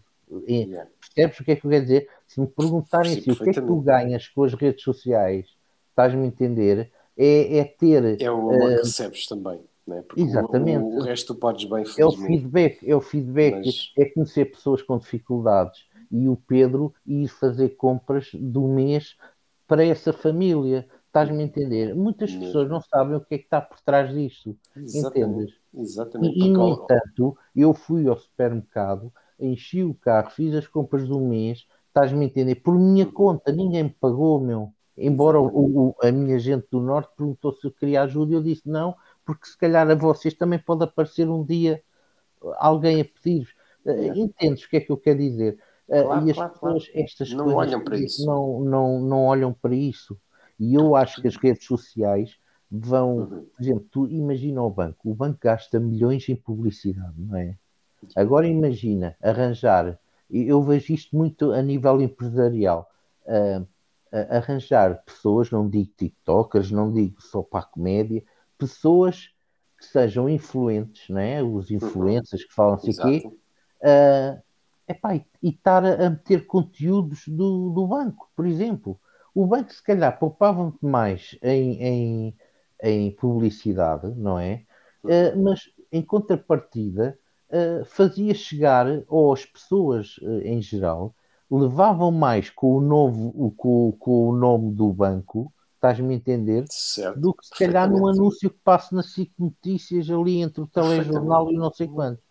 Yeah. 0.47 0.89
Percebes 1.13 1.39
o 1.41 1.43
que 1.43 1.51
é 1.51 1.55
que 1.57 1.67
eu 1.67 1.71
quero 1.71 1.83
dizer? 1.83 2.09
Se 2.25 2.39
me 2.39 2.47
perguntarem 2.47 3.11
Sim, 3.11 3.19
assim, 3.19 3.31
o 3.31 3.35
que 3.43 3.49
é 3.49 3.53
que 3.53 3.61
tu 3.61 3.81
ganhas 3.81 4.29
com 4.29 4.45
as 4.45 4.53
redes 4.53 4.85
sociais, 4.85 5.47
estás-me 5.89 6.23
a 6.23 6.27
entender? 6.27 6.93
É, 7.17 7.57
é 7.57 7.65
ter. 7.65 8.21
É 8.21 8.31
o 8.31 8.51
amor 8.51 8.69
que 8.69 8.83
recebes 8.83 9.27
também. 9.27 9.59
Né? 9.87 10.03
Exatamente. 10.15 10.83
O, 10.83 10.97
o, 10.97 11.01
resto 11.01 11.33
podes 11.33 11.67
bem 11.69 11.85
É 11.97 12.05
o 12.05 12.11
feedback, 12.11 12.89
é 12.89 12.95
o 12.95 13.01
feedback, 13.01 13.65
Mas... 13.65 13.93
é 13.97 14.05
conhecer 14.05 14.45
pessoas 14.45 14.81
com 14.81 14.97
dificuldades 14.97 15.85
e 16.11 16.27
o 16.27 16.35
Pedro 16.35 16.93
ir 17.05 17.27
fazer 17.29 17.69
compras 17.69 18.29
do 18.33 18.67
mês 18.67 19.15
para 19.65 19.85
essa 19.85 20.11
família. 20.11 20.87
Estás-me 21.07 21.41
a 21.41 21.45
entender? 21.45 21.95
Muitas 21.95 22.31
Mesmo. 22.31 22.45
pessoas 22.45 22.69
não 22.69 22.81
sabem 22.81 23.15
o 23.15 23.21
que 23.21 23.35
é 23.35 23.37
que 23.37 23.45
está 23.45 23.61
por 23.61 23.79
trás 23.81 24.13
disto. 24.13 24.55
Exatamente. 24.75 25.19
Entendes? 25.19 25.55
Exatamente. 25.73 26.37
E, 26.37 26.43
e 26.43 26.49
no 26.49 26.67
entanto, 26.69 27.37
eu 27.55 27.73
fui 27.73 28.07
ao 28.07 28.17
supermercado, 28.17 29.11
enchi 29.39 29.83
o 29.83 29.93
carro, 29.93 30.29
fiz 30.31 30.53
as 30.53 30.67
compras 30.67 31.07
do 31.07 31.19
mês, 31.19 31.65
estás-me 31.87 32.25
a 32.25 32.27
entender? 32.27 32.55
Por 32.55 32.77
minha 32.77 33.05
uhum. 33.05 33.11
conta, 33.11 33.51
ninguém 33.51 33.83
me 33.83 33.89
pagou, 33.89 34.39
meu. 34.39 34.71
Embora 34.97 35.39
o, 35.39 35.89
o, 35.89 35.95
a 36.01 36.11
minha 36.11 36.39
gente 36.39 36.67
do 36.71 36.79
Norte 36.79 37.11
perguntou 37.15 37.53
se 37.53 37.65
eu 37.65 37.71
queria 37.71 38.01
ajuda, 38.01 38.33
eu 38.33 38.41
disse 38.41 38.67
não, 38.67 38.95
porque 39.27 39.45
se 39.45 39.57
calhar 39.57 39.89
a 39.91 39.95
vocês 39.95 40.33
também 40.33 40.57
pode 40.57 40.85
aparecer 40.85 41.29
um 41.29 41.43
dia 41.43 41.83
alguém 42.55 43.01
a 43.01 43.05
pedir. 43.05 43.49
É. 43.85 44.07
Entendes 44.17 44.63
o 44.63 44.69
que 44.69 44.77
é 44.77 44.79
que 44.79 44.91
eu 44.91 44.97
quero 44.97 45.19
dizer? 45.19 45.59
Claro, 45.87 46.27
e 46.27 46.31
as 46.31 46.37
claro, 46.37 46.53
pessoas, 46.53 46.87
claro. 46.87 47.01
estas 47.03 47.33
não 47.33 47.45
coisas, 47.45 47.61
olham 47.61 47.83
para 47.83 47.97
isso. 47.97 48.25
Não, 48.25 48.59
não, 48.61 49.01
não 49.01 49.25
olham 49.25 49.53
para 49.53 49.75
isso. 49.75 50.17
E 50.57 50.73
eu 50.73 50.95
acho 50.95 51.21
que 51.21 51.27
as 51.27 51.35
redes 51.35 51.65
sociais 51.65 52.37
vão, 52.71 53.17
uhum. 53.17 53.45
por 53.45 53.61
exemplo, 53.61 53.87
tu 53.91 54.07
imagina 54.07 54.61
o 54.61 54.69
banco, 54.69 55.09
o 55.09 55.13
banco 55.13 55.39
gasta 55.41 55.79
milhões 55.79 56.27
em 56.29 56.35
publicidade, 56.35 57.13
não 57.17 57.37
é? 57.37 57.57
Agora 58.15 58.47
imagina 58.47 59.15
arranjar, 59.21 59.99
eu 60.29 60.61
vejo 60.61 60.93
isto 60.93 61.15
muito 61.15 61.51
a 61.51 61.61
nível 61.61 62.01
empresarial, 62.01 62.89
uh, 63.25 63.61
uh, 63.61 63.67
arranjar 64.29 65.03
pessoas, 65.03 65.49
não 65.49 65.67
digo 65.67 65.91
TikTokers, 65.97 66.71
não 66.71 66.91
digo 66.91 67.21
só 67.21 67.41
para 67.41 67.61
a 67.61 67.63
comédia, 67.63 68.23
pessoas 68.57 69.29
que 69.77 69.85
sejam 69.85 70.27
influentes, 70.27 71.07
não 71.09 71.19
é? 71.19 71.43
Os 71.43 71.69
uhum. 71.69 71.77
influencers 71.77 72.43
que 72.43 72.53
falam 72.53 72.75
assim 72.75 72.93
quê, 72.93 73.27
uh, 73.27 74.41
epá, 74.87 75.15
e, 75.15 75.25
estar 75.43 75.85
a, 75.85 76.09
meter 76.09 76.45
conteúdos 76.47 77.27
do, 77.27 77.69
do 77.69 77.87
banco, 77.87 78.29
por 78.35 78.45
exemplo. 78.45 78.99
O 79.33 79.45
banco 79.45 79.71
se 79.71 79.83
calhar 79.83 80.17
poupava 80.17 80.73
mais 80.81 81.37
em, 81.43 81.83
em, 81.83 82.35
em 82.81 83.11
publicidade, 83.11 84.07
não 84.15 84.39
é? 84.39 84.63
Uh, 85.03 85.41
mas 85.43 85.69
em 85.91 86.01
contrapartida 86.01 87.17
uh, 87.49 87.85
fazia 87.85 88.33
chegar, 88.33 88.87
ou 89.07 89.31
as 89.31 89.45
pessoas 89.45 90.17
uh, 90.17 90.41
em 90.43 90.61
geral, 90.61 91.13
levavam 91.49 92.11
mais 92.11 92.49
com 92.49 92.75
o, 92.75 92.81
novo, 92.81 93.53
com, 93.55 93.91
com 93.93 94.29
o 94.29 94.35
nome 94.35 94.73
do 94.73 94.91
banco, 94.91 95.53
estás-me 95.77 96.13
a 96.13 96.17
entender? 96.17 96.65
Certo, 96.69 97.19
do 97.19 97.33
que 97.33 97.45
se 97.45 97.53
calhar 97.53 97.89
num 97.89 98.07
anúncio 98.07 98.49
que 98.49 98.59
passa 98.63 98.95
na 98.95 99.03
SIC 99.03 99.31
Notícias 99.39 100.09
ali 100.09 100.41
entre 100.41 100.61
o 100.61 100.67
telejornal 100.67 101.51
e 101.51 101.55
não 101.55 101.71
sei 101.71 101.87
quanto. 101.87 102.21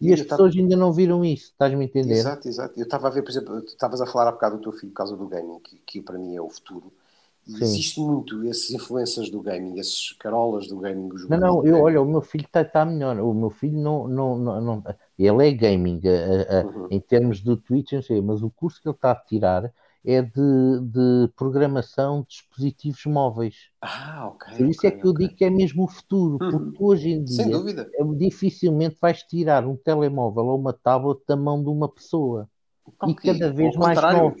E, 0.00 0.10
e 0.10 0.12
as 0.12 0.20
pessoas 0.20 0.52
tava... 0.52 0.62
ainda 0.62 0.76
não 0.76 0.92
viram 0.92 1.24
isso, 1.24 1.46
estás-me 1.46 1.82
a 1.82 1.86
entender? 1.86 2.14
Exato, 2.14 2.46
exato. 2.46 2.78
Eu 2.78 2.84
estava 2.84 3.08
a 3.08 3.10
ver, 3.10 3.22
por 3.22 3.30
exemplo, 3.30 3.60
tu 3.62 3.68
estavas 3.68 4.00
a 4.00 4.06
falar 4.06 4.28
há 4.28 4.32
bocado 4.32 4.56
do 4.56 4.62
teu 4.62 4.72
filho 4.72 4.92
por 4.92 4.98
causa 4.98 5.16
do 5.16 5.26
gaming, 5.26 5.58
que, 5.60 5.80
que 5.86 6.02
para 6.02 6.18
mim 6.18 6.36
é 6.36 6.40
o 6.42 6.50
futuro. 6.50 6.92
E 7.46 7.62
existe 7.62 8.00
muito 8.00 8.44
esses 8.44 8.72
influências 8.72 9.30
do 9.30 9.40
gaming, 9.40 9.78
esses 9.78 10.12
carolas 10.14 10.66
do 10.66 10.78
gaming. 10.78 11.08
Os 11.12 11.28
não, 11.28 11.38
não, 11.38 11.64
eu, 11.64 11.80
olha, 11.80 12.02
o 12.02 12.04
meu 12.04 12.20
filho 12.20 12.44
está 12.44 12.64
tá 12.64 12.84
melhor. 12.84 13.20
O 13.20 13.32
meu 13.32 13.50
filho 13.50 13.78
não, 13.78 14.08
não, 14.08 14.36
não, 14.36 14.60
não 14.60 14.84
ele 15.16 15.48
é 15.48 15.52
gaming 15.52 16.00
a, 16.04 16.58
a, 16.58 16.66
uhum. 16.66 16.88
em 16.90 16.98
termos 16.98 17.40
do 17.40 17.56
Twitch, 17.56 17.92
não 17.92 18.02
sei, 18.02 18.20
mas 18.20 18.42
o 18.42 18.50
curso 18.50 18.82
que 18.82 18.88
ele 18.88 18.96
está 18.96 19.12
a 19.12 19.14
tirar 19.14 19.72
é 20.06 20.22
de, 20.22 20.80
de 20.82 21.28
programação 21.34 22.20
de 22.20 22.28
dispositivos 22.28 23.04
móveis. 23.06 23.56
Ah, 23.82 24.30
ok. 24.32 24.56
Por 24.56 24.66
isso 24.66 24.78
okay, 24.78 24.90
é 24.90 24.92
que 24.92 25.04
eu 25.04 25.12
digo 25.12 25.34
que 25.34 25.44
é 25.44 25.50
mesmo 25.50 25.82
o 25.82 25.88
futuro, 25.88 26.38
uhum. 26.40 26.50
porque 26.50 26.76
hoje 26.78 27.10
em 27.10 27.24
dia 27.24 27.44
é, 27.44 28.04
dificilmente 28.16 28.96
vais 29.00 29.24
tirar 29.24 29.66
um 29.66 29.74
telemóvel 29.76 30.44
ou 30.46 30.60
uma 30.60 30.72
tablet 30.72 31.18
da 31.26 31.36
mão 31.36 31.60
de 31.60 31.68
uma 31.68 31.88
pessoa. 31.88 32.48
Okay. 32.86 33.10
E 33.10 33.14
cada 33.16 33.52
vez 33.52 33.74
mais 33.74 34.00
novos. 34.00 34.40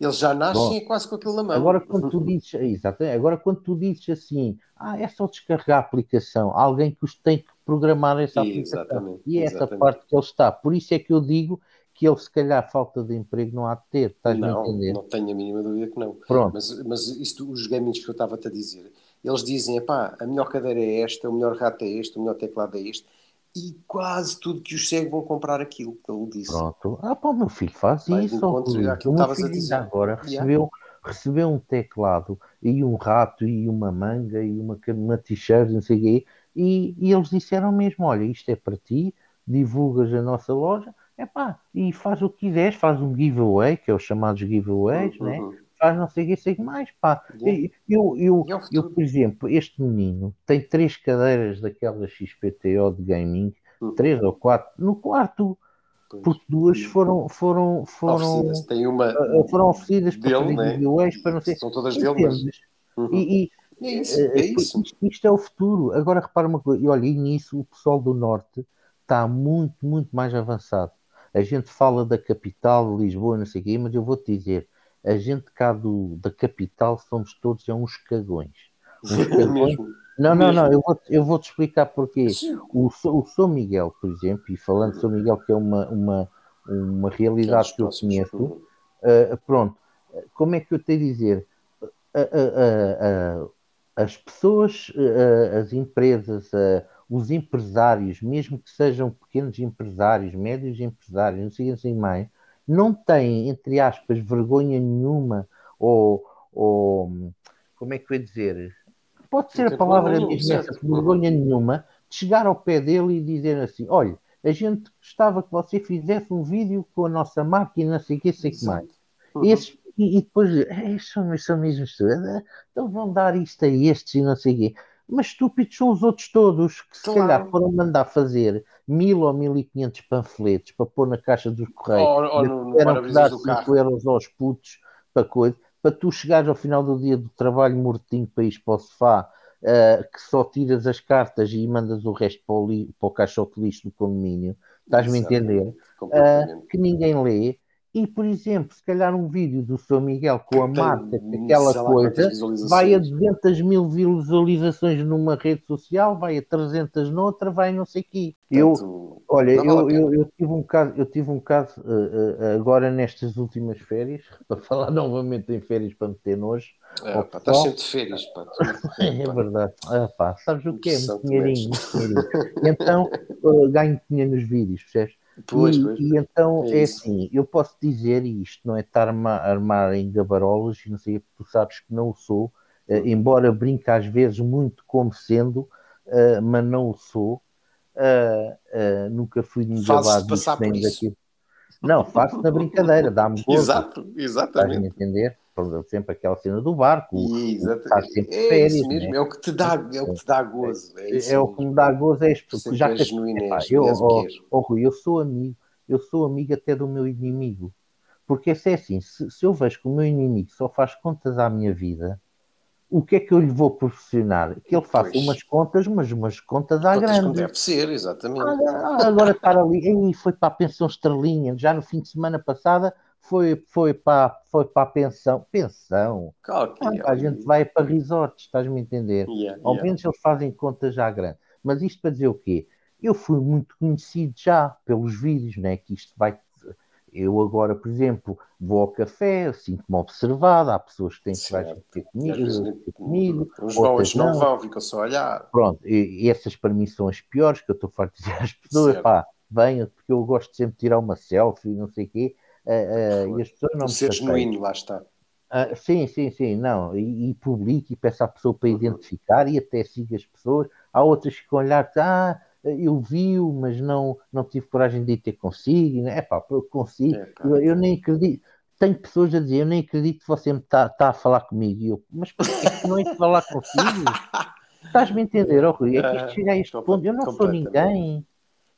Eles 0.00 0.18
já 0.18 0.34
nascem 0.34 0.80
Bom, 0.80 0.86
quase 0.86 1.06
com 1.06 1.14
aquilo 1.14 1.34
na 1.34 1.44
mão. 1.44 1.54
Agora 1.56 1.80
quando 1.80 2.10
tu 2.10 2.18
dizes, 2.24 2.54
exato, 2.54 3.04
agora 3.04 3.36
quando 3.36 3.60
tu 3.60 3.76
dizes 3.76 4.08
assim, 4.08 4.58
ah, 4.74 4.98
é 4.98 5.06
só 5.06 5.26
descarregar 5.26 5.76
a 5.76 5.80
aplicação, 5.80 6.56
alguém 6.56 6.90
que 6.90 7.04
os 7.04 7.14
tem 7.14 7.38
que 7.38 7.50
programar 7.64 8.18
essa 8.18 8.40
aplicação. 8.40 8.80
Exatamente, 8.80 9.22
e 9.26 9.38
é 9.38 9.44
essa 9.44 9.66
parte 9.66 10.06
que 10.06 10.16
ele 10.16 10.22
está. 10.22 10.50
Por 10.50 10.74
isso 10.74 10.92
é 10.94 10.98
que 10.98 11.12
eu 11.12 11.20
digo 11.20 11.60
que 12.02 12.08
ele 12.08 12.18
se 12.18 12.28
calhar 12.28 12.68
falta 12.68 13.00
de 13.04 13.14
emprego 13.14 13.54
não 13.54 13.64
há 13.64 13.76
de 13.76 13.82
ter, 13.88 14.10
estás 14.10 14.36
não, 14.36 14.64
a 14.64 14.68
entender? 14.68 14.92
Não 14.92 15.04
tenho 15.04 15.30
a 15.30 15.34
mínima 15.36 15.62
dúvida 15.62 15.86
que 15.86 15.96
não. 16.00 16.16
Pronto. 16.26 16.52
Mas, 16.52 16.82
mas 16.84 17.06
isto, 17.06 17.48
os 17.48 17.68
gamings 17.68 18.04
que 18.04 18.10
eu 18.10 18.12
estava-te 18.12 18.48
a 18.48 18.50
dizer, 18.50 18.90
eles 19.22 19.44
dizem, 19.44 19.80
pá, 19.80 20.16
a 20.18 20.26
melhor 20.26 20.48
cadeira 20.48 20.80
é 20.80 21.02
esta, 21.02 21.30
o 21.30 21.32
melhor 21.32 21.56
rato 21.56 21.84
é 21.84 21.88
este, 21.88 22.18
o 22.18 22.20
melhor 22.20 22.34
teclado 22.34 22.76
é 22.76 22.80
este, 22.80 23.06
e 23.54 23.78
quase 23.86 24.40
tudo 24.40 24.62
que 24.62 24.74
os 24.74 24.88
segue 24.88 25.10
vão 25.10 25.22
comprar 25.22 25.60
aquilo 25.60 25.96
que 26.04 26.10
ele 26.10 26.26
disse. 26.28 26.50
Pronto. 26.50 26.98
Ah, 27.02 27.14
pá, 27.14 27.28
o 27.28 27.34
meu 27.34 27.48
filho 27.48 27.70
faz 27.72 28.08
Vai 28.08 28.24
isso. 28.24 28.44
O 28.44 28.52
meu 28.52 29.36
filho 29.36 29.72
agora 29.72 30.16
recebeu, 30.16 30.48
yeah. 30.48 30.70
recebeu 31.04 31.48
um 31.50 31.60
teclado 31.60 32.36
e 32.60 32.82
um 32.82 32.96
rato 32.96 33.46
e 33.46 33.68
uma 33.68 33.92
manga 33.92 34.42
e 34.42 34.58
uma, 34.58 34.76
uma 34.88 35.18
t-shirt, 35.18 35.70
não 35.70 35.80
sei 35.80 35.98
o 35.98 36.00
quê, 36.00 36.26
e, 36.56 36.96
e 36.98 37.12
eles 37.12 37.30
disseram 37.30 37.70
mesmo, 37.70 38.06
olha, 38.06 38.24
isto 38.24 38.48
é 38.48 38.56
para 38.56 38.76
ti, 38.76 39.14
divulgas 39.46 40.12
a 40.12 40.20
nossa 40.20 40.52
loja, 40.52 40.92
Epá, 41.18 41.60
e 41.74 41.92
faz 41.92 42.22
o 42.22 42.30
que 42.30 42.46
quiseres, 42.46 42.76
faz 42.76 43.00
um 43.00 43.14
giveaway, 43.14 43.76
que 43.76 43.90
é 43.90 43.94
os 43.94 44.02
chamados 44.02 44.40
giveaways, 44.40 45.18
uhum. 45.20 45.26
né? 45.26 45.58
faz 45.82 45.98
não 45.98 46.08
sei 46.08 46.24
o 46.24 46.26
que, 46.28 46.36
sei 46.36 46.56
mais, 46.58 46.88
pá. 47.00 47.22
Eu, 47.88 48.16
eu, 48.16 48.46
eu, 48.46 48.60
eu, 48.70 48.90
por 48.90 49.02
exemplo, 49.02 49.48
este 49.48 49.82
menino 49.82 50.32
tem 50.46 50.60
três 50.60 50.96
cadeiras 50.96 51.60
daquelas 51.60 52.12
XPTO 52.12 52.94
de 52.96 53.02
gaming, 53.02 53.52
uhum. 53.80 53.94
três 53.94 54.22
ou 54.22 54.32
quatro, 54.32 54.70
no 54.78 54.94
quarto, 54.94 55.58
porque 56.22 56.42
duas 56.48 56.80
foram, 56.84 57.28
foram, 57.28 57.84
foram, 57.84 58.40
oferecidas. 58.40 58.66
Tem 58.66 58.86
uma 58.86 59.12
foram 59.48 59.68
oferecidas 59.68 60.16
para 60.16 60.30
fazer 60.30 60.54
né? 60.54 60.74
giveaways, 60.74 61.22
para 61.22 61.32
não 61.32 61.40
sei. 61.40 61.56
São 61.56 61.70
todas 61.70 61.96
dele, 61.96 62.26
mas... 62.26 62.42
Uhum. 62.96 63.14
E, 63.14 63.44
e, 63.44 63.50
é 63.84 64.00
isso, 64.00 64.20
é 64.20 64.40
isso. 64.40 64.80
Isto, 64.82 65.06
isto, 65.06 65.26
é 65.26 65.30
o 65.30 65.38
futuro. 65.38 65.92
Agora 65.92 66.20
repara 66.20 66.46
uma 66.46 66.60
coisa, 66.60 66.84
e 66.84 66.86
olha, 66.86 67.04
e 67.04 67.14
nisso 67.14 67.58
o 67.58 67.64
pessoal 67.64 68.00
do 68.00 68.14
Norte 68.14 68.64
está 69.00 69.26
muito, 69.26 69.84
muito 69.84 70.14
mais 70.14 70.32
avançado. 70.32 70.92
A 71.34 71.42
gente 71.42 71.68
fala 71.68 72.04
da 72.04 72.18
capital, 72.18 72.96
de 72.96 73.04
Lisboa, 73.04 73.38
não 73.38 73.46
sei 73.46 73.60
o 73.60 73.64
quê, 73.64 73.78
mas 73.78 73.94
eu 73.94 74.04
vou-te 74.04 74.36
dizer, 74.36 74.68
a 75.04 75.16
gente 75.16 75.50
cá 75.52 75.72
do, 75.72 76.16
da 76.20 76.30
capital 76.30 76.98
somos 76.98 77.34
todos 77.34 77.68
é 77.68 77.74
uns 77.74 77.96
cagões. 77.96 78.52
Uns 79.04 79.26
cagões. 79.26 79.76
não, 80.18 80.34
não, 80.34 80.52
não, 80.52 80.72
eu 80.72 80.80
vou-te 80.80 81.02
eu 81.08 81.24
vou 81.24 81.38
-te 81.38 81.50
explicar 81.50 81.86
porquê. 81.86 82.26
O, 82.72 82.88
o 82.88 83.24
São 83.26 83.48
Miguel, 83.48 83.94
por 84.00 84.10
exemplo, 84.10 84.44
e 84.50 84.56
falando 84.56 84.94
de 84.94 85.00
São 85.00 85.10
Miguel, 85.10 85.38
que 85.38 85.52
é 85.52 85.56
uma, 85.56 85.88
uma, 85.88 86.28
uma 86.66 87.10
realidade 87.10 87.74
que 87.74 87.82
eu 87.82 87.88
conheço, 87.88 88.36
uh, 88.36 89.36
pronto, 89.46 89.76
como 90.34 90.54
é 90.54 90.60
que 90.60 90.74
eu 90.74 90.78
tenho 90.78 91.00
a 91.00 91.02
dizer? 91.02 91.46
Uh, 91.82 93.44
uh, 93.46 93.52
as 93.96 94.16
pessoas, 94.16 94.90
as 95.60 95.72
empresas, 95.72 96.50
os 97.12 97.30
empresários, 97.30 98.22
mesmo 98.22 98.58
que 98.58 98.70
sejam 98.70 99.10
pequenos 99.10 99.58
empresários, 99.58 100.34
médios 100.34 100.80
empresários, 100.80 101.42
não 101.42 101.50
sei 101.50 101.70
assim 101.70 101.94
mais, 101.94 102.26
não 102.66 102.94
têm, 102.94 103.50
entre 103.50 103.78
aspas, 103.80 104.18
vergonha 104.18 104.80
nenhuma, 104.80 105.46
ou, 105.78 106.24
ou 106.50 107.30
como 107.74 107.92
é 107.92 107.98
que 107.98 108.10
eu 108.10 108.16
ia 108.16 108.24
dizer? 108.24 108.74
Pode 109.30 109.52
ser 109.52 109.74
a 109.74 109.76
palavra 109.76 110.26
mesmo 110.26 110.54
essa, 110.54 110.72
vergonha 110.82 111.30
nenhuma, 111.30 111.84
de 112.08 112.16
chegar 112.16 112.46
ao 112.46 112.56
pé 112.56 112.80
dele 112.80 113.18
e 113.18 113.22
dizer 113.22 113.58
assim: 113.58 113.86
olha, 113.90 114.18
a 114.42 114.50
gente 114.50 114.90
gostava 114.98 115.42
que 115.42 115.52
você 115.52 115.80
fizesse 115.80 116.32
um 116.32 116.42
vídeo 116.42 116.86
com 116.94 117.04
a 117.04 117.10
nossa 117.10 117.44
máquina, 117.44 117.92
não 117.92 118.00
sei 118.00 118.16
o 118.16 118.20
que, 118.20 118.32
sei 118.32 118.52
que 118.52 118.64
mais. 118.64 118.88
Uhum. 119.34 119.44
Esses, 119.44 119.76
e, 119.98 120.16
e, 120.16 120.22
depois, 120.22 120.50
é, 120.66 120.96
são, 120.98 121.36
são 121.36 121.58
mesmo 121.58 121.84
então 122.70 122.88
vão 122.88 123.12
dar 123.12 123.36
isto 123.36 123.62
a 123.66 123.68
estes 123.68 124.14
e 124.14 124.22
não 124.22 124.34
sei 124.34 124.54
o 124.54 124.56
quê 124.56 124.74
mas 125.08 125.26
estúpidos 125.26 125.76
são 125.76 125.90
os 125.90 126.02
outros 126.02 126.30
todos 126.30 126.80
que 126.82 126.96
se 126.96 127.04
claro. 127.04 127.20
calhar 127.20 127.50
foram 127.50 127.72
mandar 127.72 128.04
fazer 128.04 128.64
mil 128.86 129.20
ou 129.20 129.32
mil 129.32 129.56
e 129.56 129.64
quinhentos 129.64 130.00
panfletos 130.02 130.72
para 130.72 130.86
pôr 130.86 131.06
na 131.06 131.18
caixa 131.18 131.50
dos 131.50 131.68
correios. 131.68 132.08
Ou, 132.08 132.24
ou 132.24 132.44
no, 132.44 132.80
eram 132.80 133.02
que 133.02 133.12
dar 133.12 133.30
5 133.30 133.76
euros 133.76 134.06
aos 134.06 134.26
putos 134.28 134.80
para 135.12 135.24
coisa, 135.24 135.56
para 135.82 135.92
tu 135.92 136.10
chegares 136.10 136.48
ao 136.48 136.54
final 136.54 136.82
do 136.82 136.98
dia 136.98 137.16
do 137.16 137.28
trabalho 137.30 137.76
mortinho 137.76 138.26
para 138.26 138.44
ir 138.44 138.58
para 138.64 138.74
o 138.74 138.78
sofá 138.78 139.28
uh, 139.62 140.02
que 140.12 140.20
só 140.20 140.44
tiras 140.44 140.86
as 140.86 141.00
cartas 141.00 141.52
e 141.52 141.66
mandas 141.66 142.04
o 142.04 142.12
resto 142.12 142.42
para 142.46 142.56
o, 142.56 142.66
li, 142.66 142.94
para 142.98 143.06
o 143.06 143.10
caixote 143.10 143.60
lixo 143.60 143.88
do 143.88 143.92
condomínio. 143.92 144.56
Estás-me 144.84 145.18
a 145.18 145.20
entender? 145.20 145.74
Uh, 146.00 146.66
que 146.68 146.78
ninguém 146.78 147.20
lê 147.22 147.58
e, 147.94 148.06
por 148.06 148.24
exemplo, 148.24 148.74
se 148.74 148.82
calhar 148.82 149.14
um 149.14 149.28
vídeo 149.28 149.62
do 149.62 149.76
São 149.76 150.00
Miguel 150.00 150.40
com 150.40 150.62
a 150.62 150.66
Marta, 150.66 151.20
aquela 151.44 151.84
coisa, 151.84 152.30
vai 152.68 152.94
a 152.94 152.98
200 152.98 153.60
mil 153.60 153.86
visualizações 153.86 155.04
numa 155.04 155.34
rede 155.34 155.66
social, 155.66 156.18
vai 156.18 156.38
a 156.38 156.42
300 156.42 157.10
noutra, 157.10 157.50
vai 157.50 157.70
não 157.70 157.84
sei 157.84 158.00
o 158.00 158.04
quê. 158.10 158.34
Eu, 158.50 159.22
olha, 159.28 159.52
eu, 159.52 159.90
eu, 159.90 160.14
eu, 160.14 160.28
tive 160.38 160.52
um 160.52 160.62
caso, 160.62 160.94
eu 160.96 161.04
tive 161.04 161.30
um 161.30 161.40
caso 161.40 161.82
uh, 161.82 161.84
uh, 161.84 162.54
agora 162.54 162.90
nestas 162.90 163.36
últimas 163.36 163.78
férias, 163.78 164.22
para 164.48 164.56
falar 164.62 164.90
novamente 164.90 165.52
em 165.52 165.60
férias 165.60 165.92
para 165.92 166.08
meter 166.08 166.36
nojo. 166.36 166.68
É, 167.04 167.22
pá, 167.22 167.38
estás 167.38 167.58
sempre 167.58 167.76
de 167.76 167.84
férias, 167.84 168.24
pá. 168.26 168.46
é 169.00 169.10
verdade. 169.10 169.72
Ah, 169.86 170.08
pá, 170.16 170.34
sabes 170.36 170.64
o 170.64 170.78
que 170.78 170.90
é? 170.90 170.98
Muito 170.98 171.26
dinheirinho, 171.26 171.68
muito 171.68 171.90
dinheirinho. 171.92 172.24
Então, 172.64 173.10
uh, 173.42 173.68
ganho 173.70 174.00
dinheiro 174.08 174.30
nos 174.30 174.48
vídeos, 174.48 174.82
percebes? 174.82 175.21
Pois, 175.46 175.76
e, 175.76 175.82
pois, 175.82 175.98
e 175.98 176.16
então 176.16 176.64
é, 176.64 176.80
é 176.80 176.82
assim, 176.82 177.28
eu 177.32 177.44
posso 177.44 177.76
dizer 177.80 178.24
isto, 178.24 178.66
não 178.66 178.76
é 178.76 178.80
estar 178.80 179.08
a 179.08 179.50
armar 179.50 179.94
em 179.94 180.10
gabarolas, 180.10 180.78
não 180.86 180.98
sei, 180.98 181.22
tu 181.36 181.44
sabes 181.44 181.80
que 181.80 181.92
não 181.92 182.10
o 182.10 182.14
sou, 182.14 182.52
uh, 182.88 182.94
embora 183.06 183.50
brinque 183.52 183.90
às 183.90 184.06
vezes 184.06 184.38
muito 184.38 184.84
como 184.86 185.12
sendo, 185.12 185.60
uh, 186.06 186.42
mas 186.42 186.64
não 186.64 186.90
o 186.90 186.94
sou. 186.94 187.42
Uh, 187.94 189.10
nunca 189.10 189.42
fui 189.42 189.66
de 189.66 189.82
gabado 189.84 190.34
nem 190.60 190.80
daquilo. 190.80 191.16
Não, 191.82 192.04
faço 192.04 192.40
na 192.40 192.50
brincadeira, 192.50 193.10
dá-me 193.10 193.42
gosto. 193.44 193.60
Exato, 193.60 194.12
exatamente. 194.16 195.02
A 195.02 195.06
sempre 195.86 196.12
aquela 196.12 196.36
cena 196.36 196.60
do 196.60 196.74
barco, 196.74 197.16
estar 197.16 198.02
sempre 198.04 198.34
é 198.34 198.48
férias. 198.48 198.74
Isso 198.74 198.88
mesmo, 198.88 199.10
né? 199.10 199.18
é 199.18 199.20
o 199.20 199.28
que 199.28 199.40
te 199.40 199.52
dá, 199.52 199.74
é 199.92 200.02
o 200.02 200.06
que 200.06 200.20
te 200.20 200.26
dá 200.26 200.42
gozo. 200.42 200.98
É, 200.98 201.10
é, 201.10 201.32
é 201.32 201.38
o 201.38 201.48
que 201.48 201.64
me 201.64 201.74
dá 201.74 201.92
gozo, 201.92 202.24
é 202.24 202.32
isto, 202.32 202.48
porque 202.50 202.76
já 202.76 202.94
que, 202.94 203.02
epá, 203.02 203.58
eu, 203.70 203.82
oh, 203.84 204.26
oh, 204.50 204.60
Rui, 204.60 204.86
eu 204.86 204.92
sou 204.92 205.20
amigo, 205.20 205.56
eu 205.88 205.98
sou 205.98 206.24
amigo 206.24 206.54
até 206.54 206.74
do 206.74 206.88
meu 206.88 207.06
inimigo. 207.06 207.72
Porque 208.26 208.54
se 208.54 208.70
é 208.70 208.74
assim, 208.74 209.00
se, 209.00 209.30
se 209.30 209.44
eu 209.44 209.52
vejo 209.52 209.80
que 209.80 209.88
o 209.88 209.94
meu 209.94 210.06
inimigo 210.06 210.50
só 210.50 210.68
faz 210.68 210.94
contas 210.94 211.38
à 211.38 211.50
minha 211.50 211.74
vida, 211.74 212.20
o 212.88 213.02
que 213.02 213.16
é 213.16 213.20
que 213.20 213.32
eu 213.32 213.40
lhe 213.40 213.50
vou 213.50 213.70
proporcionar? 213.70 214.60
Que 214.60 214.76
ele 214.76 214.84
faça 214.84 215.10
pois. 215.12 215.24
umas 215.24 215.42
contas, 215.42 215.86
mas 215.86 216.12
umas 216.12 216.38
contas 216.40 216.84
à 216.84 216.96
grande. 216.96 217.22
Como 217.22 217.32
deve 217.32 217.58
ser, 217.58 217.88
exatamente. 217.88 218.42
Ah, 218.42 219.06
agora 219.06 219.30
estar 219.30 219.56
ali, 219.56 220.10
e 220.10 220.14
foi 220.14 220.32
para 220.32 220.48
a 220.48 220.56
pensão 220.56 220.86
estrelinha, 220.86 221.54
já 221.56 221.72
no 221.72 221.82
fim 221.82 222.00
de 222.00 222.08
semana 222.08 222.38
passada 222.38 222.94
foi, 223.22 223.56
foi, 223.68 223.94
para, 223.94 224.40
foi 224.50 224.64
para 224.64 224.82
a 224.82 224.86
pensão. 224.86 225.46
Pensão? 225.50 226.34
Claro 226.42 226.74
que 226.74 226.84
ah, 226.84 227.10
a 227.10 227.16
gente 227.16 227.44
vai 227.44 227.64
para 227.64 227.86
resorts, 227.86 228.44
estás-me 228.44 228.78
a 228.78 228.82
entender? 228.82 229.26
Yeah, 229.28 229.60
Ao 229.64 229.72
yeah. 229.72 229.82
menos 229.82 230.04
eles 230.04 230.20
fazem 230.20 230.50
contas 230.50 230.94
já 230.94 231.10
grande. 231.10 231.38
Mas 231.62 231.80
isto 231.80 232.02
para 232.02 232.10
dizer 232.10 232.28
o 232.28 232.34
quê? 232.34 232.66
Eu 233.00 233.14
fui 233.14 233.40
muito 233.40 233.76
conhecido 233.78 234.34
já 234.36 234.68
pelos 234.84 235.20
vídeos, 235.20 235.56
né? 235.56 235.76
Que 235.76 235.94
isto 235.94 236.12
vai 236.16 236.38
eu 237.12 237.42
agora, 237.42 237.74
por 237.74 237.90
exemplo, 237.90 238.38
vou 238.58 238.80
ao 238.80 238.88
café, 238.88 239.52
sinto-me 239.52 239.98
observado, 239.98 240.70
há 240.70 240.78
pessoas 240.78 241.18
que 241.18 241.24
têm 241.24 241.34
que 241.34 241.52
vai 241.52 241.62
ter 241.92 242.04
comigo, 242.04 242.74
ter 242.84 242.92
comigo 242.92 243.52
os 243.60 243.76
outros 243.76 244.14
não, 244.14 244.32
vão, 244.32 244.58
ficam 244.58 244.80
só 244.80 245.00
a 245.00 245.02
olhar. 245.02 245.50
Pronto, 245.52 245.86
e, 245.86 246.30
essas 246.30 246.56
para 246.56 246.72
mim 246.72 246.86
são 246.86 247.08
as 247.08 247.20
piores, 247.20 247.60
que 247.60 247.70
eu 247.70 247.74
estou 247.74 247.90
farto 247.90 248.16
de 248.16 248.22
dizer 248.22 248.42
às 248.42 248.52
pessoas, 248.54 248.92
certo. 248.94 249.02
pá, 249.02 249.26
venham, 249.50 249.86
porque 249.88 250.10
eu 250.10 250.24
gosto 250.24 250.56
sempre 250.56 250.72
de 250.72 250.78
tirar 250.78 250.98
uma 250.98 251.14
selfie, 251.14 251.68
não 251.68 251.88
sei 251.88 252.06
o 252.06 252.08
quê, 252.08 252.34
uh, 252.66 253.30
uh, 253.30 253.38
e 253.38 253.42
as 253.42 253.50
pessoas 253.50 253.72
não 253.74 253.88
Ser 253.88 254.12
genuíno, 254.12 254.60
lá 254.60 254.72
está. 254.72 254.98
Uh, 255.52 255.76
sim, 255.76 256.06
sim, 256.06 256.30
sim, 256.30 256.56
não, 256.56 256.96
e, 256.96 257.30
e 257.30 257.34
publico 257.34 257.92
e 257.92 257.96
peço 257.96 258.24
à 258.24 258.28
pessoa 258.28 258.54
para 258.54 258.70
uhum. 258.70 258.76
identificar 258.76 259.46
e 259.46 259.58
até 259.58 259.84
siga 259.84 260.16
as 260.16 260.24
pessoas. 260.24 260.66
Há 260.90 261.02
outras 261.02 261.38
que 261.38 261.54
olhar, 261.54 261.90
ah, 261.98 262.40
eu 262.64 263.00
vi-o, 263.00 263.52
mas 263.52 263.80
não, 263.80 264.16
não 264.32 264.44
tive 264.44 264.66
coragem 264.66 265.04
de 265.04 265.12
ir 265.12 265.16
ter 265.18 265.32
consigo. 265.32 266.06
É 266.06 266.22
pá, 266.22 266.42
eu 266.50 266.62
consigo. 266.62 267.16
É, 267.16 267.32
eu, 267.44 267.56
eu, 267.56 267.76
nem 267.76 267.98
acredito. 267.98 268.42
Tenho 268.78 268.94
pessoas 268.94 269.34
a 269.34 269.40
dizer, 269.40 269.58
eu 269.58 269.66
nem 269.66 269.80
acredito 269.80 270.20
que 270.20 270.28
você 270.28 270.52
me 270.52 270.60
está 270.60 270.88
tá 270.88 271.10
a 271.10 271.12
falar 271.12 271.42
comigo. 271.42 271.82
E 271.82 271.88
eu, 271.88 272.02
mas 272.10 272.32
por 272.32 272.46
que 272.46 272.88
não 272.88 272.98
é 272.98 273.14
falar 273.16 273.42
consigo? 273.42 273.82
Estás-me 274.84 275.20
a 275.20 275.24
entender, 275.24 275.64
oh, 275.64 275.72
Rui? 275.72 275.96
É 275.96 276.02
que 276.02 276.16
isto 276.16 276.30
chega 276.30 276.52
a 276.52 276.56
este 276.56 276.72
ponto. 276.82 277.04
Eu 277.04 277.12
não 277.12 277.30
sou 277.32 277.48
ninguém. 277.48 278.26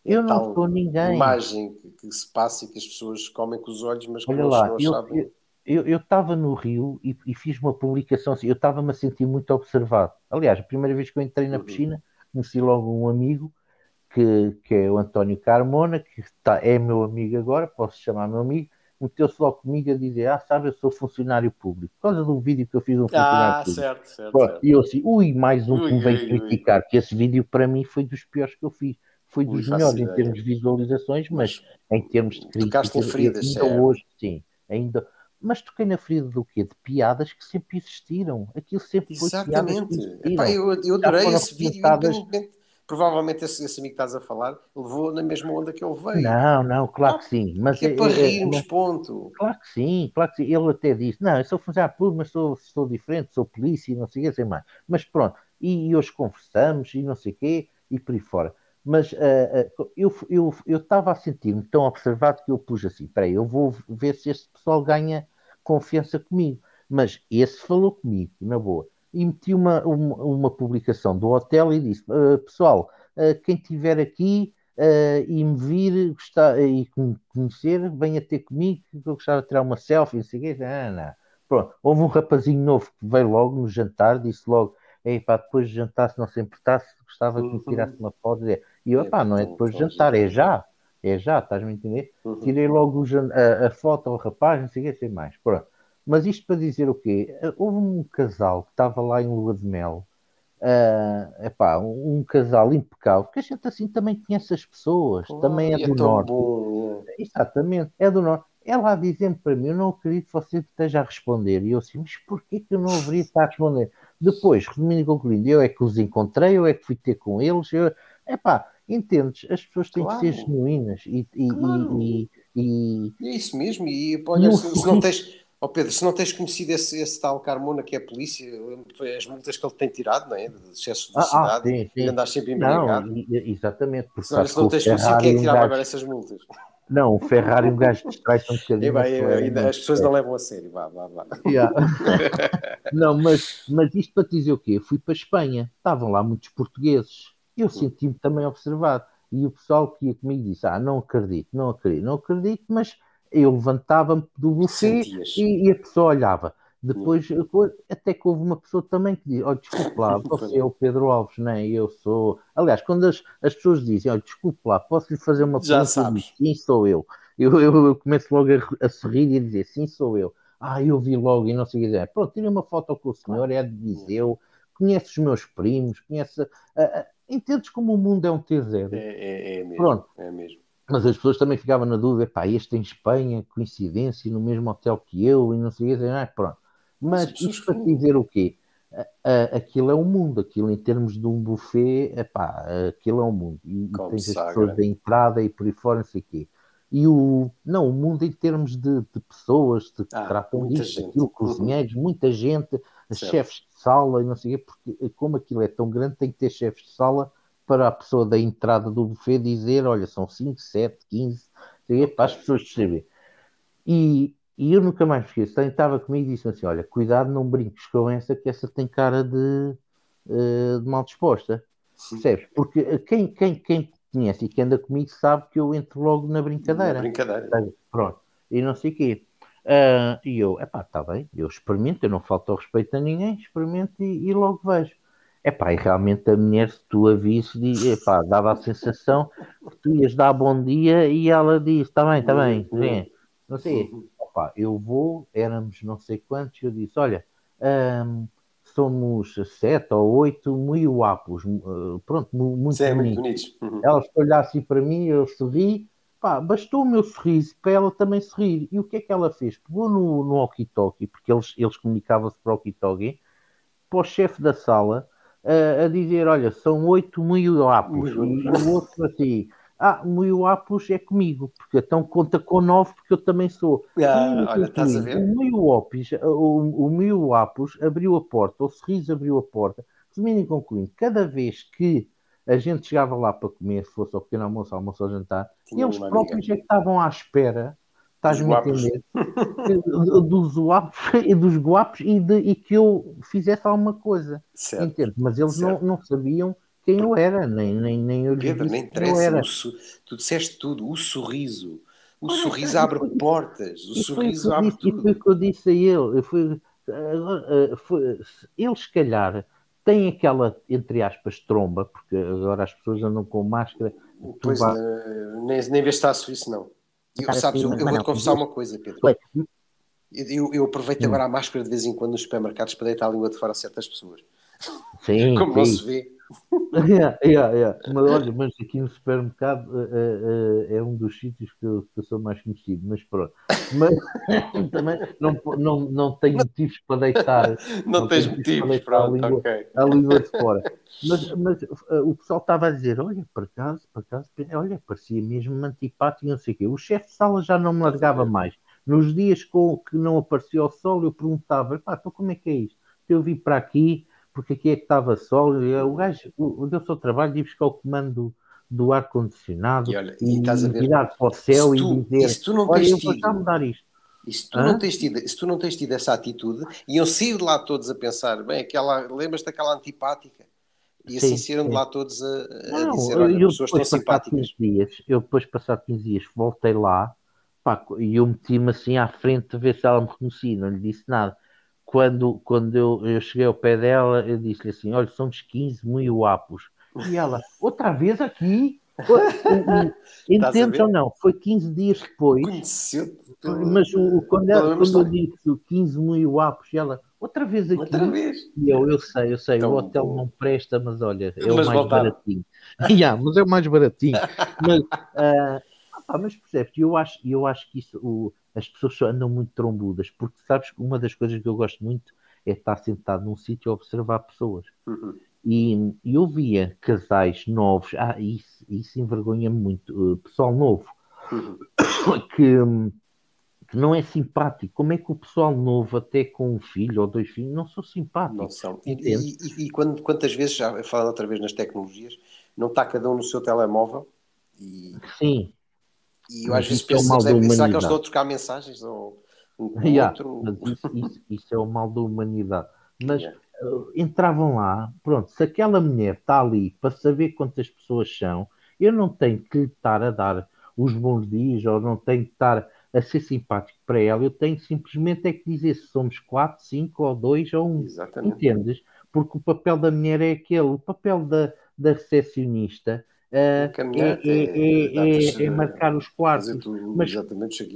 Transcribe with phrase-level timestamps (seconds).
[0.05, 1.15] Eu não sou ninguém.
[1.15, 4.33] imagem que, que, se passa e que as pessoas comem com os olhos, mas que
[4.33, 5.31] Olha lá, não eu, sabem.
[5.65, 9.51] Eu estava no Rio e, e, fiz uma publicação assim, eu estava-me a sentir muito
[9.51, 10.13] observado.
[10.29, 11.65] Aliás, a primeira vez que eu entrei na uhum.
[11.65, 13.51] piscina, conheci logo um amigo
[14.15, 18.41] que, que é o António Carmona, que está, é meu amigo agora, posso chamar meu
[18.41, 18.69] amigo,
[19.01, 22.67] meteu-se logo comigo a dizer: Ah, sabe, eu sou funcionário público, por causa do vídeo
[22.67, 23.81] que eu fiz um funcionário ah, público.
[23.81, 24.61] Certo, certo, certo.
[24.63, 26.87] E eu assim, ui, mais um ui, que me vem criticar, ui.
[26.89, 28.97] que esse vídeo para mim foi dos piores que eu fiz.
[29.35, 31.61] Foi dos melhores em termos de visualizações, mas,
[31.91, 33.83] em termos de crítica, feridas, ainda certo.
[33.83, 35.07] hoje, sim, ainda.
[35.41, 36.63] Mas toquei na ferida do quê?
[36.63, 38.49] De piadas que sempre existiram.
[38.55, 39.95] Aquilo sempre foi Exatamente.
[40.25, 41.83] Epá, eu, eu adorei esse vídeo,
[42.87, 46.23] provavelmente esse, esse, amigo que estás a falar levou na mesma onda que ele veio.
[46.23, 47.55] Não, não, claro ah, que sim.
[47.59, 49.33] Mas que é, é para é, rirmos, é, ponto.
[49.35, 50.55] Claro que sim, claro que sim.
[50.55, 54.07] Ele até disse: Não, eu sou funcionário público, mas sou, sou diferente, sou polícia, não
[54.07, 54.65] sei o que, sei mais.
[54.87, 58.55] Mas pronto, e, e hoje conversamos e não sei o quê, e por aí fora.
[58.85, 59.17] Mas uh,
[59.97, 63.75] eu estava eu, eu a sentir-me tão observado que eu pus assim: Espera eu vou
[63.89, 65.27] ver se este pessoal ganha
[65.63, 66.61] confiança comigo.
[66.89, 71.81] Mas esse falou comigo, na boa e meti uma, uma, uma publicação do hotel e
[71.81, 74.53] disse: uh, Pessoal, uh, quem estiver aqui
[75.29, 76.91] e me vir gostar, e
[77.29, 80.65] conhecer, venha ter comigo, que eu gostava de tirar uma selfie, não sei o quê.
[80.65, 81.13] Ah, não.
[81.49, 84.75] Pronto, houve um rapazinho novo que veio logo no jantar, disse logo:
[85.05, 87.63] Ei, pá, depois de jantar, se não se importasse, gostava que me uhum.
[87.69, 88.45] tirasse uma foto.
[88.85, 90.65] E eu, é, pá, não é depois de jantar, é já.
[91.03, 92.13] É já, estás-me a entender?
[92.25, 92.41] Uhum.
[92.41, 95.37] Tirei logo a, a, foto ao rapaz, não sei o que, sei mais.
[95.37, 95.67] Pronto.
[96.07, 97.35] Mas isto para dizer o quê?
[97.57, 100.07] Houve um casal que estava lá em Lua de Mel,
[100.61, 105.73] uh, epá, um, um casal impecável, porque a gente assim também conhece as pessoas, também
[105.75, 106.29] é, é do norte.
[106.29, 107.23] Bom, é.
[107.23, 108.45] Exatamente, é do norte.
[108.65, 111.63] Ela dizendo para mim, eu não acredito que você esteja a responder.
[111.63, 113.91] E eu assim, mas porquê que eu não haveria estar a responder?
[114.19, 117.43] Depois, resumindo e concluindo, eu é que os encontrei, eu é que fui ter com
[117.43, 117.71] eles.
[117.75, 117.93] Eu...
[118.27, 119.51] Epá, entendes?
[119.51, 120.21] As pessoas têm claro.
[120.21, 122.01] que ser genuínas e, e, claro.
[122.01, 123.87] e, e, e, É isso mesmo.
[123.89, 127.41] E olha, se, se não tens oh Pedro, se não tens conhecido esse, esse tal
[127.41, 128.47] Carmona que é a polícia,
[129.17, 130.49] as multas que ele tem tirado, não é?
[130.49, 132.01] De excesso de velocidade, ah, ah, sim, sim.
[132.03, 133.07] e andas sempre embriagado.
[133.07, 134.09] Não, exatamente.
[134.09, 136.39] Porque se não tens conhecido, quem é que tirava agora essas multas?
[136.89, 138.99] Não, o Ferrari um gajo distrai-se um bocadinho.
[138.99, 141.27] É, as pessoas não levam a sério, vá, vá, vá.
[141.47, 141.73] Yeah.
[142.93, 144.73] não, mas, mas isto para te dizer o quê?
[144.73, 147.33] Eu fui para a Espanha, estavam lá muitos portugueses,
[147.63, 149.05] eu senti-me também observado.
[149.31, 152.97] E o pessoal que ia comigo disse: Ah, não acredito, não acredito, não acredito, mas
[153.33, 155.03] eu levantava-me do buffet
[155.37, 156.55] e, e, a pessoa olhava.
[156.81, 157.27] Depois,
[157.89, 161.11] até que houve uma pessoa também que disse: Olha, desculpe lá, você é o Pedro
[161.11, 161.67] Alves, não é?
[161.67, 162.39] Eu sou.
[162.55, 165.85] Aliás, quando as, as pessoas dizem: Olha, desculpe lá, posso lhe fazer uma pergunta?
[166.37, 167.07] Sim, sou eu.
[167.39, 170.35] Eu, eu, eu começo logo a, a, sorrir e a dizer: Sim, sou eu.
[170.61, 172.07] Ah, eu vi logo e não sei o que dizer.
[172.09, 174.39] Pronto, tirei uma foto com o senhor, é de Viseu,
[174.75, 176.43] conhece os meus primos, conhece.
[176.43, 178.93] Uh, uh, entendes como o mundo é um T0?
[178.93, 179.77] É, é, é mesmo.
[179.77, 180.09] Pronto.
[180.19, 180.59] É mesmo.
[180.91, 184.99] Mas as pessoas também ficavam na dúvida, pá, este em Espanha, coincidência, no mesmo hotel
[184.99, 186.59] que eu, e não sei o que, ah, pronto.
[187.01, 188.57] Mas isto para dizer o quê?
[189.53, 193.61] aquilo é um mundo, aquilo em termos de um buffet, epá, aquilo é um mundo.
[193.65, 196.49] E, tens as pessoas da entrada e por aí fora, não sei o quê.
[196.93, 201.29] E o, não, o mundo em termos de, de pessoas que ah, tratam disto, aquilo,
[201.29, 202.81] cozinheiros, muita gente,
[203.13, 206.33] chefes de sala e não sei o quê, porque como aquilo é tão grande, tem
[206.33, 207.31] que ter chefes de sala
[207.67, 211.49] para a pessoa da entrada do buffet dizer, olha, são 5, 7, 15,
[212.17, 213.07] para as pessoas perceberem.
[213.87, 217.87] E, e eu nunca mais esqueço, estava comigo e disse assim, olha, cuidado, não brinques
[217.87, 219.77] com essa, que essa tem cara de,
[220.27, 221.63] uh, de mal disposta.
[222.11, 222.49] Percebes?
[222.55, 226.43] Porque quem, quem, quem conhece e quem anda comigo sabe que eu entro logo na
[226.43, 226.95] brincadeira.
[226.95, 227.49] Na brincadeira.
[227.91, 228.21] Pronto.
[228.51, 229.27] E não sei o quê.
[229.65, 233.35] Uh, e eu, epá, está bem, eu experimento, eu não falto ao respeito a ninguém,
[233.35, 234.95] experimento e, e logo vejo.
[235.43, 237.59] Epá, e realmente a mulher, se tu a visse,
[237.91, 239.31] epá, dava a sensação
[239.71, 243.13] que tu ias dar bom dia e ela disse, está bem, está bem, vem.
[243.49, 243.91] Não sei,
[244.21, 247.25] epá, eu vou, éramos não sei quantos, eu disse, olha,
[248.07, 248.27] um,
[248.65, 252.97] somos sete ou oito muito guapos, uh, pronto, muito, Sim, bonitos.
[252.97, 253.57] muito bonitos.
[253.63, 253.81] Uhum.
[253.83, 255.89] Ela olhar assim para mim, eu sorri,
[256.25, 258.67] Pá, bastou o meu sorriso para ela também sorrir.
[258.73, 259.59] E o que é que ela fez?
[259.59, 263.21] Pegou no, no walkie-talkie, porque eles, eles comunicavam-se para o walkie-talkie,
[263.91, 265.07] para o chefe da sala,
[265.45, 268.11] a, a dizer: Olha, são oito muiuapos.
[268.13, 268.17] E
[268.51, 269.49] o outro assim:
[269.79, 273.85] Ah, muiuapos é comigo, porque então conta com nove, porque eu também sou.
[274.03, 275.19] Ah, olha, estás a ver?
[275.19, 275.27] O
[276.23, 279.85] o, o muiuapos abriu a porta, o sorriso abriu a porta.
[280.09, 282.09] Resumindo e concluindo, cada vez que
[282.47, 285.81] a gente chegava lá para comer, se fosse ao pequeno almoço, almoço ou jantar, Tinha
[285.81, 287.77] e eles próprios é que estavam à espera,
[288.17, 289.03] estás-me a entender,
[290.29, 294.43] dos guapos e dos guapos e, de, e que eu fizesse alguma coisa.
[294.55, 294.85] Certo.
[294.85, 295.15] Entende?
[295.17, 299.23] Mas eles não, não sabiam quem eu era, nem, nem, nem eu Pedro, nem interessa,
[299.23, 299.41] era.
[300.05, 301.81] tu disseste tudo, o sorriso.
[302.21, 304.99] O Olha, sorriso abre foi, portas, o sorriso abre disse, tudo.
[304.99, 306.23] E foi o que eu disse a ele.
[306.23, 306.61] Foi,
[307.79, 308.21] foi,
[308.57, 309.47] ele, se calhar,
[309.85, 313.93] tem aquela, entre aspas, tromba, porque agora as pessoas andam com máscara.
[314.41, 314.75] Pois, vai...
[315.45, 316.71] nem, nem vês está isso, não.
[317.21, 319.01] Eu, sabes, eu, eu vou-te confessar uma coisa, Pedro.
[320.13, 321.07] Eu, eu aproveito hum.
[321.07, 323.53] agora a máscara de vez em quando nos supermercados para deitar a língua de fora
[323.53, 324.21] a certas pessoas.
[325.03, 325.59] Sim, Como sim.
[325.59, 326.14] não se vê.
[326.89, 327.79] yeah, yeah, yeah.
[327.93, 332.01] Mas olha, mas aqui no supermercado uh, uh, é um dos sítios que eu, que
[332.01, 333.33] eu, sou mais conhecido, mas pronto.
[333.75, 333.95] Mas
[334.71, 337.57] também não, não, não tenho motivos para deitar.
[337.85, 339.67] Não, não tens motivos, para a língua, okay.
[339.77, 340.63] a língua de fora.
[341.07, 345.23] Mas, mas uh, o pessoal estava a dizer: olha, por acaso, por acaso, olha, parecia
[345.23, 346.67] mesmo antipático, não sei o quê.
[346.67, 348.55] O chefe de sala já não me largava mais.
[348.87, 352.51] Nos dias com, que não aparecia o sol, eu perguntava: pá, então como é que
[352.51, 352.79] é isto?
[353.09, 355.55] Eu vim para aqui porque aqui é que estava sol.
[355.55, 358.35] O gajo, o, o seu trabalho de ir buscar o comando do,
[358.69, 362.53] do ar-condicionado e, olha, e, e virar para o céu tu, e dizer: se tu
[362.53, 363.85] não Olha, eu vou já mudar isto.
[364.27, 367.37] E se tu, não tens tido, se tu não tens tido essa atitude, iam sair
[367.37, 370.47] de lá todos a pensar, bem, aquela, lembras-te daquela antipática?
[371.07, 374.55] E assim saíram de lá todos a, a não, dizer, olha, pessoas estão simpáticas.
[374.59, 377.15] Dias, eu depois, passado 15 dias, voltei lá
[377.99, 381.05] e eu meti-me assim à frente a ver se ela me reconhecia, não lhe disse
[381.07, 381.37] nada
[381.85, 386.15] quando, quando eu, eu cheguei ao pé dela, eu disse-lhe assim: Olha, somos 15 muito
[386.15, 386.71] guapos.
[387.09, 388.81] E ela, outra vez aqui?
[390.31, 391.13] Entende ou não?
[391.21, 392.47] Foi 15 dias depois.
[393.67, 395.37] Mas o, quando, ela, quando eu disse
[395.69, 397.81] 15 muito guapos, e ela, outra vez aqui.
[397.81, 398.39] Outra vez.
[398.57, 401.57] E eu, eu sei, eu sei, o hotel não presta, mas olha, é mas o
[401.57, 401.99] mais voltar.
[401.99, 402.45] baratinho.
[402.89, 404.19] yeah, mas é o mais baratinho.
[404.63, 405.63] mas, uh,
[406.07, 409.53] ah, mas percebes, eu acho, eu acho que isso, o, as pessoas só andam muito
[409.53, 412.13] trombudas, porque sabes que uma das coisas que eu gosto muito
[412.47, 414.67] é estar sentado num sítio a observar pessoas.
[414.87, 415.19] Uhum.
[415.45, 415.75] E,
[416.05, 420.87] e eu via casais novos, ah, isso, isso envergonha-me muito, uh, pessoal novo,
[421.31, 421.59] uhum.
[422.35, 422.57] que,
[423.69, 424.73] que não é simpático.
[424.73, 427.83] Como é que o pessoal novo, até com um filho ou dois filhos, não são
[427.83, 428.41] simpáticos?
[428.41, 428.81] Não são.
[428.87, 432.17] E, e, e quando, quantas vezes, já falando outra vez nas tecnologias,
[432.57, 434.09] não está cada um no seu telemóvel?
[434.59, 434.95] E...
[435.19, 435.53] Sim.
[436.31, 439.23] E eu às vezes é penso, é será que eles estão a trocar mensagens ou
[439.59, 440.43] um yeah, outro?
[440.43, 442.69] Mas isso, isso, isso, é o mal da humanidade.
[443.03, 443.39] Mas yeah.
[443.63, 448.49] uh, entravam lá, pronto, se aquela mulher está ali para saber quantas pessoas são,
[448.79, 452.33] eu não tenho que lhe estar a dar os bons dias ou não tenho que
[452.33, 456.65] estar a ser simpático para ela, eu tenho simplesmente é que dizer se somos quatro,
[456.65, 457.85] cinco ou dois ou um.
[457.85, 458.35] Exatamente.
[458.35, 458.83] Entendes?
[459.13, 463.05] Porque o papel da mulher é aquele, o papel da, da recepcionista
[463.37, 463.69] é,
[465.43, 466.65] é, é, marcar os quartos.
[466.95, 467.69] mas, exatamente,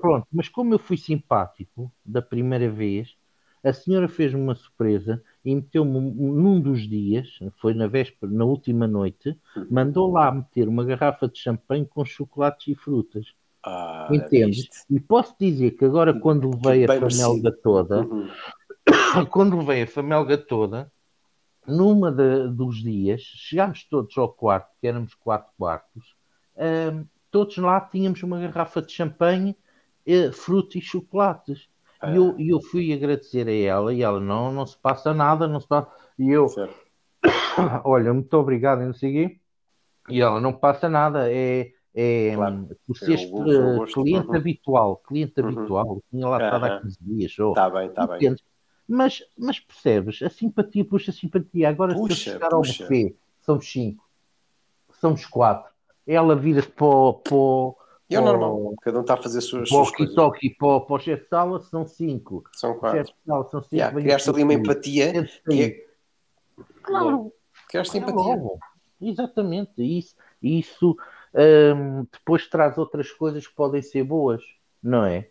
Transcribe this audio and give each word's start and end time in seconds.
Pronto, 0.00 0.26
mas 0.32 0.48
como 0.48 0.74
eu 0.74 0.78
fui 0.78 0.96
simpático 0.96 1.92
da 2.04 2.22
primeira 2.22 2.70
vez, 2.70 3.16
a 3.64 3.72
senhora 3.72 4.08
fez-me 4.08 4.40
uma 4.40 4.54
surpresa 4.54 5.22
e 5.44 5.54
meteu-me 5.54 5.98
num 5.98 6.60
dos 6.60 6.88
dias, 6.88 7.28
foi 7.60 7.74
na 7.74 7.88
véspera, 7.88 8.30
na 8.30 8.44
última 8.44 8.86
noite, 8.86 9.36
uhum. 9.56 9.66
mandou 9.70 10.10
lá 10.10 10.30
meter 10.30 10.68
uma 10.68 10.84
garrafa 10.84 11.28
de 11.28 11.38
champanhe 11.38 11.84
com 11.84 12.04
chocolates 12.04 12.68
e 12.68 12.74
frutas. 12.76 13.26
Ah, 13.64 14.08
Entende? 14.10 14.68
E 14.90 15.00
posso 15.00 15.34
dizer 15.38 15.72
que 15.72 15.84
agora, 15.84 16.14
quando 16.18 16.50
levei 16.50 16.84
a 16.84 17.00
família 17.00 17.52
toda, 17.62 18.02
uhum. 18.02 18.28
quando 19.30 19.58
levei 19.58 19.82
a 19.82 19.86
família 19.86 20.38
toda, 20.38 20.90
numa 21.66 22.10
de, 22.10 22.48
dos 22.48 22.82
dias, 22.82 23.20
chegámos 23.22 23.84
todos 23.84 24.16
ao 24.18 24.28
quarto, 24.28 24.68
que 24.80 24.86
éramos 24.86 25.14
quatro 25.14 25.52
quartos, 25.56 26.16
um, 26.56 27.04
todos 27.30 27.56
lá 27.56 27.80
tínhamos 27.80 28.22
uma 28.22 28.40
garrafa 28.40 28.82
de 28.82 28.92
champanhe, 28.92 29.56
eh, 30.06 30.30
fruta 30.32 30.78
e 30.78 30.80
chocolates. 30.80 31.68
E 32.04 32.16
eu, 32.16 32.34
eu 32.38 32.60
fui 32.60 32.92
agradecer 32.92 33.46
a 33.48 33.52
ela 33.52 33.94
e 33.94 34.02
ela, 34.02 34.18
não, 34.18 34.52
não 34.52 34.66
se 34.66 34.76
passa 34.76 35.14
nada, 35.14 35.46
não 35.46 35.60
se 35.60 35.68
passa. 35.68 35.88
E 36.18 36.30
eu, 36.30 36.46
olha, 37.84 38.12
muito 38.12 38.34
obrigado, 38.34 38.80
não 38.80 38.92
sei 38.92 39.12
quê. 39.12 39.40
E 40.08 40.20
ela, 40.20 40.40
não 40.40 40.52
passa 40.52 40.88
nada, 40.88 41.32
é, 41.32 41.70
é 41.94 42.34
claro. 42.34 42.68
por 42.86 42.96
é 43.52 43.58
um 43.58 43.84
cliente 43.84 44.28
uhum. 44.28 44.34
habitual, 44.34 44.96
cliente 44.96 45.40
uhum. 45.40 45.48
habitual, 45.48 46.02
tinha 46.10 46.28
lá 46.28 46.44
estado 46.44 46.66
uhum. 46.66 46.72
há 46.72 46.80
15 46.80 46.98
dias. 47.00 47.32
Está 47.38 47.70
bem, 47.70 47.88
está 47.88 48.06
bem. 48.06 48.36
Mas, 48.92 49.22
mas 49.38 49.58
percebes, 49.58 50.20
a 50.20 50.28
simpatia 50.28 50.84
puxa 50.84 51.10
a 51.10 51.14
simpatia. 51.14 51.70
Agora, 51.70 51.94
puxa, 51.94 52.14
se 52.14 52.28
eu 52.28 52.32
chegar 52.34 52.52
ao 52.52 52.60
buffet, 52.60 53.16
somos 53.40 53.72
cinco, 53.72 54.06
somos 55.00 55.24
quatro. 55.24 55.72
Ela 56.06 56.36
vira-se 56.36 56.68
para, 56.68 57.14
para, 57.24 57.34
E 58.10 58.16
é 58.16 58.20
normal, 58.20 58.74
cada 58.82 58.98
um 58.98 59.00
está 59.00 59.14
a 59.14 59.16
fazer 59.16 59.38
as 59.38 59.44
suas, 59.44 59.70
suas 59.70 59.90
coisas. 59.92 60.14
Toki, 60.14 60.50
para, 60.50 60.80
para 60.80 60.94
o 60.94 60.98
chefe 60.98 61.22
de 61.22 61.28
sala 61.30 61.60
são 61.60 61.86
cinco. 61.86 62.44
São 62.52 62.78
quatro. 62.78 62.98
chefe 62.98 63.12
de 63.12 63.26
sala 63.26 63.48
são 63.48 63.62
cinco. 63.62 63.74
Yeah, 63.74 63.98
criaste 63.98 64.28
ali 64.28 64.42
uma 64.42 64.52
empatia. 64.52 65.26
E... 65.48 65.62
É- 65.62 65.86
claro. 66.82 67.32
Criaste 67.70 67.96
empatia. 67.96 68.42
Exatamente. 69.00 69.72
Isso, 69.78 70.14
isso 70.42 70.98
um, 71.34 72.06
depois 72.12 72.46
traz 72.46 72.76
outras 72.76 73.10
coisas 73.10 73.46
que 73.46 73.54
podem 73.54 73.80
ser 73.80 74.04
boas, 74.04 74.42
não 74.82 75.06
é? 75.06 75.30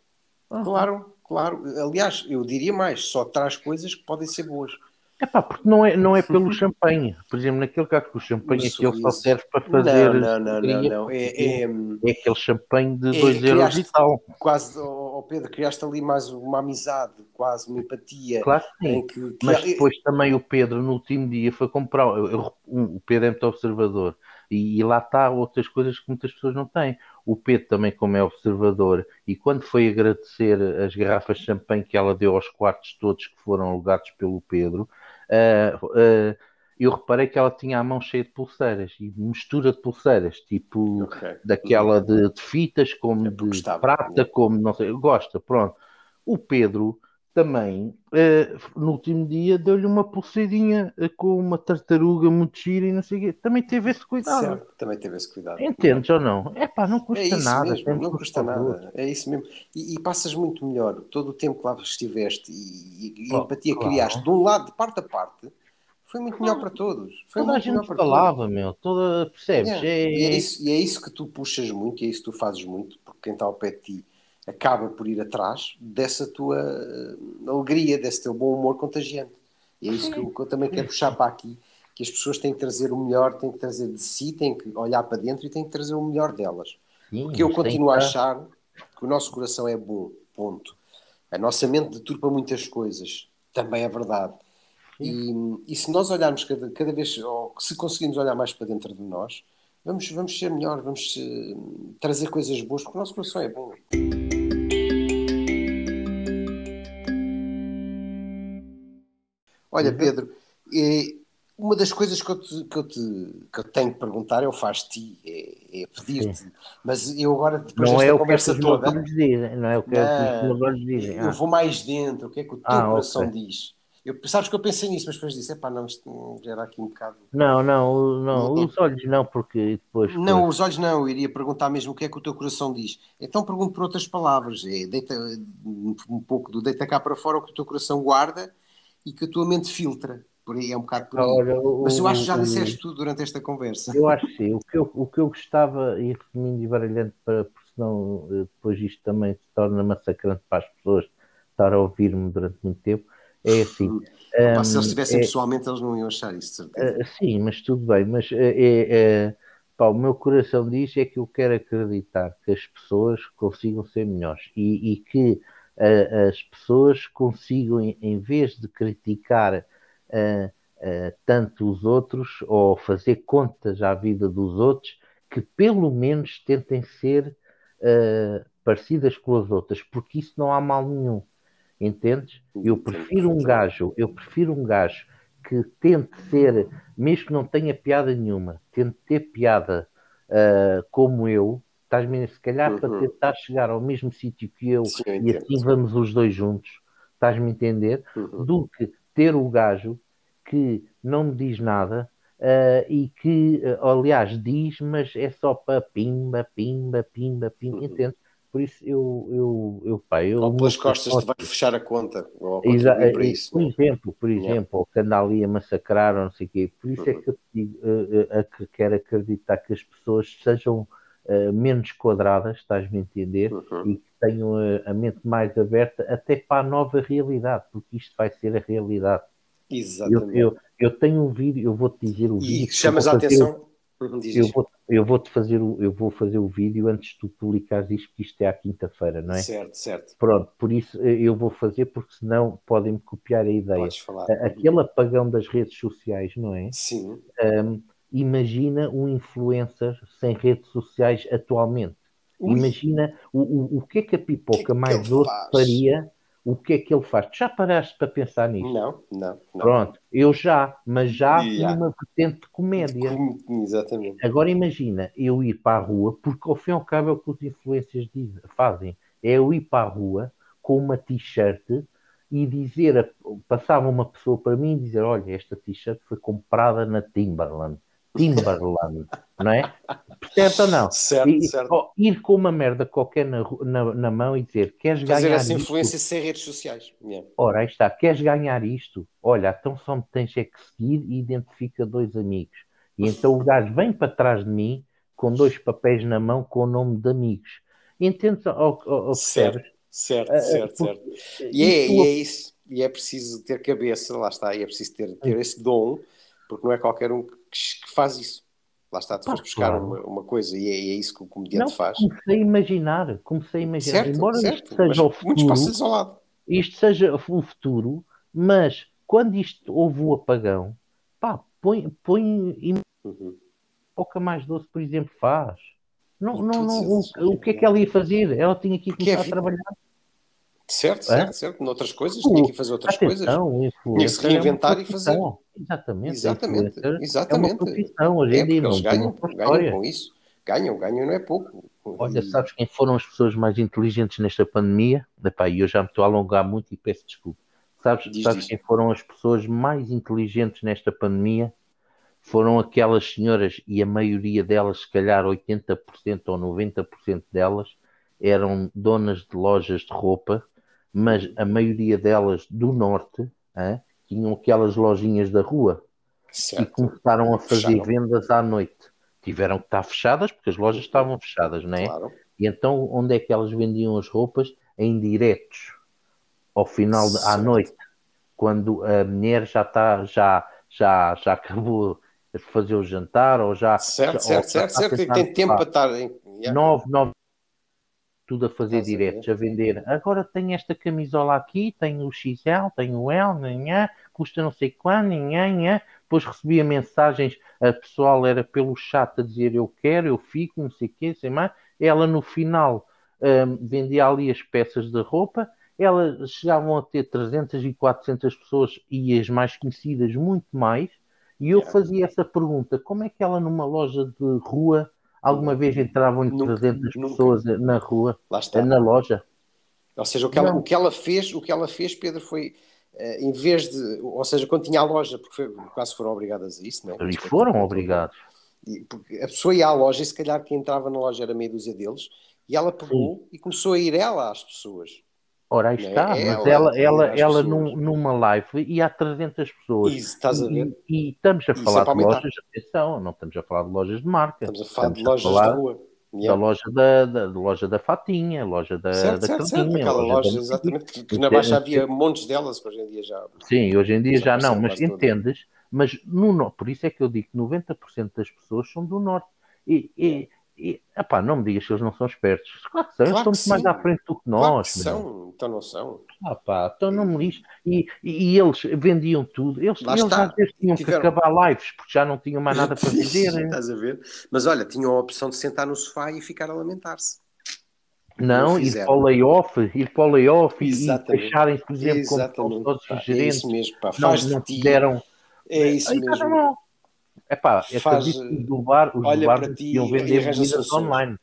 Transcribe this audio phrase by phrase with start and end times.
[0.50, 1.64] Claro, claro.
[1.82, 4.74] Aliás, eu diria mais, só traz coisas que podem ser boas.
[5.22, 7.16] É pá, porque não é, não é pelo champanhe.
[7.30, 10.14] Por exemplo, naquele caso que o champanhe aqui ele só serve para fazer.
[10.16, 11.10] Não, não, não, não.
[11.12, 14.20] É, é, é, aquele champanhe de 2 é, euros e tal.
[14.40, 18.42] Quase, oh, Pedro, criaste ali mais uma amizade, quase uma empatia.
[18.42, 18.64] Claro
[19.08, 19.38] que sim.
[19.44, 22.08] Mas depois também o Pedro, no último dia, foi comprar.
[22.08, 24.18] O Pedro é muito observador.
[24.52, 26.98] E, lá está outras coisas que muitas pessoas não têm.
[27.26, 31.96] O Pedro também, como é observador, e quando foi agradecer as garrafas de champanhe que
[31.96, 34.90] ela deu aos quartos todos que foram alugados pelo Pedro,
[35.30, 36.36] uh, uh,
[36.78, 41.04] eu reparei que ela tinha a mão cheia de pulseiras e mistura de pulseiras, tipo
[41.04, 41.38] okay.
[41.46, 45.76] daquela de, de, fitas, como é de prata, como não sei, gosta, pronto.
[46.26, 47.00] O Pedro
[47.34, 52.92] também, uh, no último dia, deu-lhe uma pulseirinha uh, com uma tartaruga muito gira e
[52.92, 53.34] não sei o quê.
[53.34, 54.42] Também teve esse cuidado.
[54.42, 55.62] Certo, também teve esse cuidado.
[55.62, 56.52] Entendes ou não?
[56.56, 57.72] É pá, não custa é nada.
[57.72, 58.92] Mesmo, não custa nada.
[58.94, 59.46] É isso mesmo.
[59.74, 63.76] E, e, passas muito melhor todo o tempo que lá estiveste e, e, oh, empatia
[63.76, 63.90] claro.
[63.90, 65.52] criaste de um lado, de parte a parte.
[66.06, 67.14] Foi muito melhor para todos.
[67.30, 68.54] Foi toda a gente falava, todos.
[68.54, 68.74] meu.
[68.74, 69.72] Toda, percebes?
[69.72, 69.88] É.
[69.88, 70.12] É...
[70.12, 72.38] E, é isso, e é isso que tu puxas muito, e é isso que tu
[72.38, 74.06] fazes muito, porque quem está ao pé de ti
[74.52, 79.32] acaba por ir atrás dessa tua eh, alegria, desse teu bom humor contagiante.
[79.82, 81.58] E é isso que eu, que eu, também quero puxar para aqui,
[81.96, 84.70] que as pessoas têm que trazer o melhor, têm que trazer de si, têm que
[84.78, 86.78] olhar para dentro e têm que trazer o melhor delas.
[87.10, 88.40] Sim, Porque eu continuo a achar
[88.98, 90.76] que o nosso coração é bom, ponto.
[91.32, 94.34] A nossa mente deturpa muitas coisas, também é verdade.
[95.00, 95.34] E,
[95.68, 99.02] e, se nós olharmos cada, cada vez, ou se conseguirmos olhar mais para dentro de
[99.02, 99.44] nós,
[99.84, 103.72] vamos, vamos ser melhor, vamos uh, trazer coisas boas, porque o nosso coração é bom.
[109.72, 109.98] Olha, uhum.
[109.98, 110.30] Pedro,
[111.62, 113.00] uma das coisas que eu, te, que, eu te,
[113.54, 116.52] que eu tenho que perguntar, eu faço-te, é, é pedir-te,
[116.84, 119.04] mas eu agora, depois não desta é conversa toda.
[119.04, 121.20] Dizem, não é o que, não, os meus dizem.
[121.20, 121.26] Ah.
[121.26, 123.46] Eu vou mais dentro, o que é que o teu ah, coração okay.
[123.46, 123.76] diz?
[124.04, 126.88] Eu, sabes que eu pensei nisso, mas depois disse, pá, não, isto gera aqui um
[126.88, 127.18] bocado.
[127.32, 130.16] Não, não, não, os olhos não, porque depois.
[130.16, 132.74] Não, os olhos não, eu iria perguntar mesmo o que é que o teu coração
[132.74, 133.00] diz.
[133.20, 135.14] Então pergunto por outras palavras, é, deita
[135.64, 138.52] um pouco do deita cá para fora o que o teu coração guarda
[139.06, 140.26] e que a tua mente filtra.
[140.46, 141.26] Por aí é um bocado por aí.
[141.26, 143.96] Olha, o, Mas eu acho que já disseste tudo durante esta conversa.
[143.96, 144.54] Eu acho que sim.
[144.54, 148.48] O que eu, o que eu gostava, e resumindo e baralhando, para, porque senão eh,
[148.56, 151.06] depois isto também se torna massacrante para as pessoas
[151.52, 153.06] estar a ouvir-me durante muito tempo,
[153.44, 153.90] é assim.
[153.90, 154.02] Um,
[154.54, 157.12] Opa, se eles estivessem é, pessoalmente, eles não iam achar isso, de certeza.
[157.20, 158.06] Sim, mas tudo bem.
[158.06, 158.56] Mas é,
[159.28, 159.36] é,
[159.78, 164.06] pá, o meu coração diz é que eu quero acreditar que as pessoas consigam ser
[164.06, 165.42] melhores e, e que
[165.78, 169.66] as pessoas consigam, em vez de criticar
[171.26, 175.00] tanto os outros ou fazer contas à vida dos outros,
[175.30, 177.36] que pelo menos tentem ser
[178.64, 181.24] parecidas com as outras, porque isso não há mal nenhum.
[181.80, 182.44] Entendes?
[182.64, 185.08] Eu prefiro um gajo, eu prefiro um gajo
[185.48, 189.88] que tente ser, mesmo que não tenha piada nenhuma, tente ter piada
[190.30, 191.60] uh, como eu,
[191.92, 192.80] Estás-me, se calhar, uhum.
[192.80, 196.34] para tentar chegar ao mesmo sítio que eu Sim, eu e assim vamos os dois
[196.34, 196.80] juntos,
[197.16, 198.02] estás-me a entender?
[198.16, 198.46] Uhum.
[198.46, 200.00] Do que ter o gajo
[200.46, 205.82] que não me diz nada uh, e que, uh, aliás, diz, mas é só para
[205.82, 207.84] pimba, pimba, pimba, pimba, uhum.
[207.84, 208.16] entende?
[208.54, 212.26] Por isso eu, eu, eu, pá, eu ou pelas costas te vai fechar a conta.
[212.40, 216.24] Ou Exa por, isso, por exemplo, por exemplo, ou que anda ali a massacrar ou
[216.24, 216.72] não sei o quê.
[216.82, 217.20] Por isso é uhum.
[217.20, 220.88] é que eu digo, uh, uh, que quero acreditar que as pessoas sejam
[221.26, 223.92] uh, menos quadradas, estás-me a entender, uhum.
[223.92, 228.14] e que tenham a, a, mente mais aberta até para a nova realidade, porque isto
[228.18, 229.24] vai ser a realidade.
[229.70, 230.38] Exatamente.
[230.38, 232.66] Eu, eu, eu tenho um vídeo, eu vou-te dizer o vídeo.
[232.66, 233.72] E chamas a atenção.
[234.02, 237.30] Eu vou, eu vou te fazer o, eu vou fazer o vídeo antes de tu
[237.30, 239.42] publicares isto, porque isto é à quinta-feira, não é?
[239.44, 240.16] Certo, certo.
[240.18, 243.80] Pronto, por isso eh, eu vou fazer, porque senão podem-me copiar a ideia.
[243.80, 244.26] Podes falar.
[244.44, 246.70] Aquele apagão das redes sociais, não é?
[246.72, 247.22] Sim.
[247.44, 251.96] Um, imagina um influencer sem redes sociais atualmente.
[252.40, 252.58] Ui.
[252.58, 256.12] Imagina o, o, o que é que a pipoca que mais que doce faria,
[256.44, 257.28] o que é que ele faz.
[257.28, 258.74] Tu já paraste para pensar nisso?
[258.74, 259.62] Não, não, não.
[259.62, 261.76] Pronto, eu já, mas já yeah.
[261.76, 263.16] numa vertente de comédia.
[263.48, 264.26] Exatamente.
[264.26, 267.18] Agora imagina eu ir para a rua, porque ao fim e ao cabo é o
[267.18, 268.98] que os influencers dizem, fazem.
[269.24, 270.32] É eu ir para a rua
[270.64, 271.86] com uma t-shirt
[272.32, 273.14] e dizer,
[273.48, 277.78] passava uma pessoa para mim e dizer, olha, esta t-shirt foi comprada na Timberland
[278.16, 279.08] Timberland,
[279.40, 279.74] não é?
[280.20, 280.92] Percebe ou não?
[280.92, 281.92] Certo, e, certo.
[281.98, 285.54] ir com uma merda qualquer na, na, na mão e dizer queres Fazer ganhar essa
[285.54, 285.54] isto?
[285.54, 286.94] influência sem redes sociais.
[287.04, 287.28] Yeah.
[287.38, 289.08] Ora, aí está, queres ganhar isto?
[289.22, 292.58] Olha, então só me tens é que seguir e identifica dois amigos.
[292.98, 294.86] E então o gajo vem para trás de mim
[295.16, 297.62] com dois papéis na mão com o nome de amigos.
[298.86, 299.64] Ou percebes?
[299.90, 301.02] Certo, Ah, certo, certo.
[301.52, 302.54] E é, e é isso.
[302.70, 306.00] E é preciso ter cabeça, lá está, e é preciso ter, ter esse dom,
[306.48, 308.44] porque não é qualquer um que, que faz isso.
[308.92, 309.86] Lá está, tu Pá, buscar claro.
[309.86, 311.98] uma, uma coisa e é, é isso que o comediante Não, faz.
[311.98, 314.04] comecei a imaginar, comecei a imaginar.
[314.04, 314.56] Certo, Embora certo.
[314.64, 316.18] isto seja o muitos futuro, passam ao lado.
[316.48, 320.76] isto seja o futuro, mas quando isto houve o apagão,
[321.20, 323.36] pá, põe, põe Uhum.
[323.96, 325.60] pouca mais doce, por exemplo, faz.
[326.20, 327.02] Não, não, não, o,
[327.34, 328.38] o que é que ela ia fazer?
[328.38, 329.74] Ela tinha que ir Porque é começar a trabalhar.
[330.72, 331.04] Certo, É?
[331.18, 331.64] certo, certo.
[331.64, 333.28] Noutras coisas, tinha que fazer outras coisas.
[333.28, 335.20] Atenção, influencer Tinha que se reinventar é e fazer.
[335.60, 337.52] Exatamente, Exatamente, influencer É exatamente.
[337.54, 340.14] uma profissão hoje É, em dia, porque não eles tem ganham, ganham com isso.
[340.46, 341.64] Ganham, ganham, não é pouco.
[341.84, 345.06] Olha, E- sabes quem foram as pessoas mais inteligentes nesta pandemia?
[345.24, 347.40] Epá, eu já me estou a alongar muito e peço desculpa.
[347.84, 348.48] Sabes, Diz, sabes diz.
[348.48, 351.52] quem foram as pessoas mais inteligentes nesta pandemia?
[352.22, 357.76] Foram aquelas senhoras, e a maioria delas, se calhar 80% ou 90% delas,
[358.20, 360.44] eram donas de lojas de roupa,
[360.94, 363.28] mas a maioria delas do norte
[364.08, 365.84] tinham aquelas lojinhas da rua
[366.30, 366.72] e Certo.
[366.72, 367.84] começaram a fazer Fecharam.
[367.84, 368.92] vendas à noite.
[369.22, 371.86] Tiveram que estar fechadas porque as lojas estavam fechadas, não é?
[371.86, 372.12] Claro.
[372.40, 374.50] E então, onde é que elas vendiam as roupas?
[374.78, 375.74] Em diretos,
[376.56, 377.74] ao final, de- à noite,
[378.36, 382.00] quando a mulher já está, já, já, já acabou
[382.34, 383.78] de fazer o jantar, ou já.
[383.78, 385.14] Certo, já- certo, ou certo, está certo.
[385.14, 385.90] tem tempo para estar.
[386.54, 387.12] Nove, nove,
[388.32, 389.84] tudo a fazer a diretos, a vender.
[389.86, 394.72] Agora tem esta camisola aqui, tem o XL, tem o L, nhanhã, custa não sei
[394.72, 395.82] quanto, nhanhã.
[396.04, 400.72] Depois recebia mensagens, a pessoal era pelo chat a dizer eu quero, eu fico, não
[400.72, 401.52] sei o quê, sei mais.
[401.78, 402.88] Ela no final
[403.20, 405.46] hum, vendia ali as peças da roupa,
[405.78, 410.90] elas chegavam a ter 300 e 400 pessoas e as mais conhecidas muito mais.
[411.38, 414.90] E eu fazia essa pergunta: como é que ela numa loja de rua
[415.22, 417.10] alguma vez entravam Nunca, 300 nunca.
[417.10, 418.64] pessoas na rua, Lá está.
[418.64, 419.24] na loja?
[419.96, 422.56] Ou seja, o que, ela, o que ela fez, o que ela fez, Pedro, foi
[422.94, 426.60] eh, em vez de, ou seja, quando tinha a loja, porque foi, quase foram obrigadas
[426.60, 427.10] a isso, não é?
[427.10, 428.16] E foram obrigados.
[428.66, 431.34] E, porque a pessoa ia à loja e se calhar quem entrava na loja era
[431.34, 432.10] meia dúzia deles
[432.48, 435.02] e ela pegou e começou a ir ela às pessoas.
[435.54, 435.90] Ora, aí Não é?
[435.90, 439.92] está, mas Ela, ela, ela, ela num- numa live ia a 300 pessoas.
[439.94, 440.68] E estás a ver?
[440.88, 443.64] E, e estamos a Isso é falar para de lojas, atenção, não estamos a falar
[443.64, 444.46] de lojas de marca.
[444.46, 445.74] Estamos a falar de Estamos a lojas falar de rua.
[445.74, 445.80] da
[446.14, 446.36] Yeah.
[446.42, 449.76] loja da, da, da loja da Fatinha, loja da, Certo, da certo, certo.
[449.78, 452.90] Aquela loja loja, da- exatamente, que, que na Baixa havia montes delas, que hoje em
[452.90, 453.26] dia já.
[453.44, 455.46] Sim, hoje em dia Já já não, mas entendes?
[455.72, 459.28] Mas no- por isso é que eu digo que 90% das pessoas são do norte.
[459.66, 460.30] E, e,
[460.62, 462.50] e epá, não me digas que eles não são espertos.
[462.72, 464.72] Claro que são, eles Claro estão que muito mais à frente do que Claro nós.
[464.74, 464.84] que meu.
[464.84, 466.02] são, então não são.
[466.26, 467.42] Ah, pá, então não me lixo.
[467.66, 469.62] E, e, eles vendiam tudo.
[469.64, 470.24] Eles, Lá eles está.
[470.26, 473.44] às vezes tinham Tiveram- que acabar lives porque já não tinham mais nada para vender.
[473.46, 474.00] Estás a ver?
[474.30, 477.20] Mas olha, tinham a opção de sentar no sofá e ficar a lamentar-se.
[478.20, 478.86] Não, Não ir fizeram.
[478.88, 482.92] para o layoff, ir para o layoff e- e fecharem-se, por exemplo, como todos os
[482.92, 483.38] é gerentes.
[483.38, 483.90] isso mesmo, pá.
[483.98, 484.58] Não, Faz não ti.
[484.58, 485.02] tiveram.
[485.50, 486.30] É isso Aí, mesmo.
[486.30, 486.58] não,
[487.32, 487.38] não.
[487.38, 491.18] Epá, Faz, acredito que do bar, os olha bares para ti iam vender bebidas online.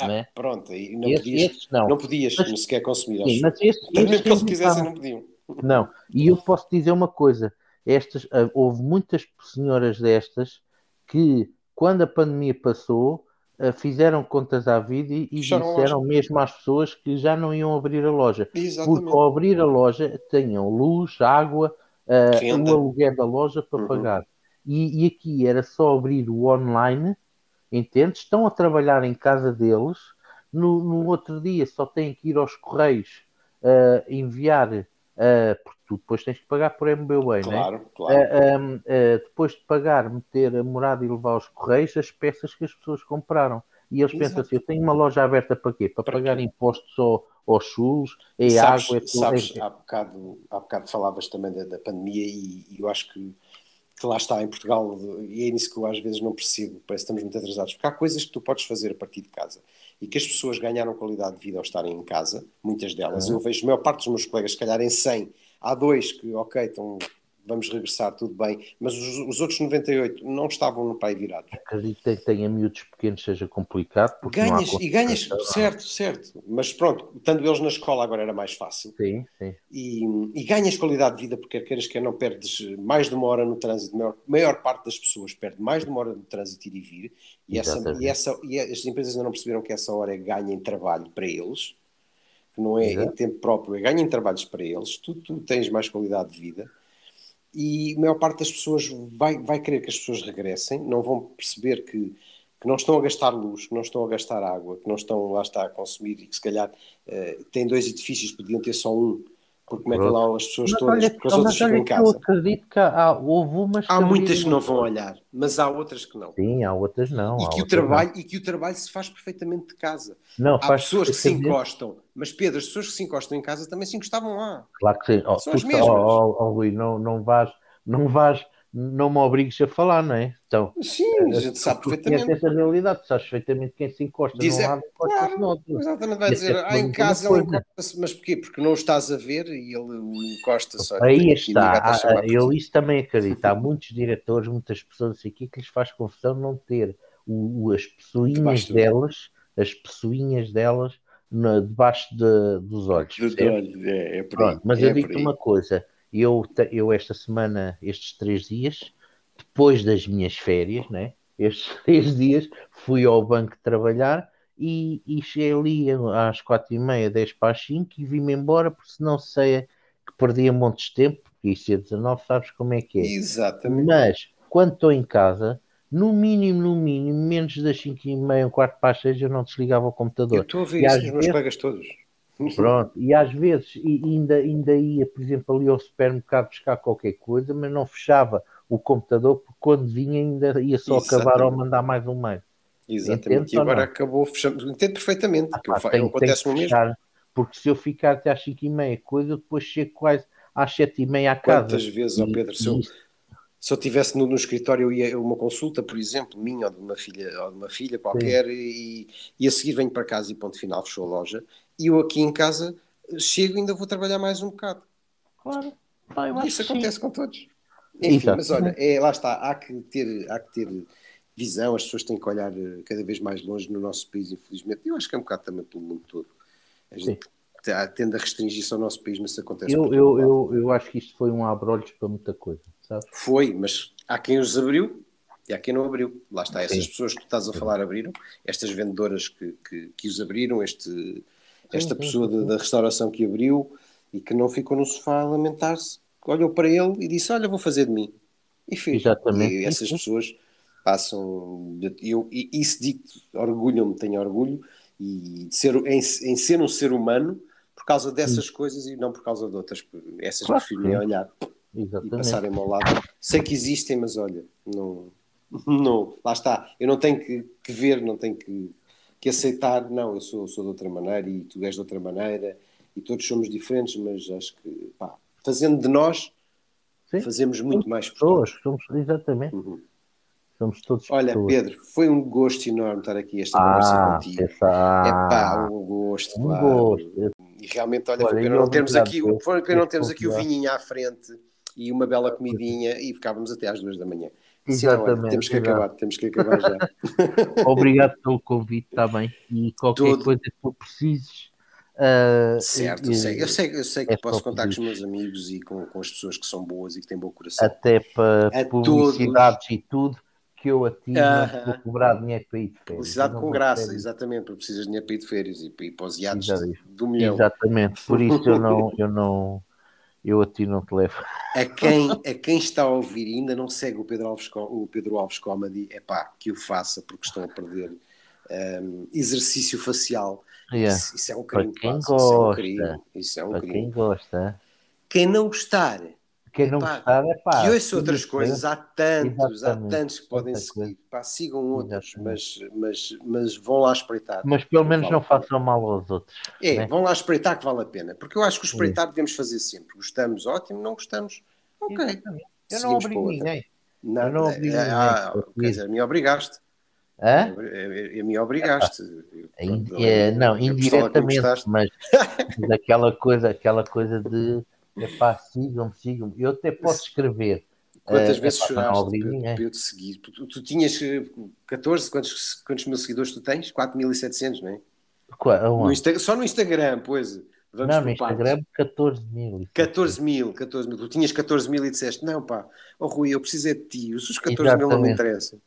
[0.00, 0.26] Ah, não é?
[0.34, 1.88] Pronto, e não Esses, podias, esses não.
[1.88, 3.22] não podias Mas- sequer consumir.
[3.24, 5.24] Sim, mas esses, Também esses que eles quisessem, não podiam.
[5.62, 7.52] Não, e eu posso dizer uma coisa:
[7.86, 10.60] estas, ah, houve muitas senhoras destas
[11.06, 13.24] que, quando a pandemia passou,
[13.58, 17.76] ah, fizeram contas à vida e, Fecharam disseram mesmo às pessoas que já não iam
[17.76, 18.46] abrir a loja.
[18.46, 19.12] Porque Exatamente.
[19.12, 21.72] ao abrir a loja tenham luz, água,
[22.40, 22.70] Renda.
[22.72, 23.88] o aluguer da loja para Uhum.
[23.88, 24.26] pagar.
[24.66, 27.16] E, e aqui era só abrir o online,
[27.70, 28.18] entende?
[28.18, 29.98] Estão a trabalhar em casa deles,
[30.52, 33.24] no, no outro dia só têm que ir aos correios
[33.64, 34.86] ah, enviar,
[35.16, 37.68] ah, porque tu depois tens que pagar por MBWay, não é?
[37.68, 38.26] Claro, claro.
[38.86, 42.74] Ah, depois de pagar, meter a morada e levar aos correios as peças que as
[42.74, 43.62] pessoas compraram.
[43.90, 44.14] E eles Exato.
[44.14, 45.88] pensam assim: eu tenho uma loja aberta para quê?
[45.88, 46.40] Para, Para pagar quê?
[46.40, 49.34] impostos ao, aos chulos, é sabes, água, é tudo.
[49.34, 53.12] sabes é- há, bocado, há bocado falavas também da, da pandemia e, e eu acho
[53.12, 53.34] que,
[53.98, 57.04] que lá está em Portugal, e é nisso que eu às vezes não percebo, parece
[57.04, 59.60] que estamos muito atrasados, porque há coisas que tu podes fazer a partir de casa
[60.00, 63.28] e que as pessoas ganharam qualidade de vida ao estarem em casa, muitas delas.
[63.28, 63.34] Uhum.
[63.34, 66.34] Eu vejo a maior parte dos meus colegas, se calhar em 100, há dois que,
[66.34, 66.98] ok, estão
[67.46, 68.64] vamos regressar, tudo bem.
[68.78, 71.50] Mas os, os outros 98 não estavam no pai virados.
[71.52, 74.14] Acredito que tenha miúdos pequenos seja complicado.
[74.30, 76.42] Ganhas, e ganhas, certo, certo.
[76.46, 78.94] Mas pronto, estando eles na escola agora era mais fácil.
[78.96, 79.54] Sim, sim.
[79.70, 83.44] E, e ganhas qualidade de vida porque queres que não perdes mais de uma hora
[83.44, 83.94] no trânsito.
[83.96, 86.80] A maior, maior parte das pessoas perde mais de uma hora no trânsito ir e
[86.80, 87.12] vir.
[87.48, 90.54] E, essa, e, essa, e as empresas ainda não perceberam que essa hora é ganha
[90.54, 91.74] em trabalho para eles.
[92.54, 93.08] Que não é Exato.
[93.08, 94.98] em tempo próprio, é ganha em trabalhos para eles.
[94.98, 96.70] Tu, tu tens mais qualidade de vida
[97.54, 101.20] e a maior parte das pessoas vai, vai querer que as pessoas regressem, não vão
[101.36, 102.14] perceber que,
[102.60, 105.32] que não estão a gastar luz, que não estão a gastar água, que não estão
[105.32, 108.94] lá está a consumir e que se calhar uh, têm dois edifícios, podiam ter só
[108.96, 109.24] um,
[109.72, 112.02] porque metem lá as pessoas mas todas, olha, porque as outras ficam em casa.
[112.02, 116.04] Eu acredito que há, houve umas Há muitas que não vão olhar, mas há outras
[116.04, 116.30] que não.
[116.34, 117.38] Sim, há outras não.
[117.38, 118.20] E, que, o trabalho, não.
[118.20, 120.14] e que o trabalho se faz perfeitamente de casa.
[120.38, 123.66] Não, há pessoas que se encostam, mas Pedro, as pessoas que se encostam em casa
[123.66, 124.66] também se encostavam lá.
[124.78, 125.22] Claro que sim.
[125.26, 125.88] Oh, São as mesmas.
[125.88, 127.50] Oh, oh, Rui, não, não vais
[127.86, 130.34] não vais, não me obrigues a falar, não é?
[130.46, 132.32] Então, Sim, a gente sabe perfeitamente.
[132.32, 135.78] essa realidade, sabes perfeitamente quem se encosta Diz, num lado claro, no outro.
[135.78, 138.36] Exatamente, vai dizer, ah, em casa ele encosta-se, mas porquê?
[138.36, 141.02] Porque não o estás a ver e ele encosta só.
[141.02, 143.44] Aí está, ah, eu isso também acredito.
[143.44, 146.96] Há muitos diretores, muitas pessoas aqui que lhes faz confusão não ter
[147.26, 150.98] o, o as pessoinhas delas, as pessoinhas delas
[151.30, 153.16] na, debaixo de, dos olhos.
[153.16, 157.78] Do olho, é, é Pronto, mas é eu digo-te uma coisa eu, eu esta semana,
[157.80, 158.92] estes três dias,
[159.36, 161.14] depois das minhas férias, né?
[161.38, 167.10] estes três dias, fui ao banco trabalhar e, e cheguei ali às quatro e meia,
[167.10, 169.62] dez para as cinco e vim-me embora, porque senão sei
[170.06, 173.06] que perdia montes de tempo, porque isso é 19, sabes como é que é.
[173.06, 173.86] Exatamente.
[173.86, 175.60] Mas, quando estou em casa,
[175.90, 179.28] no mínimo, no mínimo, menos das cinco e meia, um quarto para as seis, eu
[179.28, 180.38] não desligava o computador.
[180.38, 181.86] Eu estou a ver isso nos meus colegas todos.
[182.54, 187.12] Pronto, e às vezes e ainda, ainda ia, por exemplo, ali ao supermercado buscar qualquer
[187.12, 191.28] coisa, mas não fechava o computador porque quando vinha ainda ia só Exatamente.
[191.28, 192.42] acabar ou mandar mais um mail.
[192.88, 194.70] Exatamente, e agora acabou fechando.
[194.70, 196.96] Entendo perfeitamente, ah, pá, tem, acontece tem mesmo.
[197.34, 200.24] Porque se eu ficar até às 5 e meia coisa, eu depois chego quase
[200.54, 201.66] às 7 e meia à casa.
[201.66, 202.80] Quantas vezes, ó Pedro, se eu,
[203.58, 206.80] se eu estivesse no, no, escritório, eu ia uma consulta, por exemplo, minha ou de
[206.80, 210.34] uma filha, ou de uma filha qualquer, e, e a seguir venho para casa e
[210.34, 211.44] ponto final, fechou a loja,
[211.78, 212.74] e eu aqui em casa
[213.18, 214.82] chego e ainda vou trabalhar mais um bocado.
[215.42, 215.72] Claro.
[216.44, 217.00] Isso acontece sim.
[217.00, 217.46] com todos.
[218.00, 218.36] Enfim, Exato.
[218.36, 220.86] mas olha, é, lá está, há que, ter, há que ter
[221.36, 224.82] visão, as pessoas têm que olhar eh, cada vez mais longe no nosso país, infelizmente.
[224.84, 226.26] Eu acho que é um bocado também pelo mundo todo.
[226.90, 227.72] A gente sim.
[227.94, 229.72] tende a restringir-se ao nosso país, mas isso acontece.
[229.72, 233.06] Eu, eu, eu, eu, acho que isto foi um abrolhos para muita coisa, sabes?
[233.12, 235.02] Foi, mas há quem os abriu
[235.48, 236.22] e há quem não abriu.
[236.30, 236.90] Lá está, essas sim.
[236.90, 238.12] pessoas que tu estás a falar abriram,
[238.44, 241.24] estas vendedoras que, que, que os abriram, este
[241.72, 243.72] esta pessoa da restauração que abriu
[244.12, 247.58] e que não ficou no sofá a lamentar-se, olhou para ele e disse: Olha, vou
[247.58, 248.12] fazer de mim.
[248.68, 249.02] E fez.
[249.02, 249.54] Exatamente.
[249.54, 250.34] E essas pessoas
[250.84, 251.78] passam.
[252.00, 253.00] Eu, e isso digo,
[253.34, 254.60] orgulho-me, tenho orgulho
[255.00, 257.40] e de ser, em, em, ser um ser humano
[257.74, 258.52] por causa dessas Sim.
[258.52, 259.84] coisas e não por causa de outras.
[260.20, 261.28] Essas claro, prefiro olhar
[261.74, 262.14] Exatamente.
[262.14, 263.02] e passarem-me ao lado.
[263.20, 265.08] Sei que existem, mas olha, não,
[265.66, 266.74] não, lá está.
[266.78, 268.70] Eu não tenho que, que ver, não tenho que
[269.22, 272.58] que aceitar, não, eu sou, sou de outra maneira e tu és de outra maneira
[272.96, 275.14] e todos somos diferentes, mas acho que, pá,
[275.44, 276.32] fazendo de nós,
[277.06, 277.20] Sim.
[277.20, 278.50] fazemos muito mais pessoas.
[278.64, 279.54] Somos, exatamente.
[279.54, 279.80] Uhum.
[280.58, 281.54] Somos todos Olha, pessoas.
[281.54, 284.42] Pedro, foi um gosto enorme estar aqui esta ah, conversa contigo.
[284.42, 285.02] Essa...
[285.06, 287.32] É pá, um gosto, um gosto.
[287.60, 291.32] E realmente, olha, olha não termos aqui, foi não termos aqui o vinhinho à frente
[291.76, 294.30] e uma bela comidinha e ficávamos até às duas da manhã.
[294.66, 295.22] Exatamente.
[295.22, 296.78] Sim, temos que acabar, temos que acabar já.
[297.66, 299.32] Obrigado pelo convite, está bem.
[299.50, 300.24] E qualquer Todo...
[300.24, 301.50] coisa que tu precises.
[301.94, 305.02] Uh, certo, eu sei, eu sei, eu sei que é posso contar com os meus
[305.02, 307.66] amigos e com, com as pessoas que são boas e que têm bom coração.
[307.66, 309.70] Até para a publicidades todos.
[309.70, 310.18] e tudo,
[310.56, 311.64] que eu a ti uh -huh.
[311.66, 312.86] vou cobrar dinheiro para ir de férias.
[312.86, 316.18] Publicidade com graça, exatamente, porque precisas de dinheiro para ir de férias e para os
[316.18, 316.48] iados
[316.86, 317.34] do milhão.
[317.34, 319.62] Exatamente, por isso eu não, eu não,
[320.24, 321.22] eu a ti não te levo.
[321.54, 324.88] A quem, a quem está a ouvir e ainda não segue o Pedro Alves, o
[324.90, 327.92] Pedro Alves Comedy, é pá, que o faça, porque estão a perder
[328.82, 330.44] um, exercício facial.
[330.72, 330.96] Yeah.
[330.96, 331.72] Isso, isso, é um crime.
[331.72, 332.14] Para quem gosta.
[332.14, 333.00] Isso é um crime.
[333.14, 333.74] Isso é um Para crime.
[333.74, 334.60] quem gosta.
[335.08, 336.00] Quem não gostar
[336.52, 337.62] quem não gostar é pá.
[337.62, 340.98] Que ouço outras coisas, há tantos, há tantos que podem seguir.
[341.10, 344.42] Pá, sigam outros, mas, mas, mas vão lá espreitar.
[344.44, 346.36] Mas pelo menos vale não façam mal aos outros.
[346.62, 346.86] É, né?
[346.86, 348.14] vão lá espreitar que vale a pena.
[348.14, 349.96] Porque eu acho que o espreitar devemos fazer sempre.
[349.96, 351.42] Gostamos, ótimo, não gostamos,
[351.80, 352.22] ok.
[352.70, 353.64] Eu não obrigo ninguém.
[354.02, 354.92] Não, eu não obrigo é, ninguém.
[354.92, 356.58] Ah, quer dizer, me obrigaste.
[357.22, 357.54] Hã?
[357.54, 359.02] A mim obrigaste.
[359.98, 361.88] é, não, indiretamente, mas,
[362.58, 364.62] mas aquela coisa, aquela coisa de
[364.96, 366.34] Epá, sigam-me, sigam-me.
[366.38, 367.64] Eu até posso escrever.
[368.04, 370.16] Quantas uh, vezes epá, choraste para, eu te seguir?
[370.18, 370.98] Tu, tu, tinhas
[371.66, 373.72] 14, quantos, quantos mil seguidores tu tens?
[373.72, 374.80] 4.700, não é?
[375.38, 377.40] Qual, no Insta, só no Instagram, pois.
[377.74, 379.66] Vamos não, no Instagram 14 mil.
[379.72, 380.98] 14 mil, 14 mil.
[380.98, 382.66] Tu tinhas 14 mil e disseste, não pá,
[382.98, 384.78] oh Rui, eu preciso é de ti, os 14 exatamente.
[384.78, 385.58] mil não me interessam.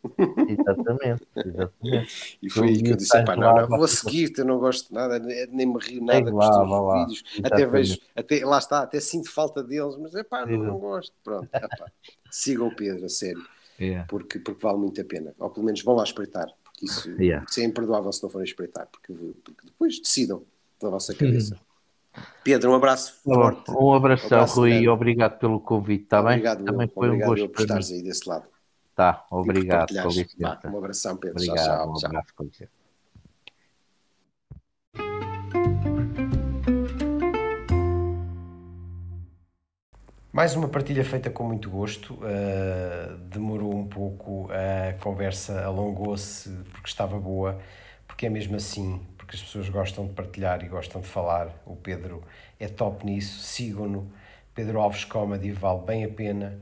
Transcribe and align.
Exatamente, 0.47 1.27
exatamente. 1.35 2.37
E 2.43 2.49
foi 2.49 2.67
aí 2.67 2.83
que 2.83 2.91
eu 2.91 2.95
disse, 2.95 3.23
pá, 3.23 3.35
não, 3.35 3.55
não, 3.55 3.67
vou 3.67 3.87
seguir-te, 3.87 4.39
eu 4.39 4.45
não 4.45 4.59
gosto 4.59 4.89
de 4.89 4.93
nada, 4.93 5.17
nem 5.17 5.65
me 5.65 5.79
rio 5.79 6.03
nada 6.03 6.31
com 6.31 6.37
os 6.37 6.47
teus 6.47 6.69
lá, 6.69 6.99
vídeos. 6.99 7.23
Lá. 7.39 7.47
Até 7.47 7.65
vejo, 7.65 7.97
até, 8.15 8.45
lá 8.45 8.57
está, 8.59 8.79
até 8.81 8.99
sinto 8.99 9.31
falta 9.31 9.63
deles, 9.63 9.97
mas 9.97 10.13
é 10.13 10.23
pá, 10.23 10.45
não, 10.45 10.57
não 10.59 10.77
gosto. 10.77 11.11
Pronto, 11.23 11.49
é, 11.51 11.59
pá. 11.59 11.91
sigam 12.29 12.67
o 12.67 12.75
Pedro, 12.75 13.05
a 13.05 13.09
sério. 13.09 13.43
Yeah. 13.79 14.05
Porque, 14.07 14.39
porque 14.39 14.61
vale 14.61 14.77
muito 14.77 15.01
a 15.01 15.03
pena. 15.03 15.33
Ou 15.39 15.49
pelo 15.49 15.65
menos 15.65 15.81
vão 15.81 15.95
lá 15.95 16.03
espreitar. 16.03 16.47
Porque 16.63 16.85
isso, 16.85 17.09
yeah. 17.21 17.45
isso 17.49 17.59
é 17.59 17.63
imperdoável 17.63 18.11
se 18.11 18.23
não 18.23 18.29
forem 18.29 18.45
espreitar, 18.45 18.87
porque, 18.91 19.11
porque 19.43 19.65
depois 19.65 19.99
decidam 19.99 20.43
da 20.81 20.89
vossa 20.89 21.13
cabeça. 21.13 21.59
Pedro, 22.43 22.71
um 22.71 22.75
abraço 22.75 23.21
forte. 23.23 23.71
Um 23.71 23.93
abraço, 23.93 24.23
um 24.25 24.27
abraço 24.27 24.59
Rui, 24.59 24.71
e 24.73 24.89
obrigado 24.89 25.39
pelo 25.39 25.59
convite, 25.59 26.03
está 26.03 26.21
bem? 26.21 26.33
Obrigado, 26.33 26.63
Também 26.63 26.87
foi 26.87 27.07
obrigado 27.07 27.27
um 27.27 27.29
gosto 27.31 27.49
por 27.49 27.61
estares 27.61 27.91
aí 27.91 28.03
desse 28.03 28.29
lado. 28.29 28.45
Tá, 28.95 29.25
obrigado. 29.29 29.93
Bah, 30.39 30.59
um 30.65 30.77
abração, 30.77 31.17
Pedro. 31.17 31.37
Obrigado, 31.37 31.65
tchau, 31.65 31.75
tchau. 31.75 31.89
Um 31.89 32.05
abraço, 32.05 32.33
com 32.35 32.43
licença. 32.43 32.71
Mais 40.35 40.53
uma 40.53 40.67
partilha 40.67 41.05
feita 41.05 41.29
com 41.29 41.45
muito 41.45 41.69
gosto. 41.69 42.15
Uh, 42.15 43.17
demorou 43.29 43.73
um 43.73 43.87
pouco, 43.87 44.49
a 44.51 44.91
conversa 45.01 45.63
alongou-se 45.63 46.49
porque 46.73 46.89
estava 46.89 47.17
boa, 47.17 47.57
porque 48.05 48.25
é 48.25 48.29
mesmo 48.29 48.57
assim 48.57 48.99
porque 49.25 49.37
as 49.37 49.41
pessoas 49.41 49.67
gostam 49.69 50.05
de 50.05 50.13
partilhar 50.13 50.63
e 50.63 50.67
gostam 50.67 51.01
de 51.01 51.07
falar. 51.07 51.49
O 51.65 51.75
Pedro 51.75 52.23
é 52.59 52.67
top 52.67 53.03
nisso, 53.03 53.39
sigam-no. 53.39 54.11
Pedro 54.53 54.79
Alves 54.79 55.03
Comedy 55.03 55.51
vale 55.51 55.81
bem 55.81 56.05
a 56.05 56.09
pena. 56.09 56.59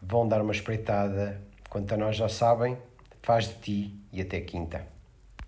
Vão 0.00 0.26
dar 0.26 0.40
uma 0.40 0.52
espreitada. 0.52 1.40
Quanto 1.68 1.92
a 1.92 1.96
nós 1.96 2.16
já 2.16 2.28
sabem, 2.28 2.78
faz 3.20 3.48
de 3.48 3.54
ti 3.54 4.00
e 4.12 4.20
até 4.20 4.40
quinta. 4.40 4.97